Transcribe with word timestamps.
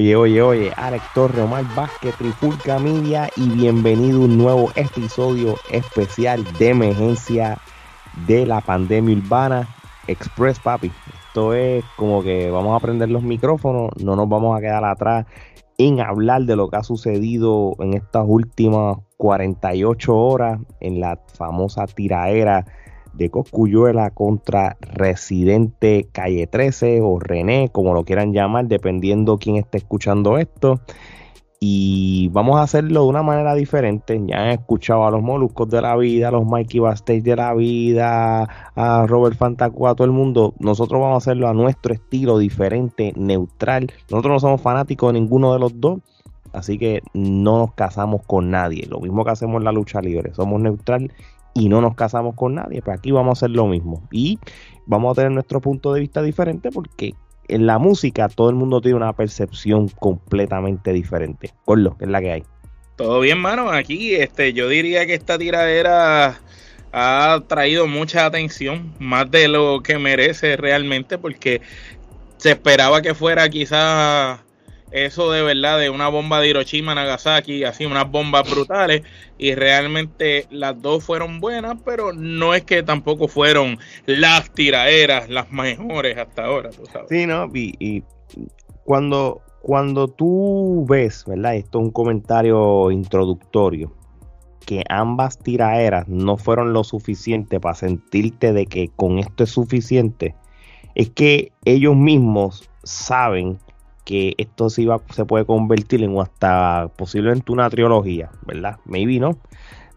Oye, 0.00 0.16
oye, 0.16 0.40
oye, 0.40 0.72
Alex 0.78 1.04
Torre, 1.12 1.42
Omar 1.42 1.62
Vázquez, 1.76 2.16
Trifulca 2.16 2.78
Media 2.78 3.28
y 3.36 3.50
bienvenido 3.50 4.22
a 4.22 4.24
un 4.24 4.38
nuevo 4.38 4.70
episodio 4.74 5.56
especial 5.70 6.42
de 6.58 6.70
emergencia 6.70 7.58
de 8.26 8.46
la 8.46 8.62
pandemia 8.62 9.18
urbana 9.18 9.68
Express, 10.06 10.58
papi. 10.58 10.90
Esto 11.26 11.52
es 11.52 11.84
como 11.98 12.22
que 12.22 12.50
vamos 12.50 12.74
a 12.74 12.80
prender 12.80 13.10
los 13.10 13.22
micrófonos, 13.22 13.90
no 14.02 14.16
nos 14.16 14.26
vamos 14.26 14.56
a 14.56 14.62
quedar 14.62 14.86
atrás 14.86 15.26
en 15.76 16.00
hablar 16.00 16.44
de 16.44 16.56
lo 16.56 16.70
que 16.70 16.78
ha 16.78 16.82
sucedido 16.82 17.76
en 17.80 17.92
estas 17.92 18.24
últimas 18.26 18.96
48 19.18 20.16
horas 20.16 20.60
en 20.80 21.00
la 21.00 21.20
famosa 21.34 21.84
tiraera 21.86 22.64
de 23.12 23.30
Coscuyuela 23.30 24.10
contra 24.10 24.76
Residente 24.80 26.08
Calle 26.12 26.46
13 26.46 27.00
o 27.02 27.18
René, 27.18 27.70
como 27.70 27.94
lo 27.94 28.04
quieran 28.04 28.32
llamar, 28.32 28.66
dependiendo 28.66 29.38
quién 29.38 29.56
esté 29.56 29.78
escuchando 29.78 30.38
esto. 30.38 30.80
Y 31.62 32.30
vamos 32.32 32.56
a 32.56 32.62
hacerlo 32.62 33.02
de 33.02 33.08
una 33.08 33.22
manera 33.22 33.54
diferente. 33.54 34.18
Ya 34.26 34.38
han 34.38 34.48
escuchado 34.48 35.04
a 35.04 35.10
los 35.10 35.20
Moluscos 35.20 35.68
de 35.68 35.82
la 35.82 35.94
vida, 35.94 36.28
a 36.28 36.30
los 36.30 36.46
Mikey 36.46 36.80
Bastage 36.80 37.20
de 37.20 37.36
la 37.36 37.52
vida, 37.52 38.48
a 38.74 39.06
Robert 39.06 39.36
Fantacua, 39.36 39.90
a 39.90 39.94
todo 39.94 40.06
el 40.06 40.12
mundo. 40.12 40.54
Nosotros 40.58 40.98
vamos 40.98 41.16
a 41.16 41.18
hacerlo 41.18 41.48
a 41.48 41.52
nuestro 41.52 41.92
estilo 41.92 42.38
diferente, 42.38 43.12
neutral. 43.14 43.92
Nosotros 44.10 44.32
no 44.32 44.40
somos 44.40 44.62
fanáticos 44.62 45.12
de 45.12 45.20
ninguno 45.20 45.52
de 45.52 45.58
los 45.58 45.78
dos. 45.78 45.98
Así 46.54 46.78
que 46.78 47.02
no 47.12 47.58
nos 47.58 47.74
casamos 47.74 48.22
con 48.26 48.50
nadie. 48.50 48.86
Lo 48.88 48.98
mismo 48.98 49.22
que 49.26 49.32
hacemos 49.32 49.58
en 49.58 49.64
la 49.64 49.72
lucha 49.72 50.00
libre. 50.00 50.32
Somos 50.32 50.62
neutral 50.62 51.12
y 51.54 51.68
no 51.68 51.80
nos 51.80 51.94
casamos 51.94 52.34
con 52.34 52.54
nadie. 52.54 52.82
Pues 52.82 52.98
aquí 52.98 53.10
vamos 53.10 53.30
a 53.30 53.38
hacer 53.38 53.50
lo 53.50 53.66
mismo. 53.66 54.06
Y 54.10 54.38
vamos 54.86 55.12
a 55.12 55.14
tener 55.16 55.32
nuestro 55.32 55.60
punto 55.60 55.92
de 55.92 56.00
vista 56.00 56.22
diferente 56.22 56.70
porque 56.70 57.14
en 57.48 57.66
la 57.66 57.78
música 57.78 58.28
todo 58.28 58.50
el 58.50 58.56
mundo 58.56 58.80
tiene 58.80 58.96
una 58.96 59.12
percepción 59.12 59.88
completamente 59.88 60.92
diferente. 60.92 61.52
lo 61.66 61.96
que 61.96 62.04
es 62.04 62.10
la 62.10 62.20
que 62.20 62.32
hay. 62.32 62.42
Todo 62.96 63.20
bien, 63.20 63.38
mano. 63.38 63.70
Aquí 63.70 64.14
este, 64.14 64.52
yo 64.52 64.68
diría 64.68 65.06
que 65.06 65.14
esta 65.14 65.38
tiradera 65.38 66.40
ha 66.92 67.42
traído 67.46 67.86
mucha 67.86 68.26
atención, 68.26 68.92
más 68.98 69.30
de 69.30 69.48
lo 69.48 69.82
que 69.82 69.98
merece 69.98 70.56
realmente, 70.56 71.18
porque 71.18 71.60
se 72.36 72.50
esperaba 72.52 73.00
que 73.00 73.14
fuera 73.14 73.48
quizás 73.48 74.40
eso 74.90 75.30
de 75.30 75.42
verdad 75.42 75.78
de 75.78 75.90
una 75.90 76.08
bomba 76.08 76.40
de 76.40 76.48
Hiroshima, 76.48 76.94
Nagasaki, 76.94 77.64
así 77.64 77.86
unas 77.86 78.10
bombas 78.10 78.50
brutales 78.50 79.02
y 79.38 79.54
realmente 79.54 80.46
las 80.50 80.80
dos 80.80 81.04
fueron 81.04 81.40
buenas, 81.40 81.76
pero 81.84 82.12
no 82.12 82.54
es 82.54 82.64
que 82.64 82.82
tampoco 82.82 83.28
fueron 83.28 83.78
las 84.06 84.50
tiraderas 84.52 85.28
las 85.28 85.50
mejores 85.50 86.18
hasta 86.18 86.44
ahora, 86.44 86.70
tú 86.70 86.84
sabes. 86.86 87.08
Sí, 87.08 87.26
no, 87.26 87.48
y, 87.54 88.02
cuando 88.84 89.42
cuando 89.62 90.08
tú 90.08 90.86
ves, 90.88 91.24
¿verdad? 91.26 91.54
Esto 91.54 91.80
es 91.80 91.84
un 91.84 91.90
comentario 91.90 92.90
introductorio 92.90 93.94
que 94.64 94.84
ambas 94.88 95.38
tiraderas 95.38 96.08
no 96.08 96.36
fueron 96.36 96.72
lo 96.72 96.84
suficiente 96.84 97.60
para 97.60 97.74
sentirte 97.74 98.52
de 98.52 98.66
que 98.66 98.88
con 98.88 99.18
esto 99.18 99.44
es 99.44 99.50
suficiente, 99.50 100.34
es 100.94 101.10
que 101.10 101.52
ellos 101.64 101.96
mismos 101.96 102.70
saben 102.84 103.58
que 104.10 104.34
esto 104.38 104.68
se, 104.70 104.82
iba, 104.82 105.00
se 105.10 105.24
puede 105.24 105.44
convertir 105.44 106.02
en 106.02 106.18
hasta 106.18 106.90
posiblemente 106.96 107.52
una 107.52 107.70
trilogía, 107.70 108.28
¿verdad? 108.44 108.78
Maybe, 108.84 109.20
¿no? 109.20 109.38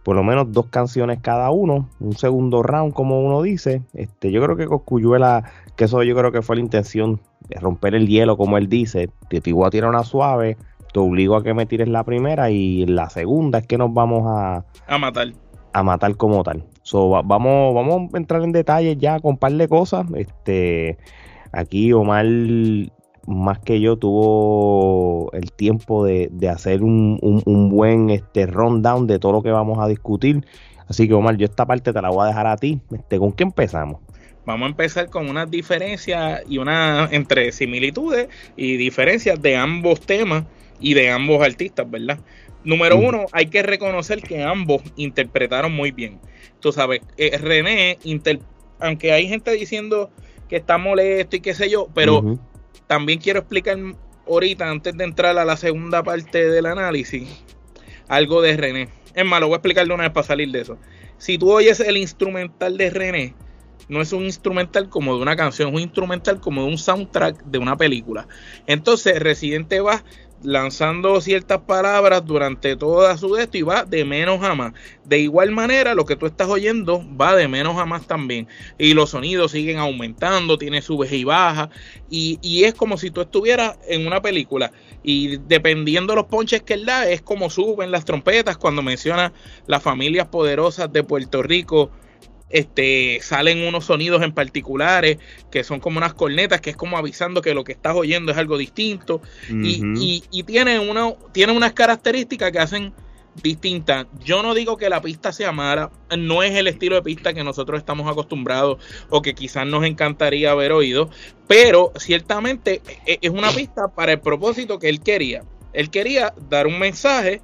Por 0.04 0.16
lo 0.16 0.22
menos 0.24 0.52
dos 0.52 0.68
canciones 0.68 1.18
cada 1.20 1.50
uno, 1.50 1.90
un 2.00 2.14
segundo 2.14 2.62
round, 2.62 2.94
como 2.94 3.22
uno 3.22 3.42
dice. 3.42 3.82
Este, 3.96 4.32
yo 4.32 4.44
creo 4.44 4.56
que 4.56 4.68
Coscuyuela, 4.68 5.50
que 5.76 5.86
eso 5.86 6.04
yo 6.04 6.16
creo 6.16 6.32
que 6.32 6.44
fue 6.44 6.58
la 6.58 6.62
intención 6.62 7.22
de 7.50 7.60
romper 7.60 7.96
el 7.96 8.08
hielo, 8.08 8.38
como 8.38 8.60
él 8.60 8.70
dice. 8.70 9.10
Te, 9.30 9.42
te 9.42 9.52
voy 9.52 9.66
a 9.66 9.72
tirar 9.72 9.90
una 9.90 10.04
suave, 10.04 10.58
te 10.94 11.00
obligo 11.00 11.36
a 11.36 11.44
que 11.44 11.56
me 11.56 11.66
tires 11.66 11.88
la 11.88 12.04
primera 12.04 12.52
y 12.52 12.86
la 12.86 13.10
segunda 13.10 13.58
es 13.58 13.66
que 13.66 13.80
nos 13.80 13.92
vamos 13.96 14.26
a, 14.28 14.64
a 14.86 14.98
matar. 15.00 15.30
A 15.74 15.82
matar 15.82 16.16
como 16.18 16.44
tal. 16.44 16.66
So, 16.84 17.10
vamos, 17.10 17.74
vamos 17.74 18.14
a 18.14 18.18
entrar 18.18 18.44
en 18.44 18.52
detalles 18.52 18.96
ya 19.00 19.20
con 19.20 19.32
un 19.32 19.38
par 19.38 19.54
de 19.54 19.68
cosas. 19.68 20.06
Este, 20.16 21.00
aquí 21.52 21.94
Omar 21.94 22.28
más 23.28 23.60
que 23.60 23.80
yo 23.80 23.96
tuvo 23.98 25.32
el 25.34 25.52
tiempo 25.52 26.06
de, 26.06 26.30
hacer 26.50 26.84
un, 26.84 27.20
buen 27.72 28.10
este, 28.10 28.46
rundown 28.46 29.08
de 29.08 29.20
todo 29.20 29.34
lo 29.34 29.44
que 29.44 29.52
vamos 29.52 29.80
a 29.80 29.88
discutir. 29.88 30.46
Así 30.88 31.08
que 31.08 31.14
Omar, 31.14 31.38
yo 31.38 31.46
esta 31.46 31.66
parte 31.66 31.94
te 31.94 32.02
la 32.02 32.10
voy 32.10 32.26
a 32.26 32.28
dejar 32.28 32.48
a 32.48 32.58
ti. 32.58 32.80
Este, 32.92 33.18
¿Con 33.18 33.32
qué 33.32 33.44
empezamos? 33.44 34.02
Vamos 34.46 34.66
a 34.66 34.70
empezar 34.70 35.10
con 35.10 35.30
unas 35.30 35.50
diferencias 35.50 36.42
y 36.50 36.58
una 36.58 37.08
entre 37.12 37.52
similitudes 37.54 38.28
y 38.58 38.76
diferencias 38.76 39.42
de 39.42 39.56
ambos 39.56 40.02
temas 40.02 40.44
y 40.82 40.94
de 40.94 41.10
ambos 41.10 41.42
artistas, 41.42 41.90
¿verdad? 41.90 42.20
Número 42.66 42.98
uno, 42.98 43.26
hay 43.32 43.48
que 43.48 43.64
reconocer 43.64 44.22
que 44.22 44.44
ambos 44.44 44.82
interpretaron 44.98 45.74
muy 45.74 45.92
bien. 45.92 46.20
Tú 46.60 46.72
sabes, 46.72 47.02
eh, 47.18 47.38
René, 47.38 47.98
aunque 48.80 49.12
hay 49.14 49.28
gente 49.28 49.52
diciendo 49.52 50.12
que 50.50 50.58
está 50.58 50.78
molesto 50.78 51.38
y 51.38 51.40
qué 51.40 51.54
sé 51.54 51.70
yo, 51.70 51.88
pero 51.94 52.38
también 52.88 53.20
quiero 53.20 53.40
explicar 53.40 53.78
ahorita, 54.28 54.70
antes 54.70 54.96
de 54.96 55.04
entrar 55.04 55.38
a 55.38 55.46
la 55.46 55.58
segunda 55.58 56.04
parte 56.04 56.50
del 56.50 56.66
análisis, 56.66 57.28
algo 58.08 58.42
de 58.42 58.58
René. 58.58 58.90
Es 59.14 59.26
más, 59.26 59.40
lo 59.40 59.48
voy 59.48 59.56
a 59.56 59.58
explicar 59.58 59.88
de 59.88 59.94
una 59.94 60.04
vez 60.04 60.14
para 60.14 60.26
salir 60.26 60.50
de 60.52 60.62
eso. 60.62 60.78
Si 61.18 61.38
tú 61.38 61.52
oyes 61.52 61.80
el 61.80 61.98
instrumental 61.98 62.78
de 62.78 62.90
René, 62.90 63.36
no 63.90 64.02
es 64.02 64.14
un 64.14 64.24
instrumental 64.24 64.90
como 64.90 65.16
de 65.16 65.22
una 65.22 65.36
canción, 65.36 65.70
es 65.70 65.76
un 65.76 65.82
instrumental 65.82 66.40
como 66.40 66.64
de 66.64 66.68
un 66.70 66.78
soundtrack 66.78 67.44
de 67.44 67.58
una 67.58 67.78
película. 67.78 68.28
Entonces, 68.66 69.20
Residente 69.20 69.82
va 69.82 70.04
lanzando 70.44 71.20
ciertas 71.22 71.62
palabras 71.62 72.26
durante 72.26 72.76
toda 72.76 73.18
su 73.18 73.38
esto 73.38 73.58
y 73.58 73.62
va 73.62 73.86
de 73.86 74.06
menos 74.06 74.44
a 74.44 74.56
más. 74.56 74.74
De 75.06 75.20
igual 75.20 75.52
manera, 75.52 75.96
lo 75.96 76.06
que 76.06 76.16
tú 76.16 76.26
estás 76.26 76.48
oyendo 76.48 77.04
va 77.20 77.36
de 77.36 77.48
menos 77.48 77.78
a 77.78 77.86
más 77.86 78.06
también. 78.08 78.48
Y 78.78 78.94
los 78.94 79.12
sonidos 79.12 79.52
siguen 79.52 79.78
aumentando, 79.78 80.58
tiene 80.58 80.82
subes 80.82 81.12
y 81.12 81.24
bajas. 81.24 81.70
Y, 82.10 82.40
y 82.42 82.66
es 82.66 82.74
como 82.74 82.98
si 82.98 83.12
tú 83.12 83.22
estuvieras 83.22 83.78
en 83.88 84.06
una 84.06 84.22
película. 84.22 84.72
Y 85.02 85.38
dependiendo 85.38 86.14
de 86.14 86.18
los 86.18 86.26
ponches 86.26 86.62
que 86.62 86.76
él 86.76 86.86
da, 86.86 87.10
es 87.10 87.22
como 87.22 87.50
suben 87.50 87.92
las 87.92 88.06
trompetas 88.06 88.58
cuando 88.58 88.82
menciona 88.82 89.34
las 89.68 89.82
familias 89.82 90.28
poderosas 90.28 90.92
de 90.92 91.04
Puerto 91.04 91.42
Rico 91.42 91.92
este, 92.54 93.20
salen 93.22 93.68
unos 93.68 93.86
sonidos 93.86 94.22
en 94.22 94.32
particulares 94.32 95.18
que 95.52 95.64
son 95.64 95.80
como 95.80 95.98
unas 95.98 96.14
cornetas, 96.14 96.62
que 96.62 96.70
es 96.70 96.78
como 96.78 96.98
avisando 96.98 97.42
que 97.42 97.56
lo 97.56 97.64
que 97.64 97.72
estás 97.72 97.96
oyendo 97.96 98.32
es 98.32 98.38
algo 98.38 98.58
distinto. 98.58 99.22
y, 99.50 100.24
y, 100.30 100.44
tiene, 100.44 100.78
una, 100.78 101.14
tiene 101.32 101.52
unas 101.52 101.74
características 101.74 102.52
que 102.52 102.60
hacen 102.60 102.94
distintas. 103.42 104.06
Yo 104.24 104.44
no 104.44 104.54
digo 104.54 104.78
que 104.78 104.88
la 104.88 105.02
pista 105.02 105.32
sea 105.32 105.52
mala, 105.52 105.92
no 106.16 106.44
es 106.44 106.56
el 106.56 106.68
estilo 106.68 106.96
de 106.96 107.02
pista 107.02 107.34
que 107.34 107.44
nosotros 107.44 107.80
estamos 107.80 108.10
acostumbrados 108.10 108.78
o 109.10 109.24
que 109.24 109.34
quizás 109.34 109.66
nos 109.66 109.84
encantaría 109.84 110.52
haber 110.52 110.74
oído, 110.74 111.10
pero 111.48 111.92
ciertamente 111.98 112.84
e, 113.08 113.18
es 113.20 113.32
una 113.32 113.50
pista 113.52 113.88
para 113.88 114.12
el 114.12 114.20
propósito 114.20 114.78
que 114.78 114.90
él 114.90 115.02
quería. 115.02 115.44
Él 115.74 115.90
quería 115.90 116.36
dar 116.50 116.68
un 116.68 116.78
mensaje 116.78 117.42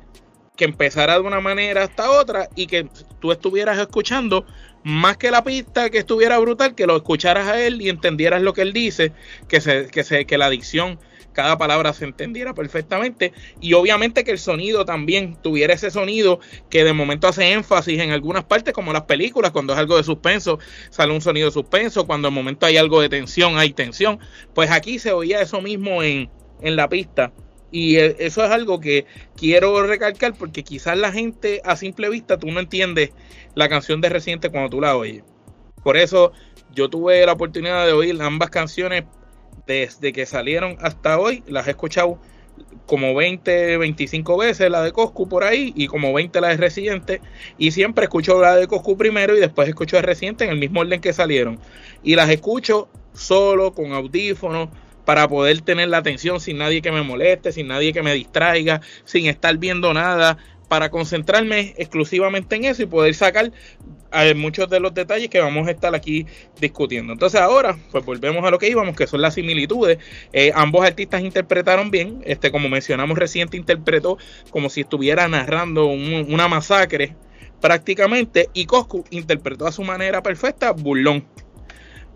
que 0.56 0.66
empezara 0.66 1.14
de 1.14 1.22
una 1.22 1.40
manera 1.40 1.84
hasta 1.85 2.12
otra 2.12 2.50
y 2.53 2.67
que 2.67 2.90
tú 3.20 3.32
estuvieras 3.32 3.79
escuchando 3.79 4.46
más 4.84 5.17
que 5.17 5.31
la 5.31 5.43
pista 5.43 5.90
que 5.90 5.99
estuviera 5.99 6.37
brutal, 6.40 6.76
que 6.76 6.87
lo 6.87 6.96
escucharas 6.96 7.47
a 7.47 7.61
él 7.61 7.81
y 7.81 7.90
entendieras 7.90 8.41
lo 8.41 8.53
que 8.53 8.61
él 8.61 8.73
dice, 8.73 9.11
que, 9.47 9.61
se, 9.61 9.87
que, 9.87 10.03
se, 10.03 10.26
que 10.26 10.37
la 10.37 10.49
dicción, 10.49 10.99
cada 11.34 11.58
palabra 11.58 11.93
se 11.93 12.05
entendiera 12.05 12.53
perfectamente 12.53 13.34
y 13.61 13.73
obviamente 13.73 14.23
que 14.23 14.31
el 14.31 14.40
sonido 14.40 14.84
también 14.85 15.37
tuviera 15.41 15.73
ese 15.73 15.91
sonido 15.91 16.40
que 16.70 16.84
de 16.84 16.93
momento 16.93 17.28
hace 17.28 17.52
énfasis 17.52 17.99
en 17.99 18.11
algunas 18.11 18.43
partes, 18.43 18.73
como 18.73 18.93
las 18.93 19.03
películas, 19.03 19.52
cuando 19.52 19.73
es 19.73 19.79
algo 19.79 19.97
de 19.97 20.03
suspenso, 20.03 20.59
sale 20.90 21.14
un 21.14 21.22
sonido 21.22 21.47
de 21.47 21.53
suspenso, 21.53 22.05
cuando 22.05 22.28
en 22.28 22.34
momento 22.34 22.66
hay 22.66 22.78
algo 22.78 23.02
de 23.02 23.09
tensión, 23.09 23.58
hay 23.58 23.73
tensión, 23.73 24.20
pues 24.53 24.72
aquí 24.72 24.99
se 24.99 25.11
oía 25.11 25.41
eso 25.41 25.61
mismo 25.61 26.03
en, 26.03 26.29
en 26.61 26.76
la 26.76 26.90
pista. 26.90 27.31
Y 27.71 27.97
e, 27.97 28.16
eso 28.19 28.43
es 28.43 28.51
algo 28.51 28.79
que 28.79 29.05
quiero 29.35 29.85
recalcar 29.85 30.33
porque 30.33 30.63
quizás 30.63 30.97
la 30.97 31.11
gente 31.11 31.61
a 31.63 31.75
simple 31.75 32.09
vista 32.09 32.37
tú 32.37 32.51
no 32.51 32.59
entiendes 32.59 33.11
la 33.55 33.69
canción 33.69 34.01
de 34.01 34.09
Residente 34.09 34.49
cuando 34.49 34.69
tú 34.69 34.81
la 34.81 34.95
oyes. 34.95 35.23
Por 35.83 35.97
eso 35.97 36.31
yo 36.73 36.89
tuve 36.89 37.25
la 37.25 37.33
oportunidad 37.33 37.85
de 37.85 37.93
oír 37.93 38.21
ambas 38.21 38.49
canciones 38.49 39.05
desde 39.66 40.13
que 40.13 40.25
salieron 40.25 40.77
hasta 40.81 41.19
hoy. 41.19 41.43
Las 41.47 41.67
he 41.67 41.71
escuchado 41.71 42.19
como 42.85 43.13
20, 43.16 43.77
25 43.77 44.37
veces 44.37 44.69
la 44.69 44.81
de 44.81 44.91
Coscu 44.91 45.29
por 45.29 45.43
ahí 45.43 45.73
y 45.75 45.87
como 45.87 46.13
20 46.13 46.41
la 46.41 46.49
de 46.49 46.57
Residente. 46.57 47.21
Y 47.57 47.71
siempre 47.71 48.05
escucho 48.05 48.41
la 48.41 48.55
de 48.55 48.67
Coscu 48.67 48.97
primero 48.97 49.37
y 49.37 49.39
después 49.39 49.67
escucho 49.67 49.95
de 49.95 50.01
Residente 50.01 50.43
en 50.43 50.51
el 50.51 50.57
mismo 50.57 50.81
orden 50.81 51.01
que 51.01 51.13
salieron. 51.13 51.59
Y 52.03 52.16
las 52.16 52.29
escucho 52.29 52.89
solo, 53.13 53.73
con 53.73 53.93
audífonos, 53.93 54.69
para 55.09 55.28
poder 55.28 55.61
tener 55.61 55.90
la 55.90 55.97
atención 55.97 56.40
sin 56.40 56.59
nadie 56.59 56.84
que 56.84 56.91
me 56.91 57.02
moleste, 57.02 57.52
sin 57.52 57.66
nadie 57.66 57.94
que 57.94 58.03
me 58.03 58.14
distraiga, 58.14 58.79
sin 59.06 59.26
estar 59.26 59.58
viendo 59.58 59.91
nada, 59.91 60.38
para 60.67 60.91
concentrarme 60.91 61.73
exclusivamente 61.79 62.58
en 62.58 62.66
eso 62.66 62.84
y 62.84 62.85
poder 62.85 63.16
sacar 63.16 63.52
muchos 64.35 64.70
de 64.70 64.79
los 64.79 64.94
detalles 64.94 65.29
que 65.29 65.40
vamos 65.40 65.67
a 65.67 65.72
estar 65.72 65.96
aquí 65.96 66.28
discutiendo. 66.61 67.11
Entonces 67.11 67.41
ahora, 67.41 67.76
pues 67.91 68.06
volvemos 68.06 68.46
a 68.46 68.52
lo 68.52 68.59
que 68.59 68.70
íbamos, 68.70 68.96
que 68.96 69.08
son 69.08 69.23
las 69.23 69.34
similitudes. 69.34 69.97
Eh, 70.32 70.52
ambos 70.53 70.85
artistas 70.85 71.23
interpretaron 71.23 71.90
bien, 71.90 72.22
este, 72.23 72.52
como 72.52 72.70
mencionamos 72.70 73.17
reciente, 73.17 73.58
interpretó 73.58 74.20
como 74.52 74.70
si 74.70 74.82
estuviera 74.82 75.28
narrando 75.28 75.88
una 75.88 76.47
masacre 76.47 77.16
prácticamente, 77.59 78.50
y 78.53 78.67
Coscu 78.67 79.05
interpretó 79.09 79.66
a 79.66 79.72
su 79.72 79.84
manera 79.84 80.22
perfecta, 80.22 80.72
burlón. 80.72 81.26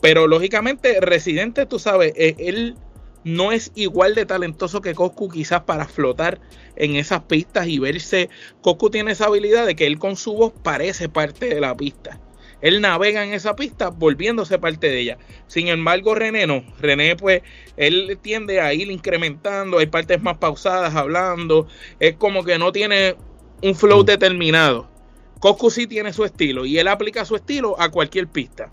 Pero 0.03 0.27
lógicamente, 0.27 0.99
Residente, 0.99 1.65
tú 1.65 1.79
sabes, 1.79 2.11
eh, 2.17 2.35
él 2.37 2.75
no 3.23 3.53
es 3.53 3.71
igual 3.73 4.15
de 4.15 4.25
talentoso 4.25 4.81
que 4.81 4.93
Coscu 4.93 5.29
quizás 5.29 5.61
para 5.61 5.87
flotar 5.87 6.41
en 6.75 6.97
esas 6.97 7.21
pistas 7.21 7.67
y 7.67 7.79
verse. 7.79 8.29
Coscu 8.59 8.89
tiene 8.89 9.13
esa 9.13 9.27
habilidad 9.27 9.65
de 9.65 9.77
que 9.77 9.87
él 9.87 9.99
con 9.99 10.17
su 10.17 10.33
voz 10.33 10.51
parece 10.61 11.07
parte 11.07 11.45
de 11.45 11.61
la 11.61 11.73
pista. 11.77 12.19
Él 12.59 12.81
navega 12.81 13.23
en 13.23 13.31
esa 13.31 13.55
pista 13.55 13.91
volviéndose 13.91 14.59
parte 14.59 14.87
de 14.87 14.99
ella. 14.99 15.17
Sin 15.47 15.69
embargo, 15.69 16.15
René 16.15 16.47
no. 16.47 16.65
René, 16.81 17.15
pues, 17.15 17.41
él 17.77 18.19
tiende 18.21 18.59
a 18.59 18.73
ir 18.73 18.91
incrementando. 18.91 19.77
Hay 19.77 19.85
partes 19.85 20.21
más 20.21 20.37
pausadas 20.37 20.95
hablando. 20.95 21.69
Es 22.01 22.17
como 22.17 22.43
que 22.43 22.59
no 22.59 22.73
tiene 22.73 23.15
un 23.61 23.73
flow 23.73 24.03
determinado. 24.03 24.89
Coscu 25.39 25.71
sí 25.71 25.87
tiene 25.87 26.11
su 26.11 26.25
estilo 26.25 26.65
y 26.65 26.77
él 26.77 26.89
aplica 26.89 27.23
su 27.23 27.37
estilo 27.37 27.79
a 27.79 27.89
cualquier 27.89 28.27
pista. 28.27 28.69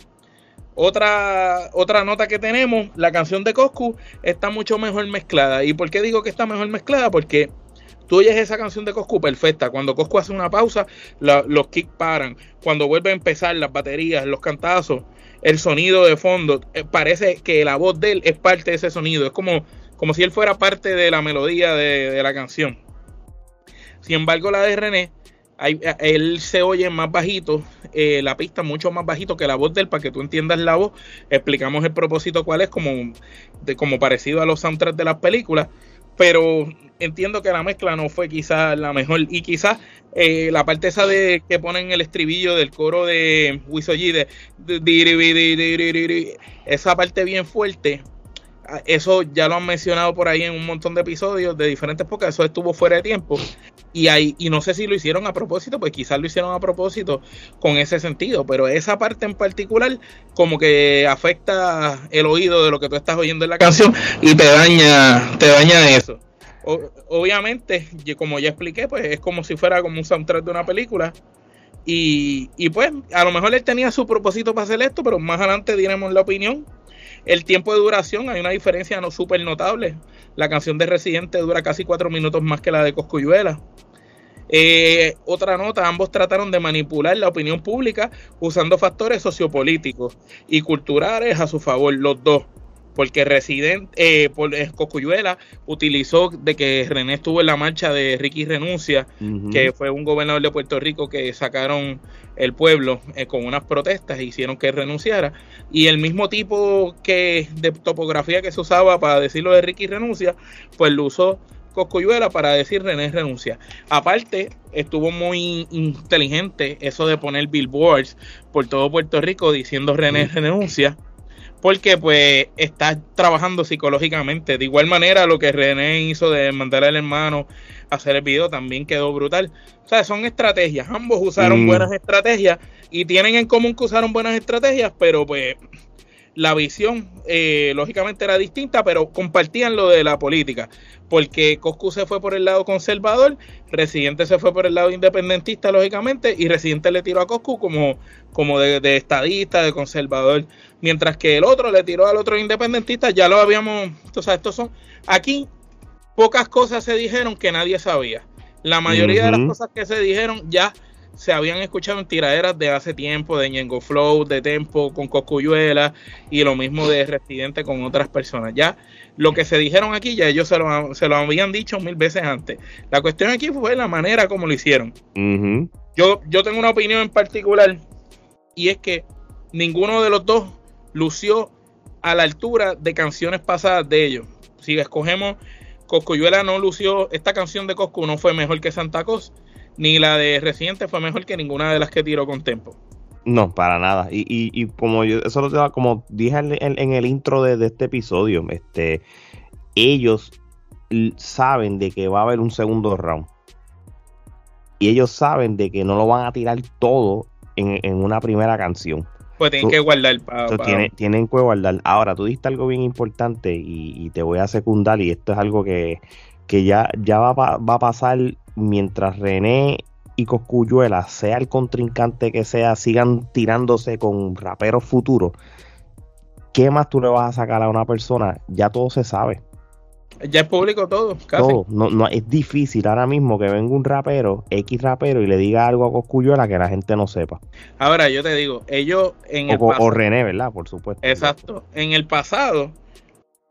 Otra, 0.83 1.69
otra 1.75 2.05
nota 2.07 2.27
que 2.27 2.39
tenemos, 2.39 2.89
la 2.97 3.13
canción 3.13 3.45
de 3.45 3.53
Coscu 3.53 3.99
está 4.23 4.49
mucho 4.49 4.79
mejor 4.79 5.07
mezclada. 5.09 5.63
¿Y 5.63 5.75
por 5.75 5.91
qué 5.91 6.01
digo 6.01 6.23
que 6.23 6.31
está 6.31 6.47
mejor 6.47 6.69
mezclada? 6.69 7.11
Porque 7.11 7.51
tú 8.07 8.21
oyes 8.21 8.35
esa 8.35 8.57
canción 8.57 8.87
de 8.87 8.95
Coscu 8.95 9.21
perfecta. 9.21 9.69
Cuando 9.69 9.95
Coscu 9.95 10.17
hace 10.17 10.33
una 10.33 10.49
pausa, 10.49 10.87
los 11.21 11.69
kicks 11.69 11.91
paran. 11.99 12.39
Cuando 12.63 12.89
vuelve 12.89 13.11
a 13.11 13.13
empezar 13.13 13.57
las 13.57 13.71
baterías, 13.71 14.25
los 14.25 14.41
cantazos, 14.41 15.03
el 15.43 15.59
sonido 15.59 16.07
de 16.07 16.17
fondo, 16.17 16.63
eh, 16.73 16.83
parece 16.91 17.37
que 17.43 17.63
la 17.63 17.77
voz 17.77 18.01
de 18.01 18.13
él 18.13 18.23
es 18.25 18.39
parte 18.39 18.71
de 18.71 18.79
ese 18.79 18.91
sonido. 18.91 19.27
Es 19.27 19.33
como, 19.33 19.67
como 19.99 20.15
si 20.15 20.23
él 20.23 20.33
fuera 20.33 20.57
parte 20.57 20.95
de 20.95 21.11
la 21.11 21.21
melodía 21.21 21.75
de, 21.75 22.11
de 22.11 22.23
la 22.23 22.33
canción. 22.33 22.79
Sin 24.01 24.17
embargo, 24.17 24.51
la 24.51 24.63
de 24.63 24.77
René 24.77 25.13
él 25.69 26.41
se 26.41 26.63
oye 26.63 26.89
más 26.91 27.11
bajito, 27.11 27.63
eh, 27.93 28.23
la 28.23 28.37
pista 28.37 28.63
mucho 28.63 28.91
más 28.91 29.05
bajito 29.05 29.37
que 29.37 29.47
la 29.47 29.57
voz 29.57 29.75
de 29.75 29.83
él, 29.83 29.89
para 29.89 30.03
que 30.03 30.11
tú 30.11 30.21
entiendas 30.21 30.59
la 30.59 30.77
voz. 30.77 30.93
Explicamos 31.29 31.85
el 31.85 31.93
propósito 31.93 32.45
cuál 32.45 32.63
es, 32.63 32.69
como, 32.69 33.13
de, 33.63 33.77
como 33.77 33.99
parecido 33.99 34.41
a 34.41 34.47
los 34.47 34.61
soundtracks 34.61 34.97
de 34.97 35.05
las 35.05 35.17
películas. 35.17 35.69
Pero 36.17 36.69
entiendo 36.99 37.43
que 37.43 37.51
la 37.51 37.63
mezcla 37.63 37.97
no 37.97 38.09
fue 38.09 38.29
quizás 38.29 38.79
la 38.79 38.93
mejor. 38.93 39.21
Y 39.29 39.43
quizás 39.43 39.79
eh, 40.15 40.51
la 40.53 40.65
parte 40.65 40.89
esa 40.89 41.07
de 41.07 41.43
que 41.49 41.59
ponen 41.59 41.93
el 41.93 42.01
estribillo 42.01 42.55
del 42.57 42.71
coro 42.71 43.07
de 43.07 43.61
Wisoji, 43.69 44.13
de, 44.13 44.29
de 44.59 46.39
esa 46.67 46.97
parte 46.97 47.25
bien 47.25 47.47
fuerte, 47.47 48.03
eso 48.87 49.23
ya 49.23 49.49
lo 49.49 49.57
han 49.57 49.67
mencionado 49.67 50.15
por 50.15 50.29
ahí 50.29 50.43
en 50.43 50.53
un 50.53 50.67
montón 50.67 50.95
de 50.95 51.01
episodios 51.01 51.57
de 51.57 51.67
diferentes 51.67 52.07
pocas, 52.07 52.31
eso 52.31 52.45
estuvo 52.45 52.73
fuera 52.73 52.97
de 52.97 53.03
tiempo. 53.03 53.39
Y, 53.93 54.09
ahí, 54.09 54.37
y 54.39 54.51
no 54.51 54.61
sé 54.61 54.75
si 54.75 54.87
lo 54.87 54.95
hicieron 54.95 55.27
a 55.27 55.33
propósito, 55.33 55.81
pues 55.81 55.93
quizás 55.93 56.19
lo 56.21 56.27
hicieron 56.27 56.55
a 56.55 56.61
propósito 56.61 57.21
con 57.59 57.77
ese 57.77 57.99
sentido, 57.99 58.47
pero 58.47 58.69
esa 58.69 58.99
parte 58.99 59.27
en 59.27 59.35
particular 59.35 59.99
como 60.35 60.59
que 60.59 61.07
afecta 61.09 62.09
el 62.11 62.27
oído 62.27 62.65
de 62.65 62.71
lo 62.71 62.79
que 62.79 62.89
tú 62.89 62.97
estás 62.97 63.17
oyendo 63.17 63.45
en 63.45 63.51
la 63.51 63.59
canción 63.59 63.93
y 64.23 64.35
te 64.35 64.45
daña, 64.45 65.39
te 65.39 65.49
daña 65.49 65.91
eso. 65.91 66.19
obviamente, 67.09 67.89
como 68.17 68.39
ya 68.39 68.51
expliqué, 68.51 68.87
pues 68.87 69.05
es 69.07 69.21
como 69.21 69.43
si 69.43 69.57
fuera 69.57 69.83
como 69.83 69.99
un 69.99 70.05
soundtrack 70.05 70.45
de 70.45 70.51
una 70.51 70.65
película. 70.65 71.13
Y, 71.87 72.51
y 72.59 72.69
pues 72.69 72.93
a 73.13 73.25
lo 73.25 73.33
mejor 73.33 73.55
él 73.55 73.65
tenía 73.65 73.91
su 73.91 74.07
propósito 74.07 74.55
para 74.55 74.65
hacer 74.65 74.83
esto, 74.83 75.03
pero 75.03 75.19
más 75.19 75.41
adelante 75.41 75.77
diremos 75.77 76.13
la 76.13 76.21
opinión 76.21 76.67
el 77.25 77.45
tiempo 77.45 77.73
de 77.73 77.81
duración, 77.81 78.29
hay 78.29 78.41
una 78.41 78.51
diferencia 78.51 79.01
no 79.01 79.11
súper 79.11 79.43
notable. 79.43 79.97
La 80.37 80.49
canción 80.49 80.79
de 80.79 80.87
Residente 80.87 81.39
dura 81.39 81.63
casi 81.63 81.85
cuatro 81.85 82.11
minutos 82.11 82.43
más 82.43 82.61
que 82.61 82.71
la 82.71 82.83
de 82.83 82.93
Coscuyuela. 82.93 83.61
Eh, 84.49 85.15
otra 85.27 85.57
nota, 85.57 85.87
ambos 85.87 86.11
trataron 86.11 86.51
de 86.51 86.59
manipular 86.59 87.17
la 87.17 87.29
opinión 87.29 87.63
pública 87.63 88.11
usando 88.41 88.79
factores 88.79 89.23
sociopolíticos 89.23 90.19
y 90.49 90.61
culturales 90.63 91.39
a 91.39 91.47
su 91.47 91.61
favor, 91.61 91.95
los 91.95 92.23
dos 92.25 92.47
porque 92.95 93.25
Resident, 93.25 93.89
eh, 93.97 94.31
por, 94.35 94.55
eh, 94.55 94.71
Cocuyuela 94.75 95.39
utilizó 95.67 96.31
de 96.31 96.57
que 96.57 96.87
René 96.89 97.15
estuvo 97.15 97.41
en 97.41 97.47
la 97.47 97.57
marcha 97.57 97.93
de 97.93 98.17
Ricky 98.19 98.45
Renuncia, 98.45 99.07
que 99.53 99.73
fue 99.73 99.91
un 99.91 100.05
gobernador 100.05 100.43
de 100.43 100.51
Puerto 100.51 100.81
Rico 100.81 101.09
que 101.09 101.33
sacaron 101.33 102.01
el 102.37 102.55
pueblo 102.55 103.01
eh, 103.17 103.27
con 103.27 103.45
unas 103.45 103.65
protestas 103.65 104.19
e 104.19 104.25
hicieron 104.25 104.57
que 104.57 104.73
renunciara. 104.73 105.33
Y 105.71 105.87
el 105.87 105.99
mismo 105.99 106.29
tipo 106.29 106.95
que 107.03 107.49
de 107.57 107.73
topografía 107.73 108.43
que 108.43 108.53
se 108.53 108.61
usaba 108.61 108.99
para 108.99 109.21
decirlo 109.21 109.53
de 109.53 109.63
Ricky 109.63 109.87
Renuncia, 109.87 110.35
pues 110.77 110.93
lo 110.93 111.05
usó 111.05 111.39
Coscuyuela 111.73 112.31
para 112.31 112.51
decir 112.51 112.83
René 112.83 113.11
renuncia. 113.13 113.59
Aparte, 113.89 114.51
estuvo 114.73 115.13
muy 115.13 115.69
inteligente 115.71 116.79
eso 116.81 117.07
de 117.07 117.17
poner 117.17 117.47
billboards 117.47 118.17
por 118.53 118.67
todo 118.67 118.91
Puerto 118.91 119.21
Rico 119.21 119.53
diciendo 119.53 119.97
René 119.97 120.27
renuncia 120.27 120.97
porque 121.61 121.99
pues 121.99 122.49
está 122.57 123.01
trabajando 123.15 123.65
psicológicamente. 123.65 124.59
De 124.59 124.65
igual 124.65 124.87
manera, 124.87 125.27
lo 125.27 125.39
que 125.39 125.53
René 125.53 126.03
hizo 126.03 126.31
de 126.31 126.53
mandar 126.53 126.85
al 126.85 126.97
hermano 126.97 127.47
a 127.91 127.97
hacer 127.97 128.17
el 128.17 128.23
video 128.23 128.49
también 128.49 128.87
quedó 128.87 129.13
brutal. 129.13 129.53
O 129.85 129.89
sea, 129.89 130.05
son 130.05 130.25
estrategias. 130.25 130.89
Ambos 130.89 131.19
usaron 131.23 131.65
mm. 131.65 131.67
buenas 131.67 131.93
estrategias 131.93 132.59
y 132.91 133.05
tienen 133.05 133.35
en 133.35 133.47
común 133.47 133.75
que 133.75 133.85
usaron 133.85 134.13
buenas 134.13 134.35
estrategias, 134.35 134.93
pero 134.99 135.27
pues 135.27 135.57
la 136.35 136.55
visión 136.55 137.11
eh, 137.27 137.73
lógicamente 137.75 138.25
era 138.25 138.39
distinta, 138.39 138.85
pero 138.85 139.11
compartían 139.11 139.77
lo 139.77 139.89
de 139.89 140.05
la 140.05 140.19
política, 140.19 140.69
porque 141.09 141.59
Coscu 141.59 141.91
se 141.91 142.07
fue 142.07 142.21
por 142.21 142.35
el 142.35 142.45
lado 142.45 142.65
conservador, 142.65 143.37
Residente 143.71 144.27
se 144.27 144.39
fue 144.39 144.53
por 144.53 144.67
el 144.67 144.75
lado 144.75 144.91
independentista, 144.91 145.73
lógicamente, 145.73 146.35
y 146.39 146.49
Residente 146.49 146.91
le 146.93 147.03
tiró 147.03 147.21
a 147.21 147.27
Coscu 147.27 147.59
como, 147.59 147.99
como 148.33 148.59
de, 148.59 148.81
de 148.81 148.97
estadista, 148.97 149.63
de 149.63 149.73
conservador 149.73 150.47
mientras 150.81 151.17
que 151.17 151.37
el 151.37 151.45
otro 151.45 151.71
le 151.71 151.83
tiró 151.83 152.07
al 152.07 152.17
otro 152.17 152.39
independentista, 152.39 153.11
ya 153.11 153.29
lo 153.29 153.37
habíamos, 153.39 153.91
o 154.15 154.23
sea, 154.23 154.35
estos 154.35 154.55
son, 154.55 154.71
aquí 155.07 155.49
pocas 156.17 156.49
cosas 156.49 156.85
se 156.85 156.95
dijeron 156.95 157.37
que 157.37 157.53
nadie 157.53 157.79
sabía. 157.79 158.23
La 158.63 158.81
mayoría 158.81 159.25
de 159.25 159.31
las 159.31 159.41
cosas 159.47 159.71
que 159.75 159.87
se 159.87 159.99
dijeron 160.01 160.43
ya 160.51 160.75
se 161.17 161.33
habían 161.33 161.59
escuchado 161.59 162.01
en 162.01 162.07
tiraderas 162.07 162.59
de 162.59 162.71
hace 162.71 162.95
tiempo, 162.95 163.39
de 163.39 163.51
Ñengo 163.51 163.81
Flow, 163.81 164.25
de 164.25 164.43
Tempo 164.43 164.93
con 164.93 165.09
Cocuyuela 165.09 165.93
y 166.31 166.43
lo 166.45 166.57
mismo 166.57 166.89
de 166.89 167.05
Residente 167.07 167.65
con 167.65 167.85
otras 167.85 168.09
personas. 168.09 168.53
Ya 168.55 168.77
lo 169.17 169.33
que 169.33 169.45
se 169.45 169.59
dijeron 169.59 169.95
aquí, 169.95 170.17
ya 170.17 170.29
ellos 170.29 170.49
se 170.49 170.59
lo, 170.59 170.95
se 170.95 171.09
lo 171.09 171.17
habían 171.17 171.53
dicho 171.53 171.79
mil 171.81 171.97
veces 171.97 172.23
antes. 172.23 172.59
La 172.91 173.03
cuestión 173.03 173.31
aquí 173.31 173.49
fue 173.51 173.77
la 173.77 173.89
manera 173.89 174.29
como 174.29 174.47
lo 174.47 174.53
hicieron. 174.53 174.95
yo, 175.97 176.21
yo 176.27 176.43
tengo 176.43 176.59
una 176.59 176.71
opinión 176.71 177.03
en 177.03 177.11
particular 177.11 177.79
y 178.55 178.69
es 178.69 178.79
que 178.79 179.05
ninguno 179.53 180.03
de 180.03 180.11
los 180.11 180.25
dos 180.25 180.49
lució 180.93 181.51
a 182.03 182.15
la 182.15 182.23
altura 182.23 182.75
de 182.75 182.95
canciones 182.95 183.41
pasadas 183.41 183.89
de 183.89 184.07
ellos. 184.07 184.27
Si 184.61 184.79
escogemos 184.79 185.37
Coscuyuela 185.91 186.45
no 186.45 186.61
lució, 186.61 187.11
esta 187.11 187.33
canción 187.33 187.67
de 187.67 187.75
Coscu 187.75 188.07
no 188.07 188.17
fue 188.17 188.33
mejor 188.33 188.61
que 188.61 188.71
Santa 188.71 189.03
Cos, 189.03 189.33
ni 189.77 189.99
la 189.99 190.17
de 190.17 190.41
Reciente 190.41 190.89
fue 190.89 191.01
mejor 191.01 191.25
que 191.25 191.37
ninguna 191.37 191.73
de 191.73 191.79
las 191.79 191.91
que 191.91 192.03
tiró 192.03 192.27
con 192.27 192.43
Tempo. 192.43 192.77
No, 193.25 193.55
para 193.55 193.79
nada. 193.79 194.09
Y, 194.11 194.25
y, 194.29 194.67
como 194.67 195.05
yo, 195.05 195.19
eso 195.19 195.43
lo 195.43 195.73
como 195.73 196.05
dije 196.09 196.39
en, 196.39 196.93
el 196.93 197.07
intro 197.07 197.43
de, 197.43 197.67
este 197.67 197.85
episodio, 197.85 198.45
este, 198.49 199.03
ellos 199.75 200.33
saben 201.17 201.79
de 201.79 201.91
que 201.91 202.09
va 202.09 202.21
a 202.21 202.23
haber 202.23 202.41
un 202.41 202.51
segundo 202.51 202.97
round. 202.97 203.27
Y 204.79 204.89
ellos 204.89 205.11
saben 205.11 205.59
de 205.59 205.71
que 205.71 205.85
no 205.85 205.97
lo 205.97 206.07
van 206.07 206.25
a 206.25 206.33
tirar 206.33 206.59
todo 206.79 207.27
en, 207.57 207.79
en 207.83 208.03
una 208.03 208.21
primera 208.21 208.57
canción. 208.57 209.07
Pues 209.41 209.53
tienen 209.53 209.71
que 209.71 209.79
guardar. 209.79 210.21
tienen, 210.97 211.27
que 211.27 211.39
guardar. 211.39 211.81
Ahora, 211.85 212.15
tú 212.15 212.27
diste 212.27 212.47
algo 212.47 212.67
bien 212.67 212.83
importante 212.83 213.55
y, 213.55 214.11
te 214.11 214.23
voy 214.23 214.39
a 214.39 214.47
secundar 214.47 215.01
y 215.01 215.11
esto 215.11 215.33
es 215.33 215.39
algo 215.39 215.65
que, 215.65 215.99
ya, 216.47 216.91
ya 216.99 217.19
va, 217.21 217.33
va, 217.33 217.75
a 217.75 217.79
pasar 217.79 218.19
mientras 218.55 219.19
René 219.19 219.79
y 220.17 220.27
Coscuyuela, 220.27 221.05
sea 221.05 221.39
el 221.39 221.49
contrincante 221.49 222.33
que 222.33 222.45
sea, 222.45 222.77
sigan 222.77 223.31
tirándose 223.33 223.99
con 223.99 224.37
raperos 224.37 224.85
futuros. 224.85 225.33
¿Qué 226.53 226.71
más 226.71 226.89
tú 226.89 227.01
le 227.01 227.09
vas 227.09 227.31
a 227.31 227.41
sacar 227.43 227.63
a 227.63 227.69
una 227.69 227.85
persona? 227.85 228.39
Ya 228.49 228.71
todo 228.71 228.91
se 228.91 229.05
sabe. 229.05 229.41
Ya 230.29 230.41
es 230.41 230.47
público 230.49 230.87
todo, 230.87 231.17
casi. 231.27 231.43
Todo. 231.43 231.65
No, 231.69 231.89
no, 231.89 232.07
es 232.07 232.29
difícil 232.29 232.87
ahora 232.87 233.07
mismo 233.07 233.39
que 233.39 233.49
venga 233.49 233.75
un 233.75 233.85
rapero, 233.85 234.45
X 234.51 234.83
rapero, 234.83 235.23
y 235.23 235.27
le 235.27 235.39
diga 235.39 235.67
algo 235.67 235.87
a 235.87 235.93
Coscuyuela 235.93 236.47
que 236.47 236.59
la 236.59 236.69
gente 236.69 236.95
no 236.95 237.07
sepa. 237.07 237.41
Ahora, 237.79 238.11
yo 238.11 238.23
te 238.23 238.35
digo, 238.35 238.63
ellos 238.67 239.15
en 239.29 239.49
el 239.49 239.57
O, 239.59 239.69
pasado. 239.69 239.87
o 239.87 239.91
René, 239.91 240.25
¿verdad? 240.25 240.53
Por 240.53 240.69
supuesto. 240.69 241.07
Exacto. 241.07 241.65
En 241.73 241.93
el 241.93 242.07
pasado, 242.07 242.73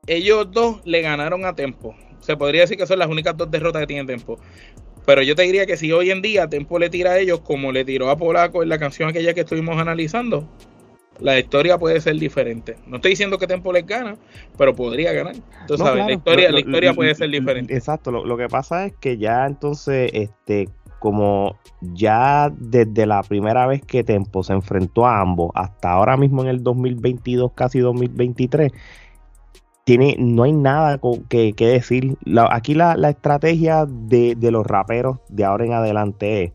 ellos 0.06 0.52
dos 0.52 0.82
le 0.86 1.02
ganaron 1.02 1.46
a 1.46 1.56
Tempo. 1.56 1.96
Se 2.20 2.38
podría 2.38 2.62
decir 2.62 2.78
que 2.78 2.86
son 2.86 3.00
las 3.00 3.08
únicas 3.08 3.36
dos 3.36 3.50
derrotas 3.50 3.82
que 3.82 3.88
tiene 3.88 4.06
Tempo. 4.06 4.38
Pero 5.10 5.24
yo 5.24 5.34
te 5.36 5.42
diría 5.42 5.66
que 5.66 5.76
si 5.76 5.92
hoy 5.92 6.12
en 6.12 6.22
día 6.22 6.48
Tempo 6.48 6.78
le 6.78 6.88
tira 6.92 7.14
a 7.14 7.18
ellos 7.18 7.40
como 7.42 7.72
le 7.72 7.84
tiró 7.84 8.12
a 8.12 8.16
Polaco 8.16 8.62
en 8.62 8.70
la 8.70 8.78
canción 8.78 9.10
aquella 9.10 9.34
que 9.34 9.40
estuvimos 9.40 9.80
analizando, 9.82 10.48
la 11.20 11.40
historia 11.40 11.80
puede 11.80 12.00
ser 12.00 12.16
diferente. 12.18 12.76
No 12.86 12.98
estoy 12.98 13.14
diciendo 13.14 13.40
que 13.40 13.48
Tempo 13.48 13.74
les 13.74 13.88
gana, 13.88 14.18
pero 14.56 14.76
podría 14.76 15.12
ganar. 15.12 15.34
Tú 15.68 15.78
No, 15.78 15.78
sabes, 15.78 15.94
claro, 15.94 16.08
la 16.10 16.14
historia, 16.14 16.50
lo- 16.50 16.54
la 16.54 16.60
historia 16.60 16.90
lo- 16.92 16.96
puede 16.96 17.10
lo- 17.10 17.16
ser 17.16 17.30
diferente. 17.32 17.74
Exacto, 17.76 18.12
lo, 18.12 18.24
lo 18.24 18.38
que 18.38 18.48
pasa 18.50 18.86
es 18.86 18.94
que 18.98 19.18
ya 19.18 19.48
entonces, 19.48 20.12
este, 20.14 20.70
como 21.00 21.58
ya 21.82 22.52
desde 22.56 23.08
la 23.08 23.24
primera 23.24 23.66
vez 23.66 23.82
que 23.84 24.04
Tempo 24.04 24.44
se 24.44 24.54
enfrentó 24.54 25.08
a 25.08 25.22
ambos, 25.22 25.50
hasta 25.56 25.90
ahora 25.90 26.18
mismo 26.18 26.44
en 26.44 26.50
el 26.50 26.62
2022, 26.62 27.54
casi 27.56 27.80
2023, 27.80 28.72
tiene, 29.98 30.16
no 30.20 30.44
hay 30.44 30.52
nada 30.54 31.00
que, 31.30 31.54
que 31.54 31.66
decir. 31.68 32.16
La- 32.24 32.48
aquí 32.52 32.76
la, 32.76 32.96
la 32.96 33.10
estrategia 33.10 33.86
de, 33.88 34.36
de 34.36 34.52
los 34.52 34.68
raperos 34.68 35.18
de 35.30 35.46
ahora 35.46 35.66
en 35.66 35.74
adelante 35.74 36.44
es 36.44 36.52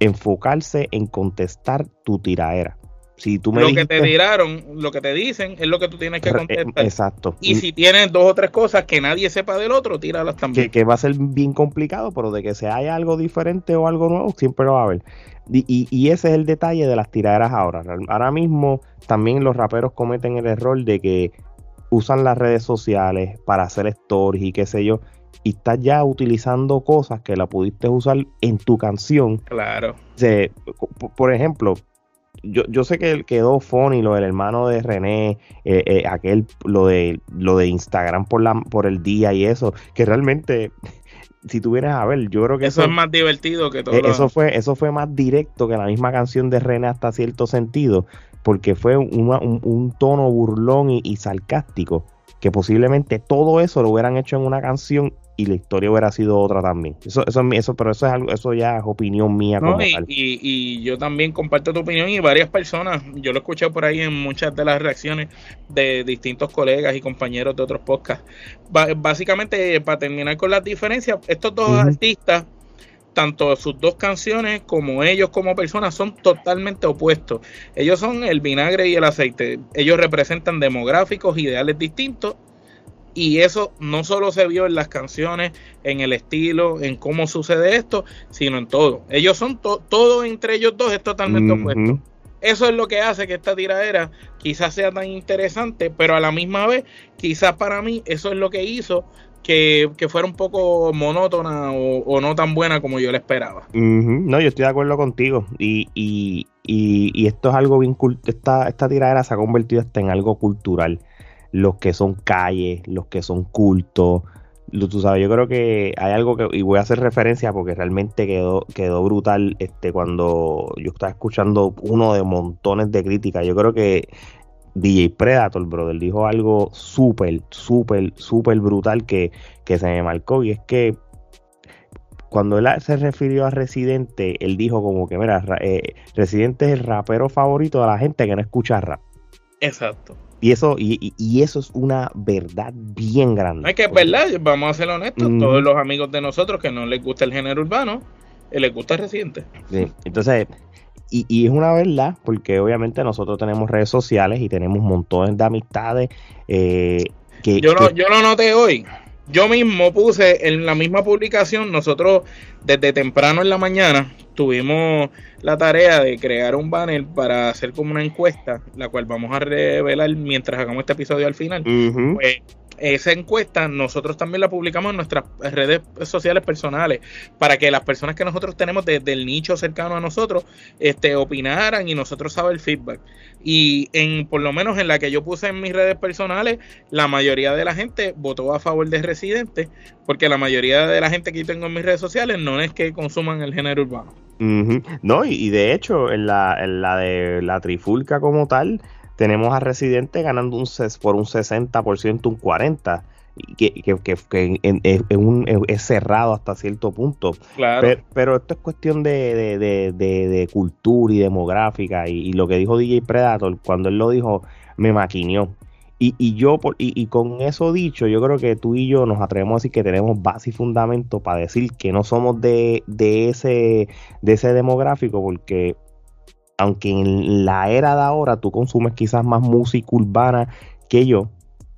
enfocarse 0.00 0.88
en 0.90 1.06
contestar 1.06 1.86
tu 2.04 2.18
tiraera. 2.18 2.76
Si 3.16 3.38
tú 3.38 3.52
me 3.52 3.60
Lo 3.62 3.68
que 3.72 3.86
te 3.86 4.00
tiraron, 4.00 4.64
lo 4.74 4.90
que 4.90 5.00
te 5.00 5.14
dicen, 5.14 5.54
es 5.58 5.66
lo 5.68 5.78
que 5.78 5.86
tú 5.88 5.96
tienes 5.96 6.20
que 6.20 6.30
Re- 6.32 6.38
contestar. 6.40 6.84
Exacto. 6.84 7.36
Y 7.40 7.54
si 7.54 7.72
tienes 7.72 8.10
dos 8.10 8.24
o 8.24 8.34
tres 8.34 8.50
cosas 8.50 8.84
que 8.84 9.00
nadie 9.00 9.30
sepa 9.30 9.56
del 9.58 9.70
otro, 9.70 10.00
tíralas 10.00 10.36
también. 10.36 10.64
que, 10.66 10.70
que 10.80 10.84
va 10.84 10.94
a 10.94 10.96
ser 10.96 11.14
bien 11.16 11.52
complicado, 11.52 12.10
pero 12.10 12.32
de 12.32 12.42
que 12.42 12.54
se 12.54 12.68
haya 12.68 12.96
algo 12.96 13.16
diferente 13.16 13.76
o 13.76 13.86
algo 13.86 14.08
nuevo, 14.08 14.34
siempre 14.36 14.66
lo 14.66 14.72
va 14.72 14.80
a 14.80 14.84
haber. 14.84 15.04
Y, 15.52 15.64
y- 15.68 15.86
y 15.90 16.10
ese 16.10 16.28
es 16.28 16.34
el 16.34 16.46
detalle 16.46 16.86
de 16.86 16.96
las 16.96 17.10
tiraderas 17.10 17.52
ahora. 17.52 17.82
Ahora 18.08 18.32
mismo 18.32 18.80
también 19.06 19.44
los 19.44 19.56
raperos 19.56 19.92
cometen 19.92 20.36
el 20.38 20.46
error 20.46 20.82
de 20.84 20.98
que 20.98 21.30
usan 21.92 22.24
las 22.24 22.38
redes 22.38 22.62
sociales 22.62 23.38
para 23.44 23.64
hacer 23.64 23.86
stories 23.86 24.42
y 24.42 24.52
qué 24.52 24.64
sé 24.66 24.82
yo, 24.84 25.00
y 25.44 25.50
estás 25.50 25.78
ya 25.80 26.02
utilizando 26.04 26.80
cosas 26.80 27.20
que 27.20 27.36
la 27.36 27.46
pudiste 27.46 27.88
usar 27.88 28.16
en 28.40 28.56
tu 28.58 28.78
canción. 28.78 29.38
Claro. 29.38 29.94
Se- 30.14 30.52
por- 31.16 31.32
ejemplo, 31.34 31.74
yo, 32.42 32.62
yo 32.68 32.82
sé 32.84 32.98
que 32.98 33.24
quedó 33.24 33.60
funny 33.60 34.00
lo 34.02 34.14
del 34.14 34.24
hermano 34.24 34.68
de 34.68 34.80
René, 34.82 35.38
eh, 35.64 35.82
eh, 35.86 36.04
aquel, 36.08 36.46
lo 36.64 36.86
de, 36.86 37.20
lo 37.36 37.56
de 37.58 37.66
Instagram 37.66 38.24
por, 38.24 38.42
la, 38.42 38.54
por 38.70 38.86
el 38.86 39.02
día 39.02 39.32
y 39.34 39.44
eso, 39.44 39.74
que 39.94 40.04
realmente, 40.06 40.72
si 41.48 41.60
tú 41.60 41.72
vienes 41.72 41.92
a 41.92 42.04
ver, 42.06 42.30
yo 42.30 42.42
creo 42.44 42.58
que 42.58 42.66
Eso 42.66 42.80
eso, 42.82 42.90
es 42.90 42.94
más 42.96 43.10
divertido 43.10 43.70
que 43.70 43.82
todo. 43.82 43.94
eh, 43.96 44.02
lo 44.02 44.08
eso, 44.08 44.28
fue, 44.28 44.56
eso 44.56 44.74
fue 44.76 44.90
más 44.92 45.14
directo 45.14 45.68
que 45.68 45.76
la 45.76 45.86
misma 45.86 46.10
canción 46.10 46.48
de 46.50 46.58
René 46.60 46.86
hasta 46.88 47.12
cierto 47.12 47.46
sentido, 47.46 48.06
porque 48.42 48.74
fue 48.74 48.96
una- 48.96 49.38
un, 49.38 49.60
un 49.62 49.92
tono 49.98 50.30
burlón 50.30 50.90
y, 50.90 51.00
y 51.04 51.16
sarcástico, 51.16 52.06
que 52.40 52.50
posiblemente 52.50 53.18
todo 53.18 53.60
eso 53.60 53.82
lo 53.82 53.90
hubieran 53.90 54.16
hecho 54.16 54.36
en 54.36 54.42
una 54.42 54.60
canción 54.60 55.14
y 55.36 55.46
la 55.46 55.54
historia 55.54 55.90
hubiera 55.90 56.12
sido 56.12 56.38
otra 56.38 56.60
también. 56.60 56.96
Eso, 57.04 57.24
eso, 57.26 57.42
eso, 57.52 57.74
pero 57.74 57.90
eso 57.92 58.06
es 58.06 58.12
algo, 58.12 58.32
eso 58.32 58.52
ya 58.52 58.76
es 58.78 58.82
opinión 58.84 59.36
mía 59.36 59.60
No, 59.60 59.72
como 59.72 59.80
y, 59.82 59.92
tal. 59.92 60.04
y- 60.08 60.38
y 60.42 60.82
yo 60.82 60.98
también 60.98 61.32
comparto 61.32 61.72
tu 61.72 61.80
opinión 61.80 62.08
y 62.08 62.20
varias 62.20 62.48
personas, 62.50 63.02
yo 63.14 63.32
lo 63.32 63.38
he 63.38 63.40
escuchado 63.40 63.72
por 63.72 63.84
ahí 63.84 64.00
en 64.00 64.12
muchas 64.12 64.54
de 64.54 64.64
las 64.64 64.80
reacciones 64.82 65.28
de 65.68 66.04
distintos 66.04 66.50
colegas 66.50 66.94
y 66.96 67.00
compañeros 67.00 67.54
de 67.56 67.62
otros 67.62 67.80
podcasts. 67.82 68.24
Ba- 68.68 68.88
básicamente, 68.96 69.80
para 69.80 69.98
terminar 69.98 70.36
con 70.36 70.50
las 70.50 70.64
diferencias, 70.64 71.18
estos 71.28 71.54
dos 71.54 71.70
artistas, 71.78 72.46
tanto 73.12 73.54
sus 73.56 73.78
dos 73.78 73.96
canciones 73.96 74.62
como 74.64 75.04
ellos 75.04 75.30
como 75.30 75.54
personas, 75.54 75.94
son 75.94 76.14
totalmente 76.16 76.86
opuestos. 76.86 77.40
Ellos 77.74 78.00
son 78.00 78.24
el 78.24 78.40
vinagre 78.40 78.88
y 78.88 78.94
el 78.94 79.04
aceite. 79.04 79.58
Ellos 79.74 79.98
representan 79.98 80.60
demográficos, 80.60 81.36
ideales 81.38 81.78
distintos. 81.78 82.36
Y 83.14 83.40
eso 83.40 83.72
no 83.78 84.04
solo 84.04 84.32
se 84.32 84.46
vio 84.48 84.64
en 84.64 84.74
las 84.74 84.88
canciones, 84.88 85.52
en 85.84 86.00
el 86.00 86.14
estilo, 86.14 86.80
en 86.80 86.96
cómo 86.96 87.26
sucede 87.26 87.76
esto, 87.76 88.06
sino 88.30 88.56
en 88.56 88.66
todo. 88.66 89.02
Ellos 89.10 89.36
son 89.36 89.58
to- 89.58 89.82
todo 89.86 90.24
entre 90.24 90.54
ellos 90.54 90.74
dos 90.78 90.92
es 90.94 91.02
totalmente 91.02 91.52
opuesto. 91.60 91.80
Eso 92.40 92.66
es 92.66 92.74
lo 92.74 92.88
que 92.88 93.00
hace 93.00 93.26
que 93.26 93.34
esta 93.34 93.54
tiradera 93.54 94.10
quizás 94.38 94.74
sea 94.74 94.90
tan 94.90 95.04
interesante, 95.08 95.90
pero 95.90 96.16
a 96.16 96.20
la 96.20 96.32
misma 96.32 96.66
vez, 96.66 96.84
quizás 97.18 97.54
para 97.56 97.82
mí, 97.82 98.02
eso 98.06 98.32
es 98.32 98.36
lo 98.38 98.48
que 98.50 98.64
hizo 98.64 99.04
que, 99.42 99.90
que 99.96 100.08
fuera 100.08 100.26
un 100.26 100.34
poco 100.34 100.92
monótona 100.92 101.72
o, 101.72 101.98
o 102.04 102.20
no 102.20 102.34
tan 102.34 102.54
buena 102.54 102.80
como 102.80 103.00
yo 103.00 103.10
la 103.10 103.18
esperaba. 103.18 103.66
No, 103.72 104.40
yo 104.40 104.48
estoy 104.48 104.64
de 104.64 104.70
acuerdo 104.70 104.96
contigo. 104.96 105.46
Y, 105.58 105.88
y, 105.94 106.46
y, 106.62 107.10
y 107.14 107.26
esto 107.26 107.50
es 107.50 107.54
algo 107.54 107.78
bien 107.78 107.96
esta, 108.26 108.68
esta 108.68 108.88
tiradera 108.88 109.24
se 109.24 109.34
ha 109.34 109.36
convertido 109.36 109.80
hasta 109.80 110.00
en 110.00 110.10
algo 110.10 110.36
cultural. 110.38 111.00
Los 111.50 111.76
que 111.76 111.92
son 111.92 112.14
calles, 112.14 112.82
los 112.86 113.06
que 113.06 113.22
son 113.22 113.44
cultos. 113.44 114.22
Tú 114.70 115.00
sabes, 115.00 115.22
yo 115.22 115.28
creo 115.28 115.48
que 115.48 115.92
hay 115.98 116.12
algo 116.12 116.34
que, 116.34 116.48
y 116.52 116.62
voy 116.62 116.78
a 116.78 116.82
hacer 116.82 116.98
referencia 116.98 117.52
porque 117.52 117.74
realmente 117.74 118.26
quedó, 118.26 118.64
quedó 118.74 119.04
brutal 119.04 119.54
este 119.58 119.92
cuando 119.92 120.72
yo 120.78 120.92
estaba 120.92 121.10
escuchando 121.10 121.74
uno 121.82 122.14
de 122.14 122.22
montones 122.22 122.90
de 122.90 123.04
críticas. 123.04 123.46
Yo 123.46 123.54
creo 123.54 123.74
que 123.74 124.08
DJ 124.74 125.10
Predator, 125.16 125.66
brother, 125.66 125.98
dijo 125.98 126.26
algo 126.26 126.70
súper, 126.72 127.40
súper, 127.50 128.12
súper 128.16 128.60
brutal 128.60 129.04
que, 129.04 129.30
que 129.64 129.78
se 129.78 129.86
me 129.86 130.02
marcó. 130.02 130.42
Y 130.44 130.52
es 130.52 130.60
que 130.66 130.96
cuando 132.28 132.58
él 132.58 132.66
se 132.80 132.96
refirió 132.96 133.44
a 133.44 133.50
Residente, 133.50 134.42
él 134.44 134.56
dijo 134.56 134.82
como 134.82 135.06
que, 135.06 135.18
mira, 135.18 135.40
ra- 135.40 135.58
eh, 135.60 135.94
Residente 136.14 136.66
es 136.66 136.72
el 136.72 136.78
rapero 136.80 137.28
favorito 137.28 137.80
de 137.80 137.86
la 137.86 137.98
gente 137.98 138.26
que 138.26 138.34
no 138.34 138.40
escucha 138.40 138.80
rap. 138.80 139.00
Exacto. 139.60 140.16
Y 140.40 140.50
eso, 140.50 140.74
y, 140.76 141.40
eso 141.40 141.60
es 141.60 141.70
una 141.72 142.10
verdad 142.14 142.72
bien 142.74 143.36
grande. 143.36 143.68
Es 143.70 143.76
que 143.76 143.84
es 143.84 143.92
verdad, 143.92 144.26
vamos 144.40 144.70
a 144.70 144.74
ser 144.74 144.88
honestos, 144.88 145.28
Ujú. 145.28 145.38
todos 145.38 145.62
los 145.62 145.76
amigos 145.76 146.10
de 146.10 146.20
nosotros 146.20 146.60
que 146.60 146.72
no 146.72 146.84
les 146.84 147.00
gusta 147.00 147.24
el 147.24 147.32
género 147.32 147.62
urbano, 147.62 148.02
eh, 148.50 148.58
les 148.58 148.74
gusta 148.74 148.94
el 148.94 149.00
reciente. 149.02 149.44
Sí, 149.70 149.86
Entonces, 150.04 150.48
y, 151.12 151.26
y 151.28 151.44
es 151.46 151.52
una 151.52 151.72
verdad, 151.72 152.16
porque 152.24 152.58
obviamente 152.58 153.04
nosotros 153.04 153.38
tenemos 153.38 153.70
redes 153.70 153.88
sociales 153.90 154.40
y 154.40 154.48
tenemos 154.48 154.80
montones 154.80 155.36
de 155.36 155.44
amistades 155.44 156.08
eh, 156.48 157.04
que, 157.42 157.60
Yo 157.60 157.74
lo, 157.74 157.88
que- 157.88 157.94
yo 157.94 158.08
lo 158.08 158.22
noté 158.22 158.54
hoy. 158.54 158.84
Yo 159.28 159.48
mismo 159.48 159.92
puse 159.92 160.48
en 160.48 160.66
la 160.66 160.74
misma 160.74 161.04
publicación, 161.04 161.70
nosotros 161.70 162.22
desde 162.64 162.92
temprano 162.92 163.40
en 163.42 163.48
la 163.50 163.56
mañana 163.56 164.12
tuvimos 164.34 165.10
la 165.42 165.56
tarea 165.56 166.00
de 166.02 166.18
crear 166.18 166.56
un 166.56 166.70
banner 166.70 167.04
para 167.06 167.48
hacer 167.50 167.72
como 167.72 167.92
una 167.92 168.02
encuesta, 168.02 168.60
la 168.76 168.88
cual 168.88 169.04
vamos 169.04 169.30
a 169.34 169.38
revelar 169.38 170.10
mientras 170.16 170.60
hagamos 170.60 170.80
este 170.80 170.94
episodio 170.94 171.26
al 171.28 171.34
final. 171.34 171.62
Pues, 172.14 172.38
esa 172.78 173.12
encuesta 173.12 173.68
nosotros 173.68 174.16
también 174.16 174.40
la 174.40 174.50
publicamos 174.50 174.90
en 174.90 174.96
nuestras 174.96 175.24
redes 175.40 175.82
sociales 176.02 176.42
personales 176.42 177.00
para 177.38 177.56
que 177.56 177.70
las 177.70 177.82
personas 177.82 178.16
que 178.16 178.24
nosotros 178.24 178.56
tenemos 178.56 178.84
desde 178.84 179.12
el 179.12 179.26
nicho 179.26 179.56
cercano 179.56 179.96
a 179.96 180.00
nosotros 180.00 180.44
este, 180.78 181.16
opinaran 181.16 181.88
y 181.88 181.94
nosotros 181.94 182.32
saber 182.32 182.52
el 182.52 182.60
feedback. 182.60 183.00
Y 183.44 183.88
en 183.92 184.26
por 184.26 184.40
lo 184.40 184.52
menos 184.52 184.78
en 184.78 184.88
la 184.88 184.98
que 184.98 185.10
yo 185.10 185.24
puse 185.24 185.48
en 185.48 185.60
mis 185.60 185.72
redes 185.72 185.96
personales, 185.96 186.58
la 186.90 187.08
mayoría 187.08 187.54
de 187.54 187.64
la 187.64 187.74
gente 187.74 188.14
votó 188.16 188.54
a 188.54 188.60
favor 188.60 188.88
de 188.88 189.02
Residente, 189.02 189.68
porque 190.06 190.28
la 190.28 190.38
mayoría 190.38 190.86
de 190.86 191.00
la 191.00 191.10
gente 191.10 191.32
que 191.32 191.40
yo 191.40 191.46
tengo 191.46 191.66
en 191.66 191.74
mis 191.74 191.84
redes 191.84 192.00
sociales 192.00 192.38
no 192.38 192.60
es 192.60 192.72
que 192.72 192.92
consuman 192.92 193.42
el 193.42 193.54
género 193.54 193.82
urbano. 193.82 194.14
No, 194.38 195.24
y, 195.24 195.34
y 195.34 195.50
de 195.50 195.72
hecho, 195.72 196.10
en 196.10 196.26
la, 196.26 196.56
en 196.58 196.82
la 196.82 196.96
de 196.96 197.42
la 197.42 197.60
trifulca 197.60 198.18
como 198.18 198.48
tal, 198.48 198.80
tenemos 199.16 199.52
a 199.54 199.60
Residente 199.60 200.22
ganando 200.22 200.56
un 200.56 200.64
por 201.00 201.16
un 201.16 201.24
60%, 201.24 202.28
un 202.28 202.36
40%, 202.40 203.02
y 203.34 203.54
que, 203.54 203.72
que, 203.72 203.96
que- 203.96 204.16
que 204.28 204.44
en- 204.62 204.80
en- 204.82 205.04
en 205.08 205.26
un- 205.26 205.64
es 205.66 205.82
cerrado 205.82 206.34
hasta 206.34 206.54
cierto 206.54 206.92
punto. 206.92 207.32
Claro. 207.56 207.80
Pero, 207.88 208.02
pero 208.12 208.36
esto 208.36 208.54
es 208.54 208.60
cuestión 208.60 209.02
de, 209.02 209.34
de, 209.34 209.58
de, 209.58 209.92
de- 209.92 210.28
de 210.28 210.48
cultura 210.48 211.14
y 211.14 211.18
demográfica, 211.18 212.08
y, 212.08 212.18
y 212.28 212.32
lo 212.34 212.46
que 212.46 212.58
dijo 212.58 212.76
DJ 212.76 213.02
Predator, 213.06 213.58
cuando 213.64 213.88
él 213.88 213.96
lo 213.98 214.10
dijo, 214.10 214.42
me 214.76 214.92
maquineó. 214.92 215.48
Y, 215.98 216.14
y 216.18 216.34
yo, 216.34 216.58
por- 216.58 216.74
y, 216.78 217.00
y 217.00 217.06
con 217.06 217.40
eso 217.42 217.72
dicho, 217.72 218.06
yo 218.08 218.20
creo 218.20 218.36
que 218.36 218.56
tú 218.56 218.74
y 218.74 218.88
yo 218.88 219.06
nos 219.06 219.20
atrevemos 219.20 219.52
a 219.52 219.56
decir 219.58 219.70
que 219.70 219.84
tenemos 219.84 220.20
base 220.20 220.50
y 220.50 220.52
fundamento 220.52 221.20
para 221.20 221.38
decir 221.38 221.70
que 221.72 221.92
no 221.92 222.02
somos 222.02 222.40
de, 222.40 222.82
de, 222.88 223.28
ese, 223.28 223.88
de 224.20 224.32
ese 224.32 224.52
demográfico, 224.52 225.22
porque 225.22 225.76
aunque 226.58 226.90
en 226.90 227.44
la 227.44 227.70
era 227.70 227.94
de 227.94 228.02
ahora 228.02 228.36
tú 228.38 228.50
consumes 228.50 228.94
quizás 228.94 229.24
más 229.24 229.40
música 229.42 229.88
urbana 229.90 230.48
que 230.88 231.06
yo, 231.06 231.30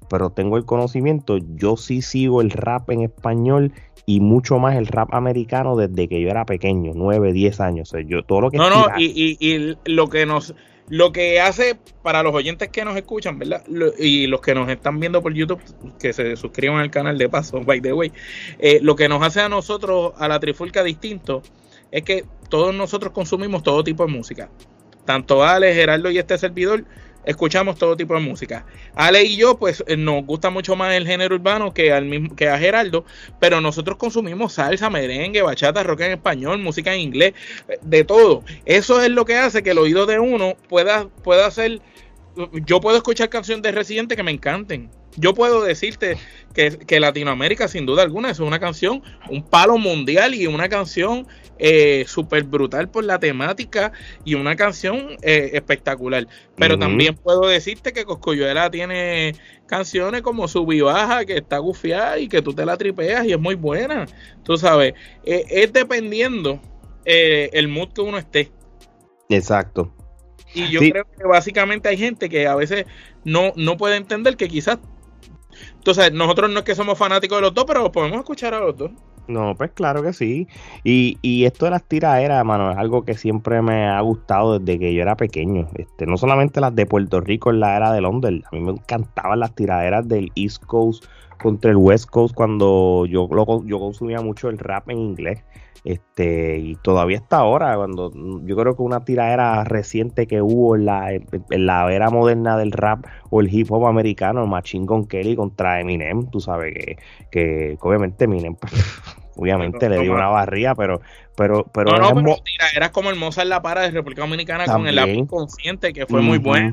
pero 0.09 0.31
tengo 0.31 0.57
el 0.57 0.65
conocimiento, 0.65 1.39
yo 1.39 1.77
sí 1.77 2.03
sigo 2.03 2.41
el 2.41 2.51
rap 2.51 2.91
en 2.91 3.03
español 3.03 3.73
y 4.07 4.21
mucho 4.21 4.59
más 4.59 4.77
el 4.77 4.87
rap 4.87 5.15
americano 5.15 5.77
desde 5.77 6.09
que 6.09 6.21
yo 6.21 6.29
era 6.29 6.45
pequeño, 6.45 6.93
9, 6.95 7.33
10 7.33 7.61
años. 7.61 7.89
O 7.89 7.97
sea, 7.97 8.07
yo 8.07 8.23
todo 8.23 8.43
lo 8.43 8.51
que 8.51 8.59
No, 8.59 8.69
no, 8.69 8.87
y, 8.99 9.05
y, 9.05 9.37
y 9.41 9.77
lo 9.87 10.09
que 10.09 10.27
nos 10.27 10.55
Lo 10.89 11.13
que 11.13 11.41
hace 11.41 11.79
para 12.03 12.23
los 12.23 12.35
oyentes 12.35 12.69
que 12.69 12.85
nos 12.85 12.97
escuchan, 12.97 13.39
¿verdad? 13.39 13.63
y 13.99 14.27
los 14.27 14.41
que 14.43 14.55
nos 14.55 14.69
están 14.69 15.01
viendo 15.01 15.23
por 15.23 15.33
YouTube, 15.33 15.61
que 15.99 16.13
se 16.13 16.37
suscriban 16.37 16.81
al 16.81 16.91
canal 16.91 17.17
de 17.17 17.29
paso, 17.31 17.61
by 17.63 17.81
the 17.81 17.95
way, 17.95 18.13
eh, 18.59 18.81
lo 18.83 18.95
que 18.95 19.09
nos 19.09 19.23
hace 19.23 19.41
a 19.41 19.49
nosotros, 19.49 20.13
a 20.19 20.29
la 20.29 20.39
Trifulca 20.39 20.85
distinto, 20.85 21.43
es 21.91 22.03
que 22.03 22.25
todos 22.49 22.75
nosotros 22.75 23.13
consumimos 23.13 23.63
todo 23.63 23.85
tipo 23.85 24.05
de 24.07 24.13
música. 24.13 24.51
Tanto 25.05 25.45
Ale, 25.45 25.75
Gerardo 25.75 26.11
y 26.11 26.19
este 26.19 26.39
servidor 26.39 26.85
escuchamos 27.25 27.77
todo 27.77 27.97
tipo 27.97 28.15
de 28.15 28.21
música. 28.21 28.67
Ale 28.95 29.25
y 29.25 29.37
yo, 29.37 29.59
pues 29.59 29.83
eh, 29.87 29.97
nos 29.97 30.25
gusta 30.25 30.51
mucho 30.51 30.77
más 30.77 30.95
el 30.95 31.07
género 31.07 31.35
urbano 31.35 31.73
que, 31.73 31.93
al 31.93 32.31
que 32.37 32.49
a 32.49 32.59
Geraldo, 32.59 33.05
pero 33.41 33.61
nosotros 33.61 33.97
consumimos 33.97 34.55
salsa, 34.55 34.91
merengue, 34.91 35.43
bachata, 35.43 35.83
rock 35.83 36.03
en 36.03 36.13
español, 36.13 36.59
música 36.59 36.95
en 36.95 37.01
inglés, 37.01 37.35
eh, 37.69 37.79
de 37.83 38.05
todo. 38.05 38.45
Eso 38.65 39.03
es 39.03 39.11
lo 39.11 39.25
que 39.25 39.37
hace 39.37 39.63
que 39.63 39.71
el 39.71 39.79
oído 39.79 40.07
de 40.07 40.19
uno 40.19 40.55
pueda, 40.69 41.09
pueda 41.23 41.51
ser... 41.51 41.81
Yo 42.67 42.81
puedo 42.81 42.97
escuchar 42.97 43.29
canciones 43.29 43.63
de 43.63 43.71
Residente 43.71 44.17
que 44.17 44.25
me 44.25 44.33
encanten 44.33 44.91
yo 45.17 45.35
puedo 45.35 45.63
decirte 45.63 46.17
que, 46.55 47.01
Latinoamérica, 47.01 47.69
sin 47.69 47.87
duda 47.87 48.03
alguna, 48.03 48.31
es 48.31 48.39
una 48.39 48.61
canción, 48.61 49.03
un 49.29 49.43
palo 49.43 49.77
mundial 49.77 50.35
y 50.35 50.47
una 50.47 50.69
canción 50.69 51.27
eh, 51.59 52.05
súper 52.07 52.45
brutal 52.45 52.89
por 52.89 53.05
la 53.05 53.19
temática 53.19 53.93
y 54.25 54.35
una 54.35 54.55
canción 54.57 55.17
eh, 55.23 55.51
espectacular. 55.55 56.27
Pero 56.57 56.79
también 56.79 57.17
puedo 57.17 57.49
decirte 57.49 57.93
que 57.93 58.05
Coscuyuela 58.05 58.71
tiene 58.71 59.35
canciones 59.67 60.23
como 60.23 60.47
Subibaja, 60.47 61.25
que 61.25 61.39
está 61.39 61.59
gufiada 61.59 62.19
y 62.19 62.29
que 62.29 62.43
tú 62.43 62.53
te 62.53 62.65
la 62.65 62.77
tripeas 62.77 63.27
y 63.27 63.33
es 63.33 63.41
muy 63.41 63.57
buena. 63.57 64.07
Tú 64.45 64.57
sabes, 64.57 64.95
eh, 65.25 65.45
es 65.49 65.73
dependiendo 65.73 66.61
el 67.05 67.69
mood 67.69 67.93
que 67.93 68.01
uno 68.01 68.17
esté. 68.19 68.51
Exacto. 69.29 69.93
Y 70.55 70.71
yo 70.71 70.81
creo 70.81 71.05
que 71.19 71.25
básicamente 71.25 71.89
hay 71.89 71.97
gente 71.97 72.29
que 72.29 72.47
a 72.47 72.55
veces 72.55 72.87
no, 73.25 73.53
no 73.57 73.77
puede 73.77 73.97
entender 73.97 74.37
que 74.37 74.47
quizás 74.47 74.79
entonces, 75.77 76.13
nosotros 76.13 76.51
no 76.51 76.61
es 76.61 76.65
que 76.65 76.75
somos 76.75 76.99
fanáticos 76.99 77.39
de 77.39 77.43
los 77.43 77.55
dos, 77.55 77.65
pero 77.67 77.91
podemos 77.93 78.19
escuchar 78.19 78.55
a 78.55 78.61
los 78.61 78.77
dos. 78.77 78.91
No, 79.27 79.55
pues 79.57 79.71
claro 79.73 80.03
que 80.03 80.13
sí. 80.13 80.49
Y, 80.83 81.19
y 81.23 81.47
esto 81.47 81.65
de 81.65 81.71
las 81.71 81.85
tiraderas, 81.85 82.45
mano, 82.45 82.71
es 82.71 82.77
algo 82.77 83.05
que 83.05 83.15
siempre 83.15 83.63
me 83.63 83.87
ha 83.87 84.01
gustado 84.01 84.59
desde 84.59 84.79
que 84.79 84.93
yo 84.93 85.03
era 85.03 85.17
pequeño. 85.17 85.67
Este, 85.75 86.07
no 86.07 86.17
solamente 86.17 86.61
las 86.61 86.75
de 86.75 86.85
Puerto 86.87 87.21
Rico 87.21 87.51
en 87.51 87.61
la 87.61 87.77
era 87.77 87.93
de 87.93 88.03
Londres, 88.03 88.43
a 88.45 88.55
mí 88.55 88.61
me 88.61 88.73
encantaban 88.73 89.41
las 89.41 89.55
tiraderas 89.55 90.07
del 90.07 90.31
East 90.35 90.65
Coast 90.65 91.05
contra 91.37 91.71
el 91.71 91.77
West 91.77 92.09
Coast 92.11 92.35
cuando 92.35 93.07
yo, 93.07 93.29
yo 93.65 93.79
consumía 93.79 94.21
mucho 94.21 94.49
el 94.49 94.59
rap 94.59 94.91
en 94.91 94.99
inglés. 94.99 95.45
Este, 95.85 96.57
y 96.57 96.77
todavía 96.77 97.19
hasta 97.19 97.37
ahora, 97.37 97.77
cuando 97.77 98.11
yo 98.47 98.57
creo 98.57 98.75
que 98.75 98.81
una 98.81 99.05
tiradera 99.05 99.65
reciente 99.65 100.27
que 100.27 100.41
hubo 100.41 100.77
en 100.77 100.87
la, 100.87 101.13
en 101.13 101.67
la 101.67 101.93
era 101.93 102.09
moderna 102.09 102.57
del 102.57 102.73
rap 102.73 103.05
o 103.29 103.43
el 103.43 103.53
hip 103.53 103.71
hop 103.71 103.87
americano, 103.87 104.47
Machine 104.47 104.87
Gun 104.87 105.07
Kelly 105.07 105.37
contra 105.37 105.81
Eminem, 105.81 106.31
tú 106.31 106.41
sabes 106.41 106.73
que, 106.73 106.97
que 107.31 107.77
obviamente 107.83 108.25
Eminem 108.25 108.57
obviamente 109.37 109.89
le 109.89 110.01
dio 110.01 110.15
una 110.15 110.29
barría, 110.29 110.75
pero 110.75 111.01
pero 111.37 111.65
pero 111.73 111.97
no, 111.99 112.13
no, 112.15 112.37
era 112.75 112.93
como 112.93 113.11
el 113.11 113.17
Mozart 113.17 113.49
La 113.49 113.61
Para 113.61 113.83
de 113.83 113.91
República 113.91 114.23
Dominicana 114.23 114.67
con 114.67 114.87
el 114.87 114.95
lápiz 114.95 115.27
consciente 115.27 115.93
que 115.93 116.07
fue 116.07 116.21
muy 116.21 116.39
buena. 116.39 116.73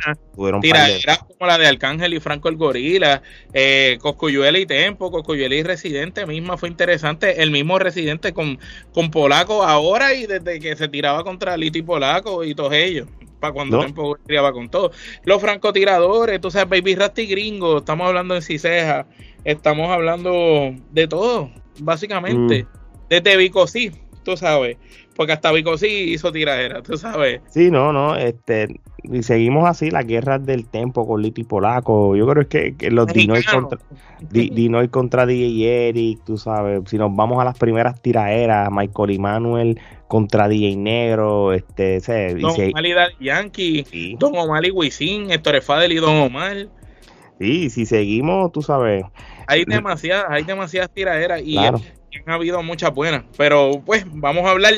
Era 0.63 1.17
como 1.17 1.47
la 1.47 1.57
de 1.57 1.67
Arcángel 1.67 2.13
y 2.13 2.19
Franco 2.19 2.49
el 2.49 2.57
Gorila 2.57 3.21
eh, 3.53 3.97
Coscuyuela 4.01 4.59
y 4.59 4.65
Tempo 4.65 5.11
Coscuyuela 5.11 5.55
y 5.55 5.63
Residente 5.63 6.25
misma 6.25 6.57
fue 6.57 6.69
interesante. 6.69 7.41
El 7.41 7.51
mismo 7.51 7.79
Residente 7.79 8.33
con, 8.33 8.59
con 8.93 9.09
Polaco 9.09 9.63
ahora 9.63 10.13
y 10.13 10.27
desde 10.27 10.59
que 10.59 10.75
se 10.75 10.87
tiraba 10.87 11.23
contra 11.23 11.57
Lito 11.57 11.77
y 11.77 11.83
Polaco 11.83 12.43
y 12.43 12.53
todos 12.53 12.73
ellos 12.73 13.07
para 13.39 13.53
cuando 13.53 13.79
Tempo 13.79 14.15
tiraba 14.27 14.53
con 14.53 14.69
todo. 14.69 14.91
Los 15.23 15.41
francotiradores 15.41 16.39
tú 16.39 16.51
sabes 16.51 16.69
Baby 16.69 16.95
Rasty 16.95 17.25
Gringo 17.25 17.79
estamos 17.79 18.07
hablando 18.07 18.35
de 18.35 18.41
Ciseja 18.41 19.07
estamos 19.43 19.89
hablando 19.89 20.75
de 20.91 21.07
todo 21.07 21.49
básicamente. 21.79 22.63
Mm. 22.63 22.67
Desde 23.09 23.37
Vicosí, 23.37 23.91
tú 24.23 24.37
sabes. 24.37 24.77
Porque 25.15 25.33
hasta 25.33 25.51
Vicosí 25.51 26.13
hizo 26.13 26.31
tiradera, 26.31 26.81
tú 26.81 26.97
sabes. 26.97 27.41
Sí, 27.49 27.69
no, 27.69 27.91
no, 27.91 28.15
este, 28.15 28.79
y 29.03 29.23
seguimos 29.23 29.69
así 29.69 29.91
las 29.91 30.07
guerras 30.07 30.45
del 30.45 30.65
tempo 30.65 31.05
con 31.05 31.21
Lito 31.21 31.41
y 31.41 31.43
Polaco. 31.43 32.15
Yo 32.15 32.25
creo 32.27 32.47
que, 32.47 32.75
que 32.75 32.89
los 32.89 33.07
Dinoy 33.07 33.43
contra, 33.43 33.77
Dinoy 34.29 34.87
contra 34.87 35.25
DJ 35.25 35.89
Eric, 35.89 36.23
tú 36.25 36.37
sabes. 36.37 36.81
Si 36.89 36.97
nos 36.97 37.15
vamos 37.15 37.39
a 37.41 37.45
las 37.45 37.57
primeras 37.57 38.01
tiraderas, 38.01 38.69
Michael 38.71 39.11
y 39.11 39.19
Manuel 39.19 39.79
contra 40.07 40.47
DJ 40.47 40.77
Negro, 40.77 41.53
este, 41.53 41.97
ese, 41.97 42.35
Don 42.35 42.51
Omar 42.51 42.85
y 43.19 43.25
Yankee, 43.25 44.15
Don 44.17 44.35
Omar 44.35 44.65
y 44.65 44.71
Wisin, 44.71 45.31
Héctor 45.31 45.61
Fadel 45.61 45.91
y 45.91 45.97
Don 45.97 46.17
Omar. 46.17 46.67
Sí, 47.39 47.69
si 47.69 47.85
seguimos, 47.85 48.51
tú 48.51 48.61
sabes, 48.61 49.03
hay 49.47 49.65
demasiadas, 49.65 50.25
hay 50.29 50.43
demasiadas 50.43 50.91
tiraderas 50.93 51.41
y 51.43 51.57
han 52.19 52.33
habido 52.33 52.61
muchas 52.63 52.93
buenas. 52.93 53.23
Pero 53.37 53.81
pues 53.85 54.05
vamos 54.07 54.45
a 54.45 54.51
hablar, 54.51 54.73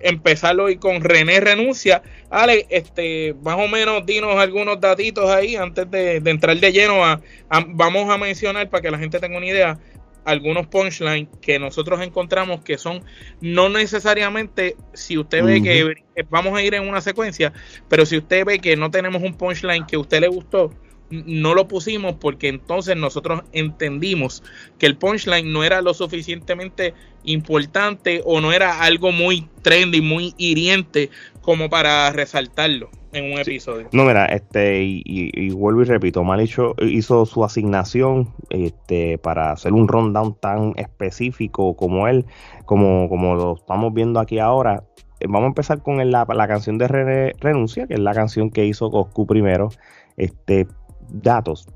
empezar 0.00 0.58
hoy 0.58 0.76
con 0.76 1.00
René 1.00 1.40
Renuncia. 1.40 2.02
Ale, 2.30 2.66
este, 2.70 3.34
más 3.42 3.56
o 3.58 3.68
menos 3.68 4.04
dinos 4.06 4.36
algunos 4.36 4.80
datitos 4.80 5.30
ahí 5.30 5.56
antes 5.56 5.90
de, 5.90 6.16
entrar 6.16 6.56
de 6.56 6.72
lleno 6.72 7.04
a, 7.04 7.20
vamos 7.68 8.10
a 8.10 8.18
mencionar 8.18 8.68
para 8.68 8.82
que 8.82 8.90
la 8.90 8.98
gente 8.98 9.18
tenga 9.18 9.36
una 9.36 9.46
idea 9.46 9.78
algunos 10.24 10.66
punchlines 10.66 11.28
que 11.40 11.58
nosotros 11.58 12.02
encontramos 12.02 12.60
que 12.60 12.76
son 12.76 13.02
no 13.40 13.70
necesariamente 13.70 14.76
si 14.92 15.16
usted 15.16 15.42
ve 15.42 15.62
que 15.62 16.24
vamos 16.28 16.56
a 16.58 16.62
ir 16.62 16.74
en 16.74 16.86
una 16.86 17.00
secuencia, 17.00 17.54
pero 17.88 18.04
si 18.04 18.18
usted 18.18 18.44
ve 18.44 18.58
que 18.58 18.76
no 18.76 18.90
tenemos 18.90 19.22
un 19.22 19.34
punchline 19.34 19.86
que 19.86 19.96
a 19.96 20.00
usted 20.00 20.20
le 20.20 20.28
gustó, 20.28 20.70
no 21.10 21.54
lo 21.54 21.68
pusimos 21.68 22.14
porque 22.16 22.48
entonces 22.48 22.96
nosotros 22.96 23.42
entendimos 23.52 24.42
que 24.78 24.86
el 24.86 24.96
punchline 24.96 25.52
no 25.52 25.64
era 25.64 25.80
lo 25.80 25.94
suficientemente 25.94 26.94
importante 27.24 28.22
o 28.24 28.40
no 28.40 28.52
era 28.52 28.82
algo 28.82 29.12
muy 29.12 29.48
trendy, 29.62 30.00
muy 30.00 30.34
hiriente 30.36 31.10
como 31.42 31.70
para 31.70 32.10
resaltarlo 32.12 32.90
en 33.12 33.32
un 33.32 33.38
episodio. 33.38 33.88
No, 33.92 34.04
mira, 34.04 34.26
este, 34.26 34.82
y, 34.84 35.50
vuelvo 35.50 35.82
y 35.82 35.84
repito, 35.84 36.22
Mal 36.24 36.42
hizo, 36.42 36.74
hizo 36.80 37.24
su 37.26 37.44
asignación 37.44 38.34
este, 38.50 39.18
para 39.18 39.52
hacer 39.52 39.72
un 39.72 39.88
rundown 39.88 40.36
tan 40.38 40.74
específico 40.76 41.74
como 41.74 42.06
él, 42.06 42.26
como, 42.66 43.08
como 43.08 43.34
lo 43.34 43.56
estamos 43.56 43.94
viendo 43.94 44.20
aquí 44.20 44.38
ahora. 44.38 44.84
Eh, 45.20 45.26
vamos 45.26 45.44
a 45.44 45.48
empezar 45.48 45.82
con 45.82 45.96
la, 46.10 46.26
la 46.28 46.48
canción 46.48 46.78
de 46.78 47.32
Renuncia, 47.40 47.86
que 47.86 47.94
es 47.94 48.00
la 48.00 48.14
canción 48.14 48.50
que 48.50 48.66
hizo 48.66 48.90
Coscu 48.90 49.26
primero. 49.26 49.70
Este, 50.16 50.66
datos. 51.10 51.68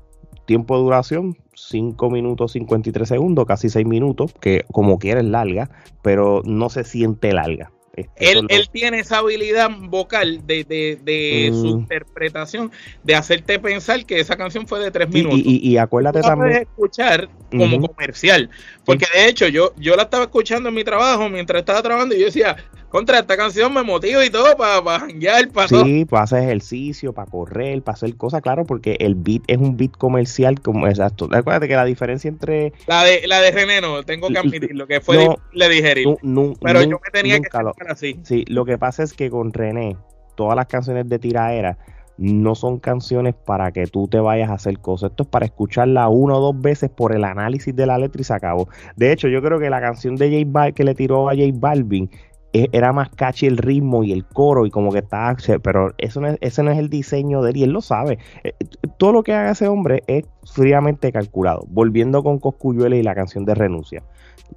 Tiempo 0.45 0.75
de 0.75 0.83
duración, 0.83 1.37
5 1.55 2.09
minutos 2.09 2.51
53 2.53 3.07
segundos, 3.07 3.45
casi 3.45 3.69
6 3.69 3.85
minutos, 3.85 4.33
que 4.39 4.65
como 4.71 4.99
quieres 4.99 5.23
larga, 5.23 5.69
pero 6.01 6.41
no 6.45 6.69
se 6.69 6.83
siente 6.83 7.31
larga. 7.31 7.71
Él, 8.15 8.47
él, 8.49 8.69
tiene 8.71 8.99
esa 8.99 9.19
habilidad 9.19 9.69
vocal 9.69 10.41
de, 10.47 10.63
de, 10.63 10.97
de 11.03 11.51
su 11.51 11.65
mm. 11.65 11.79
interpretación 11.81 12.71
de 13.03 13.13
hacerte 13.13 13.59
pensar 13.59 14.03
que 14.07 14.19
esa 14.19 14.35
canción 14.35 14.65
fue 14.65 14.79
de 14.79 14.89
tres 14.89 15.09
minutos. 15.09 15.39
Y, 15.43 15.59
y, 15.61 15.77
acuérdate 15.77 16.21
también. 16.21 16.63
escuchar 16.63 17.29
como 17.51 17.87
comercial. 17.87 18.49
Porque 18.83 19.05
de 19.13 19.27
hecho, 19.27 19.47
yo, 19.47 19.75
yo 19.77 19.95
la 19.95 20.03
estaba 20.03 20.23
escuchando 20.23 20.69
en 20.69 20.75
mi 20.75 20.83
trabajo 20.83 21.29
mientras 21.29 21.59
estaba 21.59 21.83
trabajando 21.83 22.15
y 22.15 22.19
yo 22.19 22.25
decía, 22.25 22.55
contra 22.93 23.17
esta 23.17 23.35
canción 23.35 23.73
me 23.73 23.81
motiva 23.81 24.23
y 24.23 24.29
todo 24.29 24.55
para 24.55 24.83
para 24.83 25.07
para 25.51 25.67
Sí, 25.67 26.05
para 26.05 26.25
hacer 26.25 26.43
ejercicio, 26.43 27.11
para 27.11 27.29
correr, 27.29 27.81
para 27.81 27.95
hacer 27.95 28.15
cosas, 28.15 28.43
claro, 28.43 28.65
porque 28.65 28.97
el 28.99 29.15
beat 29.15 29.41
es 29.47 29.57
un 29.57 29.75
beat 29.75 29.97
comercial 29.97 30.61
como 30.61 30.87
exacto. 30.87 31.27
Acuérdate 31.31 31.67
que 31.67 31.75
la 31.75 31.85
diferencia 31.85 32.29
entre 32.29 32.71
la 32.85 33.03
de 33.03 33.25
la 33.25 33.41
de 33.41 33.49
René 33.49 33.81
no, 33.81 34.03
tengo 34.03 34.27
que 34.27 34.37
admitirlo, 34.37 34.85
que 34.85 35.01
fue 35.01 35.27
le 35.53 35.69
dije, 35.69 36.03
pero 36.61 36.83
yo 36.83 36.99
me 37.03 37.09
tenía 37.11 37.39
que 37.39 37.47
hacer 37.47 37.89
así. 37.89 38.19
Sí, 38.21 38.45
lo 38.47 38.63
que 38.63 38.77
pasa 38.77 39.01
es 39.01 39.13
que 39.13 39.31
con 39.31 39.53
René 39.53 39.97
todas 40.35 40.55
las 40.55 40.67
canciones 40.67 41.09
de 41.09 41.17
tiraera 41.17 41.79
no 42.19 42.53
son 42.53 42.77
canciones 42.77 43.33
para 43.33 43.71
que 43.71 43.87
tú 43.87 44.07
te 44.07 44.19
vayas 44.19 44.51
a 44.51 44.53
hacer 44.53 44.77
cosas. 44.77 45.09
Esto 45.09 45.23
es 45.23 45.29
para 45.29 45.47
escucharla 45.47 46.07
una 46.09 46.35
o 46.35 46.41
dos 46.41 46.61
veces 46.61 46.91
por 46.91 47.15
el 47.15 47.23
análisis 47.23 47.75
de 47.75 47.87
la 47.87 47.97
letra 47.97 48.21
y 48.21 48.23
se 48.23 48.33
acabó. 48.35 48.69
De 48.95 49.11
hecho, 49.11 49.29
yo 49.29 49.41
creo 49.41 49.57
que 49.57 49.71
la 49.71 49.81
canción 49.81 50.15
de 50.15 50.29
J 50.29 50.43
Balvin 50.45 50.75
que 50.75 50.83
le 50.83 50.93
tiró 50.93 51.27
a 51.27 51.33
J 51.33 51.47
Balvin 51.55 52.11
era 52.53 52.93
más 52.93 53.09
catchy 53.09 53.47
el 53.47 53.57
ritmo 53.57 54.03
y 54.03 54.11
el 54.11 54.25
coro 54.25 54.65
y 54.65 54.69
como 54.69 54.91
que 54.91 54.99
está, 54.99 55.35
pero 55.63 55.93
eso 55.97 56.21
no 56.21 56.27
es, 56.27 56.37
ese 56.41 56.61
no 56.63 56.71
es 56.71 56.77
el 56.77 56.89
diseño 56.89 57.41
de 57.41 57.51
él 57.51 57.57
y 57.57 57.63
él 57.63 57.71
lo 57.71 57.81
sabe. 57.81 58.19
Eh, 58.43 58.53
todo 58.97 59.11
lo 59.11 59.23
que 59.23 59.33
haga 59.33 59.51
ese 59.51 59.67
hombre 59.67 60.03
es 60.07 60.25
fríamente 60.43 61.11
calculado. 61.11 61.65
Volviendo 61.69 62.23
con 62.23 62.39
Coscuyuela 62.39 62.95
y 62.95 63.03
la 63.03 63.15
canción 63.15 63.45
de 63.45 63.55
Renuncia. 63.55 64.03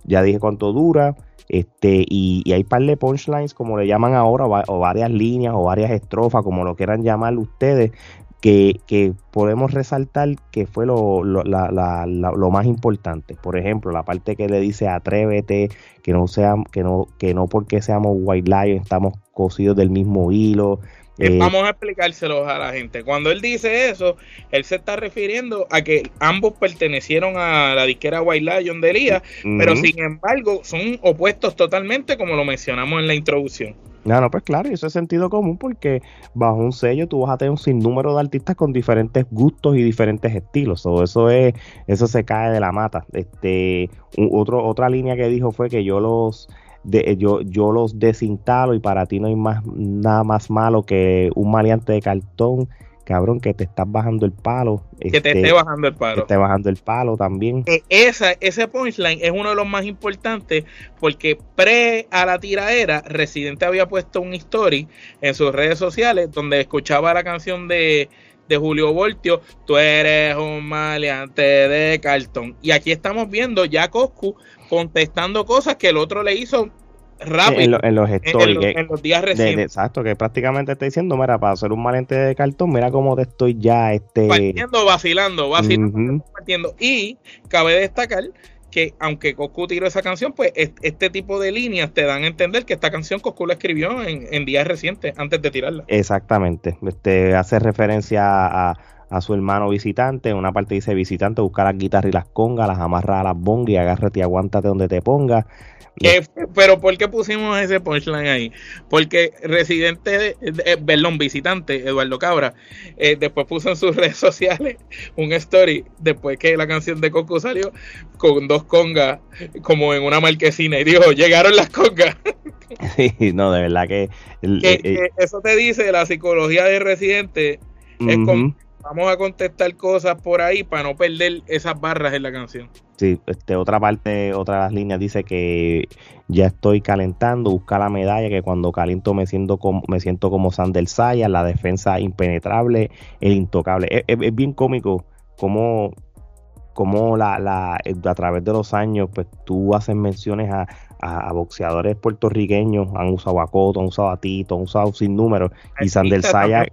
Ya 0.04 0.22
dije 0.22 0.38
cuánto 0.38 0.72
dura, 0.72 1.16
este, 1.48 2.04
y, 2.08 2.50
hay 2.52 2.64
par 2.64 2.82
de 2.82 2.96
punchlines, 2.96 3.54
como 3.54 3.78
le 3.78 3.86
llaman 3.86 4.14
ahora, 4.14 4.46
o 4.46 4.78
varias 4.78 5.10
líneas 5.10 5.54
o 5.56 5.64
varias 5.64 5.90
estrofas, 5.90 6.42
como 6.42 6.64
lo 6.64 6.74
quieran 6.74 7.02
llamar 7.02 7.36
ustedes, 7.38 7.92
que, 8.86 9.12
podemos 9.32 9.72
resaltar 9.72 10.36
que 10.52 10.66
fue 10.66 10.86
lo, 10.86 11.24
lo, 11.24 12.50
más 12.50 12.66
importante. 12.66 13.34
Por 13.34 13.58
ejemplo, 13.58 13.90
la 13.90 14.04
parte 14.04 14.36
que 14.36 14.48
le 14.48 14.60
dice 14.60 14.88
atrévete, 14.88 15.68
que 16.02 16.12
no 16.12 16.28
sea, 16.28 16.54
que 16.70 16.82
no, 16.82 17.08
que 17.18 17.34
no 17.34 17.48
porque 17.48 17.82
seamos 17.82 18.16
white 18.18 18.48
lion 18.48 18.82
estamos 18.82 19.14
cosidos 19.32 19.76
del 19.76 19.90
mismo 19.90 20.30
hilo. 20.30 20.80
Eh, 21.18 21.38
vamos 21.38 21.64
a 21.64 21.70
explicárselos 21.70 22.46
a 22.46 22.58
la 22.58 22.72
gente. 22.72 23.02
Cuando 23.02 23.30
él 23.30 23.40
dice 23.40 23.88
eso, 23.88 24.16
él 24.52 24.64
se 24.64 24.76
está 24.76 24.96
refiriendo 24.96 25.66
a 25.70 25.82
que 25.82 26.10
ambos 26.20 26.52
pertenecieron 26.52 27.38
a 27.38 27.74
la 27.74 27.84
disquera 27.84 28.20
White 28.20 28.60
Lion 28.60 28.82
de 28.82 28.90
Elías, 28.90 29.22
pero 29.42 29.76
sin 29.76 29.98
embargo 29.98 30.60
son 30.62 30.98
opuestos 31.00 31.56
totalmente, 31.56 32.18
como 32.18 32.36
lo 32.36 32.44
mencionamos 32.44 33.00
en 33.00 33.06
la 33.06 33.14
introducción. 33.14 33.74
No, 34.06 34.20
no, 34.20 34.30
pues 34.30 34.44
claro, 34.44 34.70
y 34.70 34.74
eso 34.74 34.86
es 34.86 34.92
sentido 34.92 35.28
común 35.28 35.58
porque 35.58 36.00
bajo 36.32 36.54
un 36.54 36.72
sello 36.72 37.08
tú 37.08 37.20
vas 37.20 37.30
a 37.30 37.38
tener 37.38 37.50
un 37.50 37.58
sinnúmero 37.58 38.14
de 38.14 38.20
artistas 38.20 38.54
con 38.54 38.72
diferentes 38.72 39.26
gustos 39.32 39.76
y 39.76 39.82
diferentes 39.82 40.32
estilos. 40.32 40.86
O 40.86 41.02
eso 41.02 41.28
es, 41.28 41.54
eso 41.88 42.06
se 42.06 42.24
cae 42.24 42.52
de 42.52 42.60
la 42.60 42.70
mata. 42.70 43.04
Este, 43.12 43.90
otro, 44.30 44.64
otra 44.64 44.88
línea 44.88 45.16
que 45.16 45.28
dijo 45.28 45.50
fue 45.50 45.68
que 45.68 45.82
yo 45.82 45.98
los 45.98 46.48
de, 46.84 47.16
yo, 47.18 47.40
yo 47.40 47.72
los 47.72 47.98
desinstalo 47.98 48.74
y 48.74 48.78
para 48.78 49.06
ti 49.06 49.18
no 49.18 49.26
hay 49.26 49.34
más 49.34 49.66
nada 49.66 50.22
más 50.22 50.50
malo 50.50 50.84
que 50.84 51.30
un 51.34 51.50
maleante 51.50 51.92
de 51.92 52.00
cartón 52.00 52.68
cabrón, 53.06 53.40
que 53.40 53.54
te 53.54 53.64
estás 53.64 53.86
bajando 53.88 54.26
el 54.26 54.32
palo. 54.32 54.82
Que 55.00 55.12
te 55.12 55.16
esté 55.18 55.40
este, 55.40 55.52
bajando 55.52 55.88
el 55.88 55.94
palo. 55.94 56.14
Que 56.16 56.20
esté 56.22 56.36
bajando 56.36 56.68
el 56.68 56.76
palo 56.76 57.16
también. 57.16 57.62
E, 57.66 57.82
esa, 57.88 58.32
ese 58.40 58.66
punchline 58.66 59.20
es 59.22 59.30
uno 59.30 59.50
de 59.50 59.54
los 59.54 59.66
más 59.66 59.84
importantes 59.84 60.64
porque 60.98 61.38
pre 61.54 62.08
a 62.10 62.26
la 62.26 62.38
tiraera, 62.38 63.02
Residente 63.06 63.64
había 63.64 63.88
puesto 63.88 64.20
un 64.20 64.34
story 64.34 64.88
en 65.20 65.34
sus 65.34 65.54
redes 65.54 65.78
sociales 65.78 66.32
donde 66.32 66.60
escuchaba 66.60 67.14
la 67.14 67.22
canción 67.22 67.68
de, 67.68 68.10
de 68.48 68.56
Julio 68.56 68.92
Voltio, 68.92 69.40
tú 69.66 69.76
eres 69.76 70.36
un 70.36 70.68
maleante 70.68 71.42
de 71.42 72.00
cartón. 72.00 72.56
Y 72.60 72.72
aquí 72.72 72.90
estamos 72.90 73.30
viendo 73.30 73.64
ya 73.64 73.88
Coscu 73.88 74.36
contestando 74.68 75.46
cosas 75.46 75.76
que 75.76 75.90
el 75.90 75.96
otro 75.96 76.24
le 76.24 76.34
hizo 76.34 76.70
rápido 77.20 77.78
en, 77.82 77.94
los 77.94 78.10
en, 78.10 78.86
los 78.86 79.02
días 79.02 79.22
recientes. 79.22 79.64
exacto, 79.66 80.02
que 80.02 80.16
prácticamente 80.16 80.72
está 80.72 80.84
diciendo, 80.84 81.16
mira, 81.16 81.38
para 81.38 81.52
hacer 81.52 81.72
un 81.72 81.82
malente 81.82 82.14
de 82.14 82.34
cartón, 82.34 82.72
mira 82.72 82.90
cómo 82.90 83.16
te 83.16 83.22
estoy 83.22 83.56
ya 83.58 83.92
este 83.92 84.28
partiendo, 84.28 84.84
vacilando, 84.84 85.48
vacilando, 85.48 86.24
Y 86.78 87.18
cabe 87.48 87.74
destacar 87.74 88.24
que 88.70 88.94
aunque 88.98 89.34
Coscu 89.34 89.66
tiró 89.66 89.86
esa 89.86 90.02
canción, 90.02 90.32
pues 90.32 90.52
este 90.54 91.08
tipo 91.08 91.40
de 91.40 91.52
líneas 91.52 91.92
te 91.94 92.02
dan 92.02 92.24
a 92.24 92.26
entender 92.26 92.66
que 92.66 92.74
esta 92.74 92.90
canción 92.90 93.20
Coscu 93.20 93.46
la 93.46 93.54
escribió 93.54 94.02
en, 94.02 94.44
días 94.44 94.66
recientes, 94.66 95.18
antes 95.18 95.40
de 95.40 95.50
tirarla. 95.50 95.84
Exactamente. 95.88 96.76
Este 96.86 97.34
hace 97.34 97.58
referencia 97.58 98.24
a, 98.24 98.78
a 99.08 99.20
su 99.20 99.34
hermano 99.34 99.68
visitante. 99.68 100.30
En 100.30 100.36
una 100.36 100.52
parte 100.52 100.74
dice 100.74 100.94
visitante, 100.94 101.40
busca 101.40 101.64
las 101.64 101.78
guitarras 101.78 102.10
y 102.10 102.12
las 102.12 102.26
congas, 102.26 102.68
las 102.68 102.78
amarra 102.78 103.20
a 103.20 103.24
las 103.24 103.36
bongas 103.36 103.70
y 103.70 103.76
agárrate 103.76 104.20
y 104.20 104.22
aguántate 104.22 104.68
donde 104.68 104.88
te 104.88 105.00
pongas 105.00 105.46
pero 106.54 106.80
¿por 106.80 106.96
qué 106.98 107.08
pusimos 107.08 107.58
ese 107.58 107.80
punchline 107.80 108.26
ahí? 108.26 108.52
Porque 108.90 109.32
residente, 109.42 110.36
eh, 110.40 110.76
perdón, 110.84 111.18
visitante, 111.18 111.88
Eduardo 111.88 112.18
Cabra, 112.18 112.54
eh, 112.98 113.16
después 113.18 113.46
puso 113.46 113.70
en 113.70 113.76
sus 113.76 113.96
redes 113.96 114.16
sociales 114.16 114.76
un 115.16 115.32
story 115.32 115.84
después 115.98 116.38
que 116.38 116.56
la 116.56 116.66
canción 116.66 117.00
de 117.00 117.10
Coco 117.10 117.40
salió 117.40 117.72
con 118.18 118.46
dos 118.46 118.64
congas 118.64 119.20
como 119.62 119.94
en 119.94 120.02
una 120.02 120.20
marquesina 120.20 120.78
y 120.78 120.84
dijo, 120.84 121.12
llegaron 121.12 121.56
las 121.56 121.70
congas. 121.70 122.16
Sí, 122.96 123.14
no, 123.32 123.52
de 123.52 123.62
verdad 123.62 123.86
que... 123.86 124.10
Eh, 124.42 125.08
eso 125.18 125.40
te 125.40 125.54
dice 125.54 125.92
la 125.92 126.04
psicología 126.04 126.64
de 126.64 126.80
residente. 126.80 127.60
Es 128.00 128.16
como 128.16 128.56
vamos 128.86 129.10
a 129.10 129.16
contestar 129.16 129.74
cosas 129.76 130.14
por 130.22 130.40
ahí 130.40 130.62
para 130.62 130.84
no 130.84 130.96
perder 130.96 131.42
esas 131.48 131.78
barras 131.80 132.14
en 132.14 132.22
la 132.22 132.32
canción. 132.32 132.70
Sí, 132.96 133.20
este, 133.26 133.56
otra 133.56 133.80
parte, 133.80 134.32
otra 134.32 134.54
de 134.54 134.60
las 134.62 134.72
líneas 134.72 135.00
dice 135.00 135.24
que 135.24 135.88
ya 136.28 136.46
estoy 136.46 136.80
calentando, 136.80 137.50
busca 137.50 137.78
la 137.78 137.90
medalla, 137.90 138.28
que 138.28 138.42
cuando 138.42 138.72
caliento 138.72 139.12
me 139.12 139.26
siento 139.26 139.58
como, 139.58 139.82
me 139.88 140.00
siento 140.00 140.30
como 140.30 140.52
Sander 140.52 140.86
Saya, 140.86 141.28
la 141.28 141.44
defensa 141.44 141.98
impenetrable, 141.98 142.90
el 143.20 143.32
intocable. 143.32 144.04
Es, 144.06 144.34
bien 144.34 144.52
cómico 144.52 145.04
cómo, 145.36 145.92
cómo 146.72 147.16
la, 147.16 147.38
la, 147.38 147.74
a 147.74 148.14
través 148.14 148.44
de 148.44 148.52
los 148.52 148.72
años, 148.72 149.10
pues 149.12 149.26
tú 149.44 149.74
haces 149.74 149.96
menciones 149.96 150.50
a, 150.52 150.66
a, 151.00 151.32
boxeadores 151.32 151.96
puertorriqueños, 151.96 152.88
han 152.94 153.08
usado 153.08 153.40
a 153.40 153.50
Coto, 153.50 153.80
han 153.80 153.86
usado 153.86 154.10
a 154.10 154.20
Tito, 154.20 154.56
han 154.56 154.62
usado 154.62 154.92
sin 154.92 155.16
números. 155.16 155.50
Y 155.80 155.88
Sander 155.88 156.22
Saya. 156.22 156.66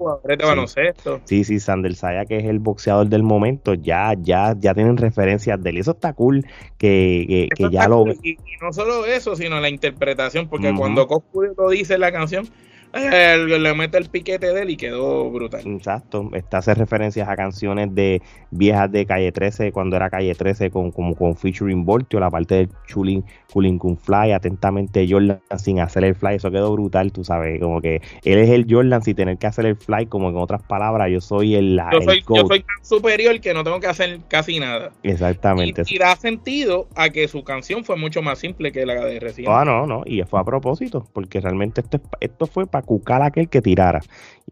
Sí, 1.26 1.44
sí, 1.44 1.60
Sander 1.60 1.96
Saya, 1.96 2.26
que 2.26 2.38
es 2.38 2.46
el 2.46 2.60
boxeador 2.60 3.08
del 3.08 3.24
momento, 3.24 3.74
ya, 3.74 4.14
ya, 4.20 4.56
ya 4.58 4.74
tienen 4.74 4.98
referencias 4.98 5.62
de 5.62 5.70
él. 5.70 5.78
Eso 5.78 5.92
está 5.92 6.14
cool 6.14 6.46
que, 6.78 7.50
que, 7.56 7.70
ya 7.70 7.88
lo. 7.88 8.06
Y, 8.08 8.38
no 8.62 8.72
solo 8.72 9.06
eso, 9.06 9.36
sino 9.36 9.60
la 9.60 9.70
interpretación, 9.70 10.48
porque 10.48 10.74
cuando 10.74 11.08
Coscu 11.08 11.44
lo 11.58 11.70
dice 11.70 11.96
en 11.96 12.02
la 12.02 12.12
canción 12.12 12.48
le 12.94 13.74
mete 13.74 13.98
el 13.98 14.10
piquete 14.10 14.54
de 14.54 14.62
él 14.62 14.70
y 14.70 14.78
quedó 14.78 15.30
brutal. 15.32 15.62
Exacto, 15.66 16.30
está 16.34 16.60
hace 16.60 16.76
referencias 16.76 17.28
a 17.28 17.36
canciones 17.36 17.94
de 17.94 18.22
viejas 18.52 18.92
de 18.92 19.06
Calle 19.06 19.32
13, 19.32 19.72
cuando 19.72 19.96
era 19.96 20.10
Calle 20.10 20.36
13 20.36 20.70
con, 20.70 20.92
como 20.92 21.16
con 21.16 21.36
featuring 21.36 21.86
Voltio, 21.86 22.20
la 22.20 22.30
parte 22.30 22.56
de 22.56 22.70
Chulin 22.88 23.24
Culin 23.52 23.78
Kun 23.78 23.98
Fly, 23.98 24.32
atentamente 24.32 25.08
Jordan 25.10 25.42
sin 25.58 25.80
hacer 25.80 26.04
el 26.04 26.16
fly, 26.16 26.36
eso 26.36 26.52
quedó 26.52 26.72
brutal, 26.72 27.12
tú 27.12 27.24
sabes, 27.24 27.60
como 27.60 27.82
que 27.82 28.02
él 28.24 28.40
es 28.40 28.50
el 28.50 28.66
Jordan 28.70 29.02
sin 29.02 29.16
tener 29.16 29.38
que 29.38 29.48
hacer 29.48 29.66
el 29.66 29.76
fly, 29.76 30.06
como 30.06 30.30
en 30.30 30.38
otras 30.38 30.62
palabras, 30.64 31.10
yo 31.12 31.22
soy 31.22 31.56
el, 31.56 31.80
yo, 31.92 32.02
soy, 32.02 32.24
yo 32.28 32.48
soy 32.48 32.60
tan 32.62 32.86
superior 32.86 33.40
que 33.40 33.54
no 33.54 33.64
tengo 33.64 33.80
que 33.80 33.88
hacer 33.88 34.20
casi 34.28 34.60
nada. 34.60 34.92
Exactamente. 35.04 35.84
Y, 35.88 35.98
da 35.98 36.16
sentido 36.16 36.88
a 36.96 37.10
que 37.10 37.28
su 37.28 37.44
canción 37.44 37.84
fue 37.84 37.96
mucho 37.96 38.22
más 38.22 38.40
simple 38.40 38.72
que 38.72 38.86
la 38.86 39.06
de 39.06 39.20
recién. 39.20 39.48
Ah, 39.50 39.64
no, 39.66 39.88
no, 39.88 40.04
y 40.06 40.22
fue 40.24 40.40
a 40.40 40.44
propósito, 40.44 41.08
porque 41.14 41.40
realmente 41.40 41.82
esto, 41.82 42.00
esto 42.20 42.48
fue 42.48 42.68
para 42.68 42.83
cucar 42.84 43.22
aquel 43.22 43.50
que 43.50 43.62
tirara. 43.62 44.02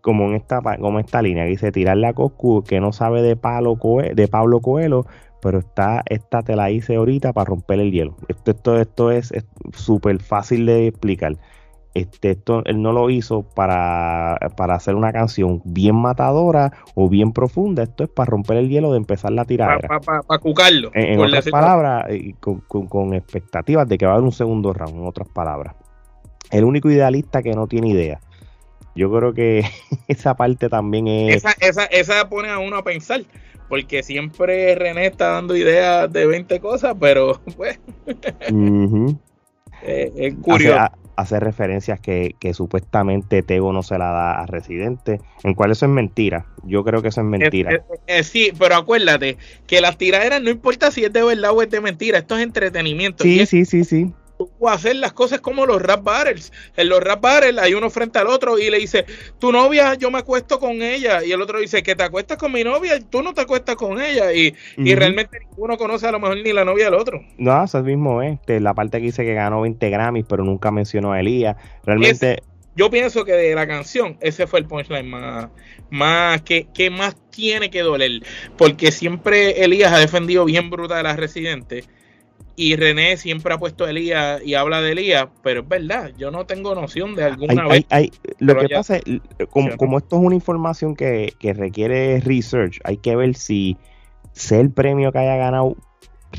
Como 0.01 0.25
en 0.25 0.35
esta, 0.35 0.61
como 0.79 0.99
esta 0.99 1.21
línea 1.21 1.43
que 1.43 1.51
dice 1.51 1.71
tirarle 1.71 2.07
a 2.07 2.13
Coscu 2.13 2.63
que 2.63 2.79
no 2.79 2.91
sabe 2.91 3.21
de, 3.21 3.35
Palo 3.35 3.77
de 4.13 4.27
Pablo 4.27 4.59
Coelho, 4.59 5.05
pero 5.41 5.59
está, 5.59 6.03
esta 6.05 6.41
te 6.41 6.55
la 6.55 6.71
hice 6.71 6.95
ahorita 6.95 7.33
para 7.33 7.45
romper 7.45 7.79
el 7.79 7.91
hielo. 7.91 8.15
Esto, 8.27 8.51
esto, 8.51 8.79
esto 8.79 9.11
es 9.11 9.33
súper 9.73 10.21
fácil 10.21 10.65
de 10.65 10.87
explicar. 10.87 11.37
Este, 11.93 12.31
esto 12.31 12.63
él 12.65 12.81
no 12.81 12.93
lo 12.93 13.09
hizo 13.09 13.43
para, 13.43 14.37
para, 14.55 14.75
hacer 14.75 14.95
una 14.95 15.11
canción 15.11 15.61
bien 15.65 15.95
matadora 15.95 16.71
o 16.95 17.09
bien 17.09 17.33
profunda. 17.33 17.83
Esto 17.83 18.05
es 18.05 18.09
para 18.09 18.29
romper 18.29 18.57
el 18.57 18.69
hielo 18.69 18.91
de 18.91 18.97
empezar 18.97 19.33
la 19.33 19.43
tirada. 19.43 19.77
Para 19.77 20.39
cucarlo. 20.39 20.91
En, 20.93 21.19
otras 21.19 21.49
palabras, 21.49 22.05
con, 22.39 22.61
con, 22.61 23.13
expectativas 23.13 23.89
de 23.89 23.97
que 23.97 24.05
va 24.05 24.13
a 24.13 24.15
haber 24.15 24.25
un 24.25 24.31
segundo 24.31 24.71
round, 24.71 24.95
en 24.95 25.05
otras 25.05 25.27
palabras. 25.27 25.75
El 26.51 26.65
único 26.65 26.89
idealista 26.89 27.41
que 27.41 27.53
no 27.53 27.67
tiene 27.67 27.89
idea. 27.89 28.19
Yo 28.95 29.11
creo 29.11 29.33
que 29.33 29.63
esa 30.07 30.35
parte 30.35 30.69
también 30.69 31.07
es. 31.07 31.37
Esa, 31.37 31.55
esa, 31.59 31.85
esa 31.85 32.29
pone 32.29 32.49
a 32.49 32.59
uno 32.59 32.77
a 32.77 32.83
pensar. 32.83 33.23
Porque 33.69 34.03
siempre 34.03 34.75
René 34.75 35.05
está 35.05 35.29
dando 35.29 35.55
ideas 35.55 36.11
de 36.11 36.25
20 36.25 36.59
cosas, 36.59 36.93
pero 36.99 37.39
pues. 37.57 37.79
es 39.83 40.35
curioso. 40.41 40.89
Hace, 41.15 41.39
referencias 41.39 41.99
que, 41.99 42.35
que, 42.39 42.53
supuestamente 42.53 43.43
Tego 43.43 43.71
no 43.71 43.83
se 43.83 43.97
la 43.97 44.11
da 44.11 44.41
a 44.41 44.45
Residente, 44.45 45.21
en 45.43 45.53
cual 45.53 45.71
eso 45.71 45.85
es 45.85 45.91
mentira. 45.91 46.47
Yo 46.63 46.83
creo 46.83 47.01
que 47.01 47.09
eso 47.09 47.21
es 47.21 47.27
mentira. 47.27 47.85
sí, 48.23 48.51
pero 48.57 48.75
acuérdate 48.75 49.37
que 49.67 49.81
las 49.81 49.97
tiraderas 49.97 50.41
no 50.41 50.49
importa 50.49 50.89
si 50.89 51.05
es 51.05 51.13
de 51.13 51.23
verdad 51.23 51.51
o 51.51 51.61
es 51.61 51.69
de 51.69 51.79
mentira, 51.79 52.17
esto 52.17 52.35
es 52.37 52.43
entretenimiento. 52.43 53.23
Sí, 53.23 53.45
sí, 53.45 53.65
sí, 53.65 53.83
sí 53.83 54.11
hacer 54.67 54.95
las 54.95 55.13
cosas 55.13 55.41
como 55.41 55.65
los 55.65 55.81
rap 55.81 56.03
battles. 56.03 56.51
En 56.75 56.89
los 56.89 57.01
rap 57.01 57.21
battles 57.21 57.57
hay 57.57 57.73
uno 57.73 57.89
frente 57.89 58.19
al 58.19 58.27
otro 58.27 58.57
y 58.57 58.69
le 58.69 58.79
dice, 58.79 59.05
tu 59.39 59.51
novia, 59.51 59.95
yo 59.95 60.11
me 60.11 60.19
acuesto 60.19 60.59
con 60.59 60.81
ella. 60.81 61.23
Y 61.23 61.31
el 61.31 61.41
otro 61.41 61.59
dice, 61.59 61.83
que 61.83 61.95
te 61.95 62.03
acuestas 62.03 62.37
con 62.37 62.51
mi 62.51 62.63
novia, 62.63 62.99
tú 63.09 63.21
no 63.21 63.33
te 63.33 63.41
acuestas 63.41 63.75
con 63.75 64.01
ella. 64.01 64.33
Y, 64.33 64.55
realmente 64.77 65.39
ninguno 65.39 65.77
conoce 65.77 66.07
a 66.07 66.11
lo 66.11 66.19
mejor 66.19 66.37
ni 66.37 66.53
la 66.53 66.65
novia 66.65 66.85
del 66.85 66.95
otro. 66.95 67.21
No, 67.37 67.63
eso 67.63 67.81
mismo 67.83 68.21
es. 68.21 68.33
Este, 68.33 68.59
la 68.59 68.73
parte 68.73 68.99
que 68.99 69.05
dice 69.05 69.23
que 69.23 69.33
ganó 69.33 69.61
20 69.61 69.89
Grammys, 69.89 70.25
pero 70.27 70.43
nunca 70.43 70.71
mencionó 70.71 71.11
a 71.13 71.19
Elías. 71.19 71.55
Realmente... 71.83 72.43
yo 72.75 72.89
pienso 72.89 73.25
que 73.25 73.33
de 73.33 73.55
la 73.55 73.67
canción, 73.67 74.17
ese 74.21 74.47
fue 74.47 74.59
el 74.59 74.65
punchline 74.65 75.09
más, 75.09 75.49
más 75.89 76.41
que, 76.41 76.67
que 76.73 76.89
más 76.89 77.15
tiene 77.29 77.69
que 77.69 77.81
doler. 77.81 78.23
Porque 78.57 78.91
siempre 78.91 79.63
Elías 79.63 79.91
ha 79.93 79.99
defendido 79.99 80.45
bien 80.45 80.69
bruta 80.69 80.97
de 80.97 81.03
las 81.03 81.17
residentes 81.17 81.87
y 82.55 82.75
René 82.75 83.17
siempre 83.17 83.53
ha 83.53 83.57
puesto 83.57 83.87
Elías 83.87 84.41
y 84.43 84.55
habla 84.55 84.81
de 84.81 84.91
Elías, 84.91 85.27
pero 85.43 85.61
es 85.61 85.67
verdad, 85.67 86.11
yo 86.17 86.31
no 86.31 86.45
tengo 86.45 86.75
noción 86.75 87.15
de 87.15 87.23
alguna 87.23 87.67
vez. 87.67 87.85
lo 88.39 88.55
que 88.57 88.69
pasa 88.69 88.97
es, 88.97 89.03
como, 89.49 89.97
esto 89.97 90.17
es 90.17 90.23
una 90.23 90.35
información 90.35 90.95
que, 90.95 91.33
requiere 91.41 92.19
research, 92.21 92.79
hay 92.83 92.97
que 92.97 93.15
ver 93.15 93.35
si 93.35 93.77
sé 94.33 94.59
el 94.59 94.71
premio 94.71 95.11
que 95.11 95.19
haya 95.19 95.35
ganado 95.35 95.75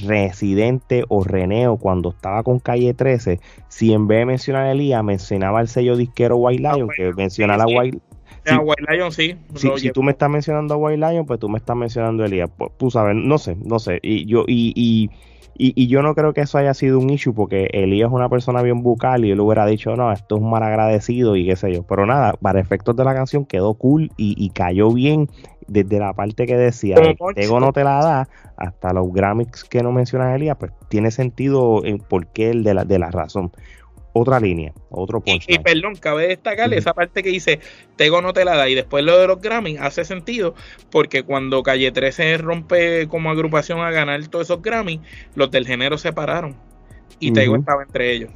Residente 0.07 1.05
o 1.09 1.23
Reneo 1.23 1.77
cuando 1.77 2.11
estaba 2.11 2.43
con 2.43 2.59
Calle 2.59 2.95
13, 2.95 3.41
si 3.69 3.93
en 3.93 4.07
vez 4.07 4.21
de 4.21 4.27
mencionar 4.27 4.65
a 4.65 4.73
Elías 4.73 5.05
mencionaba 5.05 5.61
el 5.61 5.69
sello 5.69 5.97
disquero 5.97 6.37
White 6.37 6.63
Lion, 6.63 6.89
que 6.97 7.13
menciona 7.13 7.59
la 7.59 7.67
White 7.67 7.99
si, 8.45 8.57
White 8.57 8.83
Lion 8.89 9.13
sí. 9.13 9.37
Si, 9.55 9.91
tú 9.91 10.03
me 10.03 10.13
estás 10.13 10.29
mencionando 10.29 10.75
a 10.75 10.77
White 10.77 10.99
Lion, 10.99 11.27
pues 11.27 11.39
tú 11.39 11.49
me 11.49 11.59
estás 11.59 11.77
mencionando 11.77 12.23
a 12.23 12.27
Elías. 12.27 12.51
Pues, 12.57 12.73
tú 12.77 12.91
sabes, 12.91 13.15
no 13.15 13.39
sé, 13.39 13.57
no 13.57 13.79
sé. 13.79 14.01
Y 14.03 14.27
yo, 14.27 14.45
y, 14.49 14.73
y 14.75 15.11
Y, 15.57 15.73
y, 15.81 15.87
yo 15.87 16.03
no 16.03 16.15
creo 16.15 16.33
que 16.33 16.41
eso 16.41 16.59
haya 16.59 16.75
sido 16.75 16.99
un 16.99 17.11
issue 17.11 17.35
porque 17.35 17.69
Elías 17.73 18.09
es 18.09 18.15
una 18.15 18.29
persona 18.29 18.63
bien 18.63 18.83
bucal 18.83 19.25
y 19.25 19.31
él 19.31 19.41
hubiera 19.41 19.67
dicho, 19.67 19.95
no, 19.97 20.11
esto 20.11 20.37
es 20.37 20.43
un 20.43 20.51
mal 20.51 20.63
agradecido 20.63 21.37
y 21.37 21.47
qué 21.47 21.57
sé 21.57 21.73
yo. 21.73 21.83
Pero 21.83 22.07
nada, 22.07 22.35
para 22.41 22.61
efectos 22.61 22.97
de 22.97 23.05
la 23.05 23.15
canción 23.15 23.45
quedó 23.45 23.75
cool 23.75 24.11
y, 24.17 24.35
y 24.43 24.51
cayó 24.51 24.91
bien 24.91 25.29
desde 25.67 25.99
la 25.99 26.13
parte 26.13 26.47
que 26.47 26.57
decía, 26.57 26.97
Tego 27.35 27.61
no 27.61 27.73
te 27.73 27.85
la 27.85 27.99
da, 27.99 28.29
hasta 28.57 28.93
los 28.93 29.13
Grammys 29.13 29.65
que 29.65 29.83
no 29.83 29.93
menciona 29.93 30.35
Elías, 30.35 30.57
pues 30.59 30.73
tiene 30.89 31.11
sentido 31.11 31.85
en 31.85 31.99
por 31.99 32.27
qué 32.27 32.51
el 32.51 32.65
de 32.65 32.75
la, 32.75 32.85
de 32.85 32.99
la 32.99 33.11
razón 33.11 33.53
otra 34.13 34.39
línea, 34.41 34.73
otro 34.91 35.21
punch. 35.21 35.45
Y, 35.49 35.59
perdón, 35.59 35.97
cabe 35.97 36.29
destacarle 36.29 36.77
esa 36.77 36.95
parte 36.95 37.23
que 37.23 37.31
dice 37.31 37.61
Tego 37.97 38.21
no 38.23 38.33
te 38.33 38.45
la 38.45 38.57
da 38.57 38.69
y 38.69 38.75
después 38.75 39.05
lo 39.05 39.19
de 39.19 39.27
los 39.27 39.41
Grammy 39.41 39.77
hace 39.79 40.05
sentido 40.05 40.55
porque 40.91 41.23
cuando 41.23 41.63
Calle 41.63 41.93
13 41.93 42.39
rompe 42.39 43.09
como 43.09 43.31
agrupación 43.31 43.81
a 43.81 43.91
ganar 43.91 44.27
todos 44.29 44.47
esos 44.47 44.63
Grammy, 44.63 45.01
los 45.35 45.51
del 45.51 45.67
género 45.67 45.99
se 45.99 46.13
pararon 46.13 46.57
y 47.19 47.33
Tego 47.33 47.57
estaba 47.57 47.83
entre 47.83 48.13
ellos. 48.13 48.31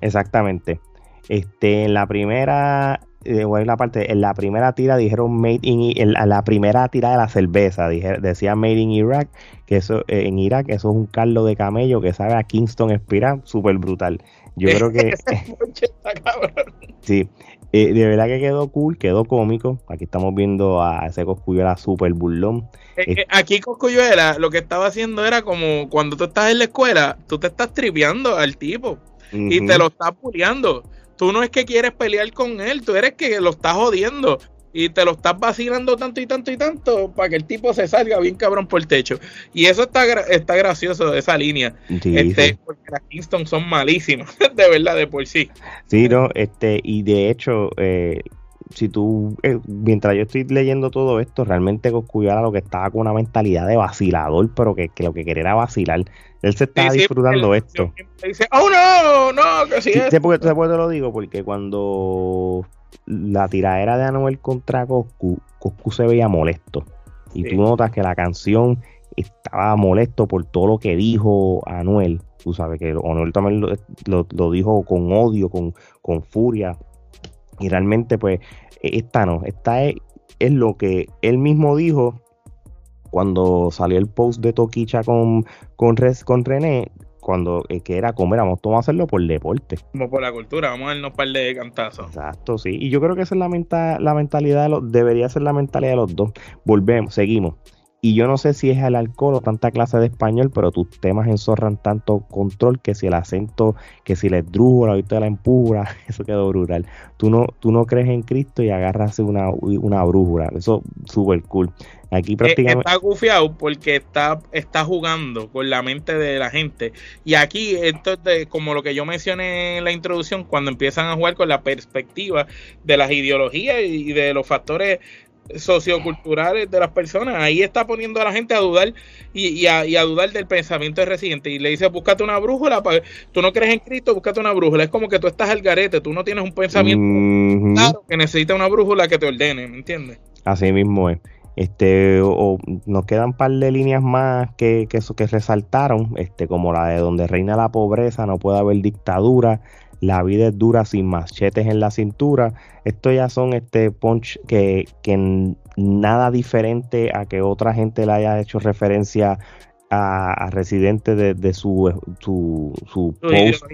Exactamente. 0.00 0.80
Este, 1.28 1.84
en 1.84 1.94
la 1.94 2.06
primera, 2.06 3.00
eh, 3.24 3.42
en 3.42 3.66
la 3.66 3.76
parte, 3.76 4.10
en 4.10 4.20
la 4.20 4.34
primera 4.34 4.72
tira 4.72 4.96
dijeron 4.96 5.40
Made 5.40 5.60
in, 5.62 5.92
en 5.96 6.12
la 6.12 6.42
primera 6.42 6.88
tira 6.88 7.12
de 7.12 7.16
la 7.16 7.28
cerveza, 7.28 7.88
dije, 7.88 8.18
decía 8.20 8.56
Made 8.56 8.74
in 8.74 8.90
Iraq, 8.90 9.28
que 9.66 9.76
eso, 9.76 10.00
eh, 10.08 10.26
en 10.26 10.38
Irak, 10.38 10.66
eso 10.68 10.90
es 10.90 10.96
un 10.96 11.06
caldo 11.06 11.44
de 11.44 11.56
camello 11.56 12.00
que 12.00 12.12
sabe 12.12 12.34
a 12.34 12.42
Kingston 12.42 12.90
Spiral, 12.98 13.42
súper 13.44 13.78
brutal. 13.78 14.20
Yo 14.60 14.68
creo 14.68 14.92
que. 14.92 15.14
sí, 17.00 17.28
eh, 17.72 17.92
de 17.92 18.06
verdad 18.06 18.26
que 18.26 18.40
quedó 18.40 18.68
cool, 18.68 18.98
quedó 18.98 19.24
cómico. 19.24 19.80
Aquí 19.88 20.04
estamos 20.04 20.34
viendo 20.34 20.82
a 20.82 21.06
ese 21.06 21.24
Coscuyuela 21.24 21.76
super 21.76 22.12
burlón. 22.12 22.68
Eh, 22.96 23.04
eh, 23.06 23.26
aquí 23.30 23.60
Coscuyuela 23.60 24.36
lo 24.38 24.50
que 24.50 24.58
estaba 24.58 24.86
haciendo 24.86 25.24
era 25.24 25.42
como 25.42 25.88
cuando 25.88 26.16
tú 26.16 26.24
estás 26.24 26.50
en 26.50 26.58
la 26.58 26.64
escuela, 26.64 27.18
tú 27.26 27.38
te 27.38 27.46
estás 27.46 27.72
tripeando 27.72 28.36
al 28.36 28.56
tipo 28.56 28.98
y 29.32 29.64
te 29.64 29.78
lo 29.78 29.86
estás 29.86 30.12
puleando. 30.20 30.82
Tú 31.16 31.32
no 31.32 31.42
es 31.42 31.50
que 31.50 31.64
quieres 31.64 31.92
pelear 31.92 32.32
con 32.32 32.60
él, 32.60 32.82
tú 32.82 32.96
eres 32.96 33.12
que 33.12 33.40
lo 33.40 33.50
estás 33.50 33.74
jodiendo 33.74 34.38
y 34.72 34.88
te 34.90 35.04
lo 35.04 35.12
estás 35.12 35.38
vacilando 35.38 35.96
tanto 35.96 36.20
y 36.20 36.26
tanto 36.26 36.50
y 36.50 36.56
tanto 36.56 37.10
para 37.12 37.28
que 37.28 37.36
el 37.36 37.44
tipo 37.44 37.74
se 37.74 37.88
salga 37.88 38.18
bien 38.20 38.36
cabrón 38.36 38.66
por 38.66 38.80
el 38.80 38.86
techo. 38.86 39.18
Y 39.52 39.66
eso 39.66 39.82
está, 39.82 40.04
está 40.04 40.56
gracioso, 40.56 41.14
esa 41.14 41.36
línea. 41.36 41.74
este, 41.88 42.58
Porque 42.64 42.90
las 42.90 43.00
Kingston 43.08 43.46
son 43.46 43.68
malísimas, 43.68 44.36
de 44.54 44.70
verdad, 44.70 44.96
de 44.96 45.06
por 45.06 45.26
sí. 45.26 45.50
Sí, 45.86 46.08
no, 46.08 46.28
este, 46.34 46.80
y 46.82 47.02
de 47.02 47.30
hecho, 47.30 47.70
eh, 47.76 48.20
si 48.74 48.88
tú, 48.88 49.36
eh, 49.42 49.58
mientras 49.66 50.14
yo 50.14 50.22
estoy 50.22 50.44
leyendo 50.44 50.90
todo 50.90 51.20
esto, 51.20 51.44
realmente 51.44 51.90
Coscuyuela 51.90 52.40
lo 52.40 52.52
que 52.52 52.58
estaba 52.58 52.90
con 52.90 53.00
una 53.00 53.12
mentalidad 53.12 53.66
de 53.66 53.76
vacilador, 53.76 54.50
pero 54.54 54.74
que, 54.74 54.90
lo 54.98 55.12
que 55.12 55.24
quería 55.24 55.42
era 55.42 55.54
vacilar. 55.54 56.04
Él 56.42 56.56
se 56.56 56.64
estaba 56.64 56.92
disfrutando 56.92 57.54
esto. 57.54 57.92
Dice, 58.24 58.46
oh 58.52 58.70
no, 58.70 59.32
no, 59.32 59.68
que 59.68 59.82
sí, 59.82 59.92
sí, 59.92 60.20
porque, 60.20 60.38
te 60.38 60.54
lo 60.54 60.88
digo, 60.88 61.12
porque 61.12 61.42
cuando 61.42 62.66
la 63.06 63.48
tiradera 63.48 63.98
de 63.98 64.04
Anuel 64.04 64.38
contra 64.38 64.86
Coscu, 64.86 65.38
Coscu 65.58 65.90
se 65.90 66.06
veía 66.06 66.28
molesto. 66.28 66.84
Y 67.32 67.44
tú 67.44 67.56
notas 67.56 67.90
que 67.90 68.02
la 68.02 68.14
canción 68.14 68.80
estaba 69.16 69.76
molesto 69.76 70.26
por 70.26 70.44
todo 70.44 70.66
lo 70.66 70.78
que 70.78 70.96
dijo 70.96 71.62
Anuel. 71.66 72.20
Tú 72.42 72.54
sabes 72.54 72.78
que 72.78 72.90
Anuel 72.90 73.32
también 73.32 73.60
lo, 74.06 74.50
dijo 74.50 74.82
con 74.84 75.12
odio, 75.12 75.48
con, 75.48 75.74
con, 76.02 76.22
furia. 76.22 76.76
Y 77.58 77.68
realmente, 77.68 78.18
pues, 78.18 78.40
esta 78.82 79.26
no, 79.26 79.42
esta 79.44 79.82
es, 79.82 79.96
es, 80.38 80.52
lo 80.52 80.76
que 80.76 81.06
él 81.22 81.38
mismo 81.38 81.76
dijo 81.76 82.20
cuando 83.10 83.70
salió 83.70 83.98
el 83.98 84.08
post 84.08 84.40
de 84.40 84.52
Toquicha 84.52 85.02
con, 85.02 85.44
con, 85.76 85.96
con 86.24 86.44
René 86.44 86.90
cuando 87.30 87.64
eh, 87.68 87.80
que 87.80 87.96
era 87.96 88.12
comer, 88.12 88.40
vamos, 88.40 88.58
a 88.64 88.78
hacerlo 88.78 89.06
por 89.06 89.24
deporte. 89.24 89.78
Como 89.92 90.10
por 90.10 90.20
la 90.20 90.32
cultura, 90.32 90.70
vamos 90.70 90.86
a 90.86 90.94
darnos 90.94 91.12
un 91.12 91.16
par 91.16 91.28
de 91.28 91.54
cantazos. 91.54 92.06
Exacto, 92.08 92.58
sí. 92.58 92.76
Y 92.80 92.90
yo 92.90 93.00
creo 93.00 93.14
que 93.14 93.22
esa 93.22 93.36
es 93.36 93.38
la, 93.38 93.98
la 94.00 94.14
mentalidad 94.14 94.64
de 94.64 94.68
los, 94.68 94.90
debería 94.90 95.28
ser 95.28 95.42
la 95.42 95.52
mentalidad 95.52 95.92
de 95.92 95.96
los 95.96 96.16
dos. 96.16 96.32
Volvemos, 96.64 97.14
seguimos. 97.14 97.54
Y 98.02 98.14
yo 98.14 98.26
no 98.26 98.38
sé 98.38 98.54
si 98.54 98.70
es 98.70 98.78
el 98.78 98.96
alcohol 98.96 99.34
o 99.34 99.40
tanta 99.42 99.70
clase 99.70 99.98
de 99.98 100.06
español, 100.06 100.50
pero 100.54 100.70
tus 100.70 100.88
temas 101.00 101.28
enzorran 101.28 101.76
tanto 101.76 102.20
control 102.20 102.80
que 102.80 102.94
si 102.94 103.06
el 103.06 103.14
acento, 103.14 103.76
que 104.04 104.16
si 104.16 104.30
la 104.30 104.38
esdrújula, 104.38 104.92
ahorita 104.92 105.20
la 105.20 105.26
empura, 105.26 105.96
eso 106.08 106.24
quedó 106.24 106.48
brutal. 106.48 106.86
Tú 107.18 107.28
no, 107.28 107.46
tú 107.60 107.72
no 107.72 107.84
crees 107.84 108.08
en 108.08 108.22
Cristo 108.22 108.62
y 108.62 108.70
agarras 108.70 109.18
una, 109.18 109.50
una 109.50 110.02
brújula. 110.04 110.50
Eso 110.56 110.82
súper 111.04 111.42
cool. 111.42 111.70
Aquí 112.10 112.32
eh, 112.32 112.36
prácticamente... 112.36 112.88
Está 112.88 112.96
gufiado 112.96 113.56
porque 113.56 113.96
está, 113.96 114.40
está 114.52 114.84
jugando 114.84 115.48
con 115.48 115.68
la 115.68 115.82
mente 115.82 116.14
de 116.14 116.38
la 116.38 116.50
gente. 116.50 116.92
Y 117.24 117.34
aquí, 117.34 117.76
esto 117.76 118.18
es 118.24 118.46
como 118.46 118.72
lo 118.72 118.82
que 118.82 118.94
yo 118.94 119.04
mencioné 119.04 119.76
en 119.78 119.84
la 119.84 119.92
introducción, 119.92 120.44
cuando 120.44 120.70
empiezan 120.70 121.06
a 121.06 121.16
jugar 121.16 121.34
con 121.34 121.48
la 121.48 121.62
perspectiva 121.62 122.46
de 122.82 122.96
las 122.96 123.10
ideologías 123.10 123.76
y 123.82 124.12
de 124.12 124.32
los 124.32 124.46
factores 124.46 125.00
socioculturales 125.56 126.70
de 126.70 126.80
las 126.80 126.90
personas. 126.90 127.36
Ahí 127.36 127.62
está 127.62 127.86
poniendo 127.86 128.20
a 128.20 128.24
la 128.24 128.32
gente 128.32 128.54
a 128.54 128.58
dudar 128.58 128.92
y, 129.32 129.66
a, 129.66 130.02
dudar 130.02 130.30
del 130.30 130.46
pensamiento 130.46 131.00
de 131.00 131.06
residente. 131.06 131.50
Y 131.50 131.58
le 131.58 131.70
dice, 131.70 131.88
búscate 131.88 132.22
una 132.22 132.38
brújula. 132.38 132.82
Para... 132.82 133.02
Tú 133.32 133.42
no 133.42 133.52
crees 133.52 133.72
en 133.72 133.80
Cristo, 133.80 134.14
búscate 134.14 134.40
una 134.40 134.52
brújula. 134.52 134.84
Es 134.84 134.90
como 134.90 135.08
que 135.08 135.18
tú 135.18 135.26
estás 135.26 135.50
al 135.50 135.62
garete, 135.62 136.00
tú 136.00 136.12
no 136.12 136.24
tienes 136.24 136.44
un 136.44 136.52
pensamiento 136.52 137.00
claro 137.74 138.04
que 138.08 138.16
necesita 138.16 138.54
una 138.54 138.68
brújula 138.68 139.08
que 139.08 139.18
te 139.18 139.26
ordene, 139.26 139.68
¿me 139.68 139.76
entiendes? 139.78 140.18
Así 140.44 140.72
mismo 140.72 141.10
es. 141.10 141.18
Este, 141.56 142.20
o, 142.22 142.58
nos 142.86 143.04
quedan 143.06 143.26
un 143.26 143.32
par 143.34 143.50
de 143.50 143.70
líneas 143.70 144.02
más 144.02 144.54
que, 144.56 144.86
que, 144.88 145.00
que 145.14 145.26
resaltaron, 145.26 146.14
este, 146.16 146.46
como 146.46 146.72
la 146.72 146.86
de 146.86 146.98
donde 146.98 147.26
reina 147.26 147.56
la 147.56 147.70
pobreza, 147.70 148.24
no 148.24 148.38
puede 148.38 148.58
haber 148.58 148.78
dictadura, 148.78 149.60
la 150.00 150.22
vida 150.22 150.48
es 150.48 150.58
dura 150.58 150.84
sin 150.84 151.06
machetes 151.06 151.66
en 151.66 151.80
la 151.80 151.90
cintura. 151.90 152.54
Esto 152.84 153.12
ya 153.12 153.28
son 153.28 153.52
este 153.52 153.90
punch 153.90 154.40
que, 154.46 154.88
que 155.02 155.54
nada 155.76 156.30
diferente 156.30 157.10
a 157.14 157.26
que 157.26 157.42
otra 157.42 157.74
gente 157.74 158.06
le 158.06 158.12
haya 158.12 158.40
hecho 158.40 158.58
referencia 158.58 159.38
a, 159.90 160.32
a 160.32 160.50
Residente 160.50 161.14
de, 161.16 161.52
su, 161.52 161.92
su, 162.20 162.72
su 162.86 163.14
post. 163.20 163.64